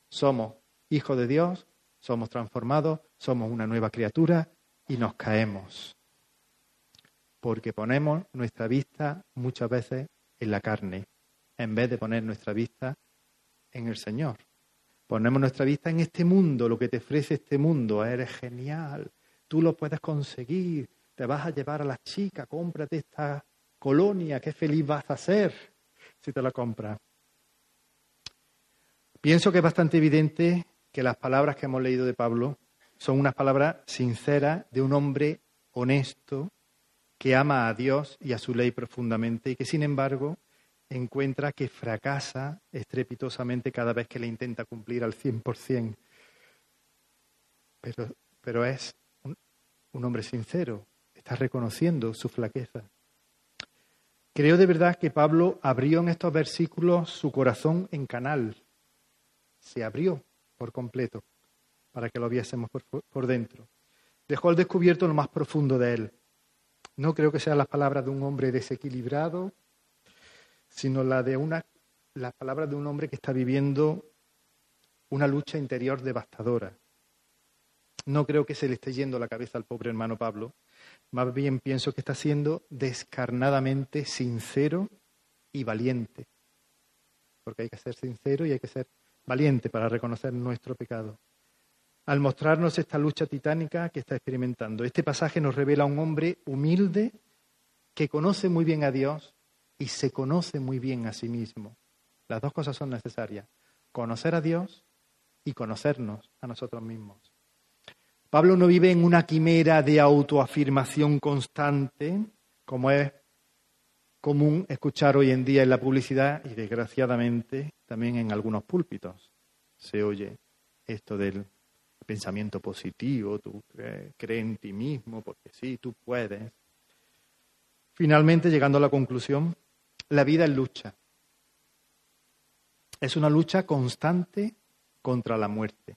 Somos 0.10 0.56
hijos 0.90 1.16
de 1.20 1.28
Dios, 1.28 1.68
somos 2.00 2.32
transformados, 2.32 3.00
somos 3.20 3.52
una 3.52 3.68
nueva 3.68 3.92
criatura 3.92 4.50
y 4.88 4.98
nos 4.98 5.14
caemos. 5.14 5.96
Porque 7.40 7.74
ponemos 7.74 8.24
nuestra 8.34 8.68
vista 8.68 9.22
muchas 9.36 9.70
veces 9.70 10.08
en 10.40 10.50
la 10.50 10.62
carne, 10.62 11.06
en 11.60 11.76
vez 11.76 11.92
de 11.92 12.00
poner 12.00 12.24
nuestra 12.24 12.54
vista 12.54 12.96
en 13.72 13.88
el 13.88 13.98
Señor. 13.98 14.38
Ponemos 15.06 15.40
nuestra 15.40 15.64
vista 15.64 15.92
en 15.92 16.00
este 16.00 16.26
mundo, 16.26 16.68
lo 16.68 16.80
que 16.80 16.88
te 16.90 16.98
ofrece 16.98 17.36
este 17.36 17.60
mundo. 17.60 18.04
Eres 18.04 18.32
genial, 18.32 19.12
tú 19.48 19.62
lo 19.62 19.78
puedes 19.78 20.00
conseguir, 20.00 20.90
te 21.14 21.28
vas 21.28 21.46
a 21.46 21.52
llevar 21.52 21.84
a 21.84 21.86
la 21.86 21.98
chica, 22.04 22.48
cómprate 22.48 22.98
esta 22.98 23.46
colonia, 23.78 24.40
qué 24.40 24.54
feliz 24.54 24.88
vas 24.88 25.06
a 25.08 25.18
ser 25.18 25.75
si 26.26 26.34
te 26.34 26.42
la 26.42 26.52
compras. 26.52 26.98
Pienso 29.22 29.52
que 29.52 29.60
es 29.60 29.64
bastante 29.64 29.98
evidente 29.98 30.66
que 30.92 31.04
las 31.04 31.18
palabras 31.18 31.56
que 31.56 31.68
hemos 31.68 31.84
leído 31.84 32.04
de 32.04 32.16
Pablo 32.16 32.58
son 32.98 33.20
unas 33.20 33.36
palabras 33.36 33.78
sinceras 33.86 34.66
de 34.72 34.82
un 34.82 34.94
hombre 34.94 35.42
honesto 35.72 36.52
que 37.20 37.36
ama 37.36 37.68
a 37.68 37.74
Dios 37.76 38.18
y 38.20 38.34
a 38.34 38.40
su 38.40 38.56
ley 38.56 38.72
profundamente 38.72 39.52
y 39.52 39.56
que 39.56 39.66
sin 39.66 39.84
embargo 39.84 40.38
encuentra 40.90 41.52
que 41.52 41.68
fracasa 41.68 42.60
estrepitosamente 42.72 43.72
cada 43.72 43.94
vez 43.94 44.08
que 44.08 44.20
le 44.20 44.26
intenta 44.26 44.66
cumplir 44.66 45.04
al 45.04 45.14
100%. 45.14 45.96
Pero, 47.82 48.16
pero 48.42 48.66
es 48.66 48.96
un 49.24 50.04
hombre 50.04 50.24
sincero, 50.24 50.88
está 51.14 51.36
reconociendo 51.36 52.16
su 52.16 52.30
flaqueza. 52.30 52.90
Creo 54.36 54.58
de 54.58 54.66
verdad 54.66 54.98
que 54.98 55.12
Pablo 55.12 55.60
abrió 55.62 56.02
en 56.02 56.10
estos 56.10 56.34
versículos 56.34 57.10
su 57.10 57.32
corazón 57.32 57.88
en 57.94 58.06
canal. 58.06 58.66
Se 59.62 59.82
abrió 59.82 60.26
por 60.58 60.74
completo 60.74 61.24
para 61.94 62.10
que 62.10 62.20
lo 62.20 62.28
viésemos 62.28 62.70
por, 62.70 63.28
dentro. 63.28 63.70
Dejó 64.28 64.50
al 64.50 64.58
descubierto 64.58 65.08
lo 65.08 65.14
más 65.14 65.30
profundo 65.30 65.80
de 65.80 65.94
él. 65.94 66.14
No 66.98 67.16
creo 67.16 67.32
que 67.32 67.40
sean 67.40 67.58
las 67.58 67.68
palabras 67.68 68.04
de 68.04 68.12
un 68.12 68.22
hombre 68.24 68.52
desequilibrado, 68.52 69.54
sino 70.68 71.02
la 71.06 71.24
de 71.24 71.38
una, 71.38 71.66
las 72.14 72.34
palabras 72.34 72.70
de 72.70 72.76
un 72.76 72.88
hombre 72.88 73.08
que 73.08 73.16
está 73.16 73.32
viviendo 73.32 74.04
una 75.12 75.28
lucha 75.28 75.58
interior 75.58 76.02
devastadora. 76.02 76.78
No 78.06 78.26
creo 78.26 78.46
que 78.46 78.54
se 78.54 78.68
le 78.68 78.74
esté 78.74 78.92
yendo 78.92 79.18
la 79.18 79.30
cabeza 79.30 79.58
al 79.58 79.64
pobre 79.64 79.92
hermano 79.92 80.18
Pablo. 80.18 80.54
Más 81.16 81.34
bien 81.34 81.62
pienso 81.62 81.94
que 81.94 82.02
está 82.02 82.14
siendo 82.14 82.66
descarnadamente 82.70 84.04
sincero 84.04 84.90
y 85.54 85.64
valiente. 85.64 86.28
Porque 87.42 87.62
hay 87.62 87.70
que 87.70 87.78
ser 87.78 87.96
sincero 87.96 88.46
y 88.46 88.52
hay 88.52 88.60
que 88.60 88.68
ser 88.68 88.90
valiente 89.26 89.70
para 89.70 89.88
reconocer 89.88 90.34
nuestro 90.34 90.76
pecado. 90.76 91.18
Al 92.08 92.20
mostrarnos 92.20 92.78
esta 92.80 92.98
lucha 92.98 93.28
titánica 93.28 93.88
que 93.88 94.02
está 94.02 94.18
experimentando, 94.18 94.84
este 94.84 95.04
pasaje 95.04 95.40
nos 95.40 95.56
revela 95.56 95.86
a 95.86 95.88
un 95.88 96.00
hombre 96.00 96.40
humilde 96.48 97.14
que 97.94 98.10
conoce 98.10 98.50
muy 98.50 98.66
bien 98.66 98.84
a 98.84 98.92
Dios 98.92 99.34
y 99.80 99.88
se 99.88 100.12
conoce 100.12 100.60
muy 100.60 100.80
bien 100.80 101.08
a 101.08 101.14
sí 101.14 101.30
mismo. 101.30 101.78
Las 102.28 102.42
dos 102.42 102.52
cosas 102.52 102.76
son 102.76 102.90
necesarias, 102.90 103.48
conocer 103.94 104.36
a 104.36 104.42
Dios 104.42 104.84
y 105.46 105.54
conocernos 105.54 106.30
a 106.42 106.48
nosotros 106.48 106.82
mismos. 106.82 107.35
Pablo 108.36 108.58
no 108.58 108.68
vive 108.68 108.92
en 108.92 109.06
una 109.06 109.26
quimera 109.26 109.82
de 109.82 109.98
autoafirmación 109.98 111.20
constante, 111.20 112.20
como 112.66 112.92
es 112.92 113.10
común 114.20 114.66
escuchar 114.68 115.16
hoy 115.16 115.32
en 115.32 115.46
día 115.46 115.64
en 115.64 115.70
la 115.70 115.80
publicidad 115.80 116.44
y 116.44 116.50
desgraciadamente 116.50 117.76
también 117.86 118.18
en 118.18 118.34
algunos 118.34 118.66
púlpitos. 118.66 119.32
Se 119.78 120.04
oye 120.04 120.36
esto 120.86 121.18
del 121.18 121.46
pensamiento 122.06 122.60
positivo, 122.60 123.40
tú 123.40 123.64
crees 124.18 124.42
en 124.42 124.58
ti 124.58 124.74
mismo, 124.74 125.22
porque 125.22 125.50
sí, 125.54 125.78
tú 125.78 125.94
puedes. 125.94 126.52
Finalmente, 127.94 128.50
llegando 128.50 128.80
a 128.80 128.82
la 128.82 128.90
conclusión, 128.90 129.56
la 130.10 130.26
vida 130.26 130.44
es 130.44 130.50
lucha. 130.50 130.94
Es 133.00 133.16
una 133.16 133.30
lucha 133.30 133.66
constante 133.66 134.56
contra 135.02 135.38
la 135.38 135.48
muerte. 135.48 135.96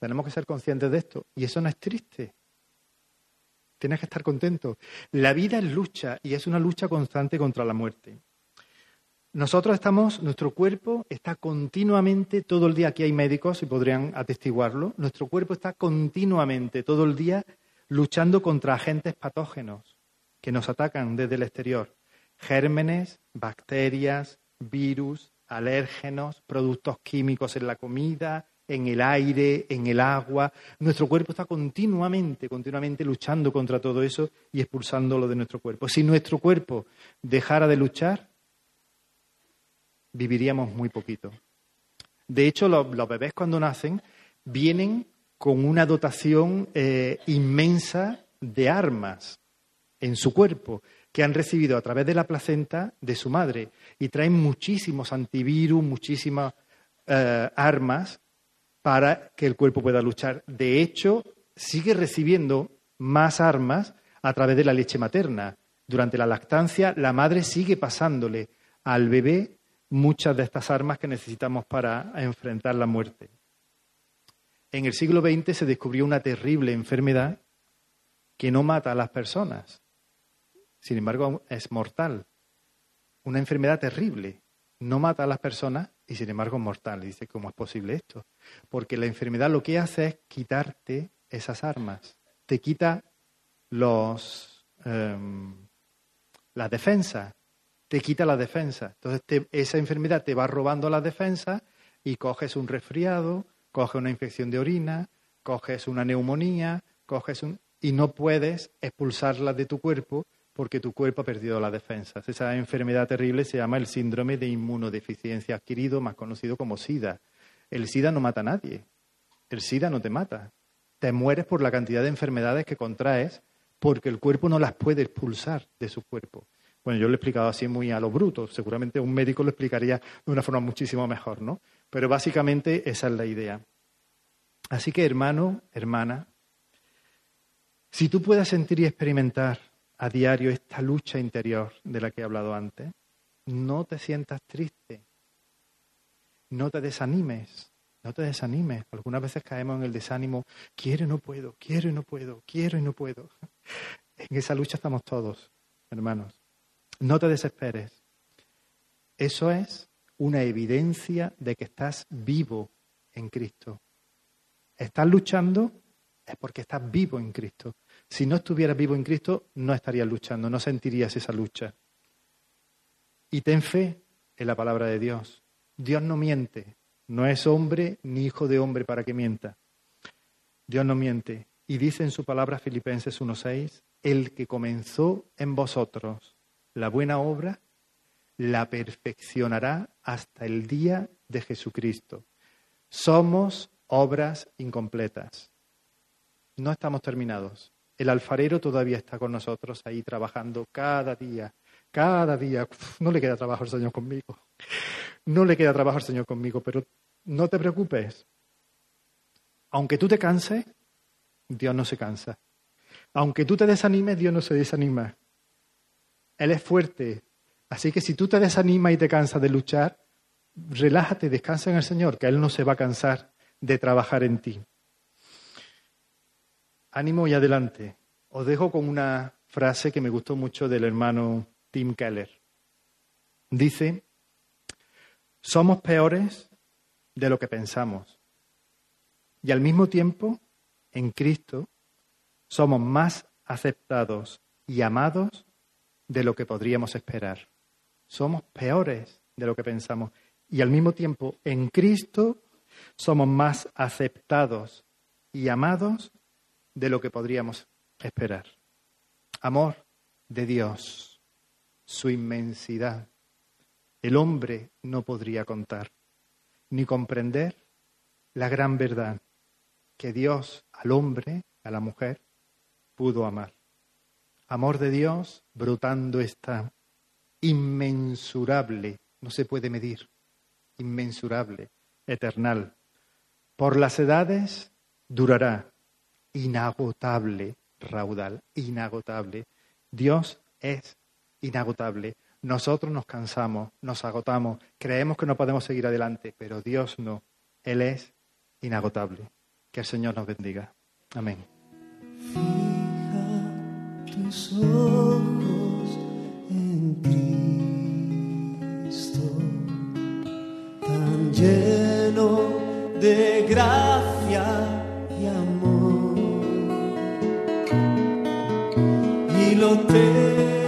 Tenemos 0.00 0.24
que 0.24 0.32
ser 0.32 0.46
conscientes 0.46 0.90
de 0.90 0.98
esto. 0.98 1.26
Y 1.36 1.44
eso 1.44 1.60
no 1.60 1.68
es 1.68 1.76
triste. 1.76 2.34
Tienes 3.78 4.00
que 4.00 4.06
estar 4.06 4.22
contento. 4.22 4.76
La 5.12 5.32
vida 5.32 5.58
es 5.58 5.64
lucha 5.64 6.18
y 6.22 6.34
es 6.34 6.46
una 6.46 6.58
lucha 6.58 6.88
constante 6.88 7.38
contra 7.38 7.64
la 7.64 7.74
muerte. 7.74 8.20
Nosotros 9.32 9.74
estamos, 9.74 10.22
nuestro 10.22 10.50
cuerpo 10.50 11.06
está 11.08 11.36
continuamente, 11.36 12.42
todo 12.42 12.66
el 12.66 12.74
día, 12.74 12.88
aquí 12.88 13.04
hay 13.04 13.12
médicos 13.12 13.62
y 13.62 13.66
podrían 13.66 14.12
atestiguarlo, 14.16 14.92
nuestro 14.96 15.28
cuerpo 15.28 15.52
está 15.52 15.72
continuamente, 15.72 16.82
todo 16.82 17.04
el 17.04 17.14
día, 17.14 17.44
luchando 17.86 18.42
contra 18.42 18.74
agentes 18.74 19.14
patógenos 19.14 19.96
que 20.40 20.50
nos 20.50 20.68
atacan 20.68 21.14
desde 21.14 21.36
el 21.36 21.44
exterior. 21.44 21.94
Gérmenes, 22.38 23.20
bacterias, 23.32 24.40
virus, 24.58 25.32
alérgenos, 25.46 26.42
productos 26.46 26.96
químicos 27.04 27.54
en 27.54 27.68
la 27.68 27.76
comida, 27.76 28.49
en 28.70 28.86
el 28.86 29.00
aire, 29.00 29.66
en 29.68 29.88
el 29.88 29.98
agua. 29.98 30.52
Nuestro 30.78 31.08
cuerpo 31.08 31.32
está 31.32 31.44
continuamente, 31.44 32.48
continuamente 32.48 33.04
luchando 33.04 33.52
contra 33.52 33.80
todo 33.80 34.02
eso 34.02 34.30
y 34.52 34.60
expulsándolo 34.60 35.26
de 35.26 35.34
nuestro 35.34 35.58
cuerpo. 35.58 35.88
Si 35.88 36.04
nuestro 36.04 36.38
cuerpo 36.38 36.86
dejara 37.20 37.66
de 37.66 37.76
luchar, 37.76 38.28
viviríamos 40.12 40.72
muy 40.72 40.88
poquito. 40.88 41.32
De 42.28 42.46
hecho, 42.46 42.68
los, 42.68 43.08
bebés 43.08 43.32
cuando 43.34 43.58
nacen 43.58 44.00
vienen 44.44 45.04
con 45.36 45.64
una 45.64 45.84
dotación 45.84 46.68
eh, 46.72 47.18
inmensa 47.26 48.24
de 48.40 48.68
armas 48.68 49.40
en 49.98 50.14
su 50.14 50.32
cuerpo 50.32 50.82
que 51.10 51.24
han 51.24 51.34
recibido 51.34 51.76
a 51.76 51.80
través 51.80 52.06
de 52.06 52.14
la 52.14 52.24
placenta 52.24 52.94
de 53.00 53.16
su 53.16 53.30
madre 53.30 53.70
y 53.98 54.08
traen 54.08 54.32
muchísimos 54.32 55.12
antivirus, 55.12 55.82
muchísimas 55.82 56.54
eh, 57.06 57.50
armas 57.56 58.20
para 58.82 59.30
que 59.36 59.46
el 59.46 59.56
cuerpo 59.56 59.82
pueda 59.82 60.02
luchar. 60.02 60.42
De 60.46 60.80
hecho, 60.80 61.24
sigue 61.54 61.94
recibiendo 61.94 62.70
más 62.98 63.40
armas 63.40 63.94
a 64.22 64.32
través 64.32 64.56
de 64.56 64.64
la 64.64 64.72
leche 64.72 64.98
materna. 64.98 65.56
Durante 65.86 66.18
la 66.18 66.26
lactancia, 66.26 66.94
la 66.96 67.12
madre 67.12 67.42
sigue 67.42 67.76
pasándole 67.76 68.50
al 68.84 69.08
bebé 69.08 69.58
muchas 69.90 70.36
de 70.36 70.44
estas 70.44 70.70
armas 70.70 70.98
que 70.98 71.08
necesitamos 71.08 71.64
para 71.66 72.12
enfrentar 72.16 72.74
la 72.74 72.86
muerte. 72.86 73.30
En 74.72 74.86
el 74.86 74.92
siglo 74.92 75.20
XX 75.20 75.56
se 75.56 75.66
descubrió 75.66 76.04
una 76.04 76.20
terrible 76.20 76.72
enfermedad 76.72 77.40
que 78.36 78.52
no 78.52 78.62
mata 78.62 78.92
a 78.92 78.94
las 78.94 79.10
personas, 79.10 79.82
sin 80.80 80.98
embargo 80.98 81.42
es 81.48 81.72
mortal. 81.72 82.26
Una 83.24 83.40
enfermedad 83.40 83.80
terrible, 83.80 84.40
no 84.78 84.98
mata 84.98 85.24
a 85.24 85.26
las 85.26 85.38
personas 85.38 85.90
y 86.06 86.14
sin 86.14 86.30
embargo 86.30 86.56
es 86.56 86.62
mortal. 86.62 87.00
dice, 87.00 87.26
¿cómo 87.26 87.48
es 87.48 87.54
posible 87.54 87.94
esto? 87.94 88.24
Porque 88.68 88.96
la 88.96 89.06
enfermedad 89.06 89.50
lo 89.50 89.62
que 89.62 89.78
hace 89.78 90.06
es 90.06 90.18
quitarte 90.28 91.10
esas 91.28 91.64
armas, 91.64 92.16
te 92.46 92.60
quita 92.60 93.04
los, 93.70 94.66
em, 94.84 95.54
las 96.54 96.70
defensas, 96.70 97.32
te 97.88 98.00
quita 98.00 98.26
la 98.26 98.36
defensa. 98.36 98.94
Entonces 98.94 99.48
esa 99.52 99.78
enfermedad 99.78 100.24
te 100.24 100.34
va 100.34 100.46
robando 100.46 100.90
la 100.90 101.00
defensa 101.00 101.62
y 102.02 102.16
coges 102.16 102.56
un 102.56 102.68
resfriado, 102.68 103.46
coges 103.72 103.96
una 103.96 104.10
infección 104.10 104.50
de 104.50 104.58
orina, 104.58 105.08
coges 105.42 105.88
una 105.88 106.04
neumonía, 106.04 106.82
coges 107.06 107.42
un... 107.42 107.58
y 107.80 107.92
no 107.92 108.12
puedes 108.12 108.70
expulsarla 108.80 109.54
de 109.54 109.66
tu 109.66 109.80
cuerpo 109.80 110.26
porque 110.52 110.80
tu 110.80 110.92
cuerpo 110.92 111.22
ha 111.22 111.24
perdido 111.24 111.58
la 111.58 111.70
defensa. 111.70 112.22
Esa 112.26 112.54
enfermedad 112.56 113.08
terrible 113.08 113.44
se 113.44 113.56
llama 113.56 113.76
el 113.76 113.86
síndrome 113.86 114.36
de 114.36 114.48
inmunodeficiencia 114.48 115.54
adquirido, 115.54 116.00
más 116.00 116.14
conocido 116.14 116.56
como 116.56 116.76
SIDA. 116.76 117.20
El 117.70 117.88
SIDA 117.88 118.10
no 118.12 118.20
mata 118.20 118.40
a 118.40 118.44
nadie. 118.44 118.84
El 119.48 119.60
SIDA 119.60 119.90
no 119.90 120.00
te 120.00 120.10
mata. 120.10 120.52
Te 120.98 121.12
mueres 121.12 121.46
por 121.46 121.62
la 121.62 121.70
cantidad 121.70 122.02
de 122.02 122.08
enfermedades 122.08 122.64
que 122.64 122.76
contraes 122.76 123.42
porque 123.78 124.08
el 124.08 124.18
cuerpo 124.18 124.48
no 124.48 124.58
las 124.58 124.74
puede 124.74 125.02
expulsar 125.02 125.66
de 125.78 125.88
su 125.88 126.02
cuerpo. 126.02 126.46
Bueno, 126.84 127.00
yo 127.00 127.08
lo 127.08 127.14
he 127.14 127.16
explicado 127.16 127.48
así 127.48 127.68
muy 127.68 127.90
a 127.90 128.00
lo 128.00 128.10
bruto. 128.10 128.46
Seguramente 128.46 129.00
un 129.00 129.12
médico 129.12 129.42
lo 129.42 129.50
explicaría 129.50 129.98
de 129.98 130.32
una 130.32 130.42
forma 130.42 130.60
muchísimo 130.60 131.06
mejor, 131.06 131.40
¿no? 131.42 131.60
Pero 131.88 132.08
básicamente 132.08 132.88
esa 132.88 133.08
es 133.08 133.12
la 133.14 133.26
idea. 133.26 133.60
Así 134.70 134.92
que, 134.92 135.04
hermano, 135.04 135.62
hermana, 135.72 136.26
si 137.90 138.08
tú 138.08 138.22
puedes 138.22 138.48
sentir 138.48 138.80
y 138.80 138.86
experimentar 138.86 139.58
a 139.98 140.08
diario 140.08 140.50
esta 140.50 140.80
lucha 140.80 141.18
interior 141.18 141.72
de 141.84 142.00
la 142.00 142.10
que 142.10 142.20
he 142.20 142.24
hablado 142.24 142.54
antes, 142.54 142.90
no 143.46 143.84
te 143.84 143.98
sientas 143.98 144.40
triste, 144.46 145.02
no 146.50 146.70
te 146.70 146.80
desanimes, 146.80 147.72
no 148.02 148.12
te 148.12 148.22
desanimes. 148.22 148.84
Algunas 148.92 149.22
veces 149.22 149.42
caemos 149.42 149.78
en 149.78 149.84
el 149.84 149.92
desánimo, 149.92 150.44
quiero 150.74 151.04
y 151.04 151.08
no 151.08 151.18
puedo, 151.18 151.56
quiero 151.58 151.88
y 151.88 151.92
no 151.92 152.02
puedo, 152.02 152.42
quiero 152.46 152.78
y 152.78 152.82
no 152.82 152.92
puedo. 152.92 153.28
En 154.16 154.36
esa 154.36 154.54
lucha 154.54 154.76
estamos 154.76 155.02
todos, 155.02 155.50
hermanos. 155.90 156.34
No 156.98 157.18
te 157.18 157.26
desesperes. 157.26 158.04
Eso 159.16 159.50
es 159.50 159.88
una 160.18 160.42
evidencia 160.42 161.32
de 161.38 161.56
que 161.56 161.64
estás 161.64 162.06
vivo 162.10 162.70
en 163.14 163.30
Cristo. 163.30 163.80
Estás 164.76 165.06
luchando 165.06 165.72
es 166.30 166.36
porque 166.36 166.60
estás 166.62 166.90
vivo 166.90 167.18
en 167.18 167.32
Cristo. 167.32 167.74
Si 168.08 168.26
no 168.26 168.36
estuvieras 168.36 168.76
vivo 168.76 168.94
en 168.94 169.04
Cristo, 169.04 169.50
no 169.54 169.74
estarías 169.74 170.06
luchando, 170.06 170.48
no 170.48 170.60
sentirías 170.60 171.14
esa 171.16 171.32
lucha. 171.32 171.74
Y 173.30 173.40
ten 173.42 173.62
fe 173.62 174.02
en 174.36 174.46
la 174.46 174.56
palabra 174.56 174.86
de 174.86 174.98
Dios. 174.98 175.39
Dios 175.82 176.02
no 176.02 176.18
miente, 176.18 176.76
no 177.08 177.26
es 177.26 177.46
hombre 177.46 177.98
ni 178.02 178.26
hijo 178.26 178.46
de 178.48 178.58
hombre 178.58 178.84
para 178.84 179.02
que 179.02 179.14
mienta. 179.14 179.56
Dios 180.66 180.84
no 180.84 180.94
miente. 180.94 181.48
Y 181.66 181.78
dice 181.78 182.02
en 182.02 182.10
su 182.10 182.22
palabra 182.22 182.58
Filipenses 182.58 183.18
1.6, 183.18 183.80
el 184.02 184.34
que 184.34 184.46
comenzó 184.46 185.24
en 185.38 185.54
vosotros 185.54 186.36
la 186.74 186.88
buena 186.88 187.18
obra, 187.18 187.60
la 188.36 188.68
perfeccionará 188.68 189.88
hasta 190.02 190.44
el 190.44 190.66
día 190.66 191.08
de 191.28 191.40
Jesucristo. 191.40 192.26
Somos 192.90 193.70
obras 193.86 194.50
incompletas. 194.58 195.50
No 196.58 196.72
estamos 196.72 197.00
terminados. 197.00 197.72
El 197.96 198.10
alfarero 198.10 198.60
todavía 198.60 198.98
está 198.98 199.18
con 199.18 199.32
nosotros 199.32 199.80
ahí 199.86 200.02
trabajando 200.02 200.66
cada 200.72 201.14
día, 201.14 201.54
cada 201.90 202.36
día. 202.36 202.68
no 203.00 203.10
le 203.10 203.20
queda 203.20 203.36
trabajo 203.36 203.64
al 203.64 203.70
Señor 203.70 203.92
conmigo. 203.92 204.38
No 205.26 205.44
le 205.44 205.56
queda 205.56 205.72
trabajo 205.72 205.98
al 205.98 206.02
Señor 206.02 206.26
conmigo, 206.26 206.62
pero 206.62 206.86
no 207.24 207.48
te 207.48 207.58
preocupes. 207.58 208.26
Aunque 209.70 209.98
tú 209.98 210.08
te 210.08 210.18
canses, 210.18 210.64
Dios 211.48 211.74
no 211.74 211.84
se 211.84 211.96
cansa. 211.96 212.38
Aunque 213.14 213.44
tú 213.44 213.56
te 213.56 213.66
desanimes, 213.66 214.18
Dios 214.18 214.32
no 214.32 214.40
se 214.40 214.54
desanima. 214.54 215.16
Él 216.38 216.52
es 216.52 216.62
fuerte. 216.62 217.22
Así 217.68 217.92
que 217.92 218.00
si 218.00 218.14
tú 218.14 218.28
te 218.28 218.40
desanimas 218.40 218.92
y 218.92 218.96
te 218.96 219.08
cansas 219.08 219.40
de 219.40 219.48
luchar, 219.48 220.04
relájate, 220.54 221.28
descansa 221.28 221.70
en 221.70 221.76
el 221.76 221.82
Señor, 221.82 222.18
que 222.18 222.26
Él 222.26 222.40
no 222.40 222.48
se 222.48 222.64
va 222.64 222.72
a 222.72 222.76
cansar 222.76 223.32
de 223.60 223.78
trabajar 223.78 224.24
en 224.24 224.38
ti. 224.38 224.60
Ánimo 226.92 227.28
y 227.28 227.34
adelante. 227.34 227.96
Os 228.30 228.46
dejo 228.46 228.70
con 228.72 228.88
una 228.88 229.34
frase 229.46 229.92
que 229.92 230.00
me 230.00 230.08
gustó 230.08 230.34
mucho 230.34 230.68
del 230.68 230.84
hermano 230.84 231.46
Tim 231.70 231.94
Keller. 231.94 232.30
Dice, 233.50 234.04
somos 235.42 235.80
peores 235.80 236.50
de 237.14 237.28
lo 237.28 237.38
que 237.38 237.48
pensamos. 237.48 238.20
Y 239.42 239.52
al 239.52 239.60
mismo 239.60 239.88
tiempo, 239.88 240.40
en 240.92 241.10
Cristo, 241.12 241.68
somos 242.48 242.80
más 242.80 243.26
aceptados 243.44 244.40
y 244.66 244.82
amados 244.82 245.46
de 246.08 246.24
lo 246.24 246.34
que 246.34 246.46
podríamos 246.46 246.94
esperar. 246.94 247.48
Somos 248.06 248.42
peores 248.52 249.20
de 249.36 249.46
lo 249.46 249.54
que 249.54 249.64
pensamos. 249.64 250.10
Y 250.48 250.60
al 250.60 250.70
mismo 250.70 250.92
tiempo, 250.92 251.36
en 251.44 251.68
Cristo, 251.68 252.42
somos 252.96 253.26
más 253.26 253.68
aceptados 253.74 254.84
y 255.32 255.48
amados 255.48 256.12
de 256.74 256.90
lo 256.90 257.00
que 257.00 257.10
podríamos 257.10 257.68
esperar. 257.98 258.46
Amor 259.40 259.86
de 260.28 260.46
Dios, 260.46 261.09
su 261.90 262.08
inmensidad. 262.08 263.08
El 264.00 264.16
hombre 264.16 264.70
no 264.80 265.02
podría 265.02 265.44
contar 265.44 265.90
ni 266.70 266.84
comprender 266.84 267.66
la 268.32 268.48
gran 268.48 268.78
verdad 268.78 269.20
que 269.96 270.12
Dios 270.12 270.64
al 270.70 270.92
hombre, 270.92 271.42
a 271.64 271.70
la 271.72 271.80
mujer, 271.80 272.20
pudo 272.94 273.26
amar. 273.26 273.52
Amor 274.46 274.78
de 274.78 274.92
Dios 274.92 275.42
brotando 275.52 276.20
está 276.20 276.72
inmensurable, 277.40 279.00
no 279.20 279.30
se 279.32 279.44
puede 279.44 279.68
medir, 279.68 280.08
inmensurable, 280.78 281.70
eternal. 282.06 282.76
Por 283.56 283.76
las 283.76 283.98
edades 283.98 284.70
durará, 285.08 285.72
inagotable 286.34 287.56
raudal, 287.80 288.44
inagotable. 288.54 289.48
Dios 289.90 290.38
es 290.60 290.99
inagotable. 291.40 292.16
Nosotros 292.42 292.90
nos 292.90 293.04
cansamos, 293.04 293.70
nos 293.82 294.04
agotamos, 294.04 294.58
creemos 294.78 295.16
que 295.16 295.26
no 295.26 295.36
podemos 295.36 295.64
seguir 295.64 295.86
adelante, 295.86 296.34
pero 296.36 296.62
Dios 296.62 296.98
no. 296.98 297.22
Él 297.62 297.82
es 297.82 298.12
inagotable. 298.62 299.30
Que 299.70 299.80
el 299.80 299.86
Señor 299.86 300.16
nos 300.16 300.26
bendiga. 300.26 300.72
Amén. 301.14 301.44
Fija 302.32 303.54
tus 304.06 304.52
ojos 304.54 305.98
en 306.50 306.94
Cristo, 308.84 309.20
tan 310.80 311.32
lleno 311.32 312.48
de 313.00 313.46
gracia 313.48 314.44
y 315.20 315.26
amor. 315.26 316.18
Y 319.38 319.54
lo 319.56 319.78
terrenal 319.86 320.59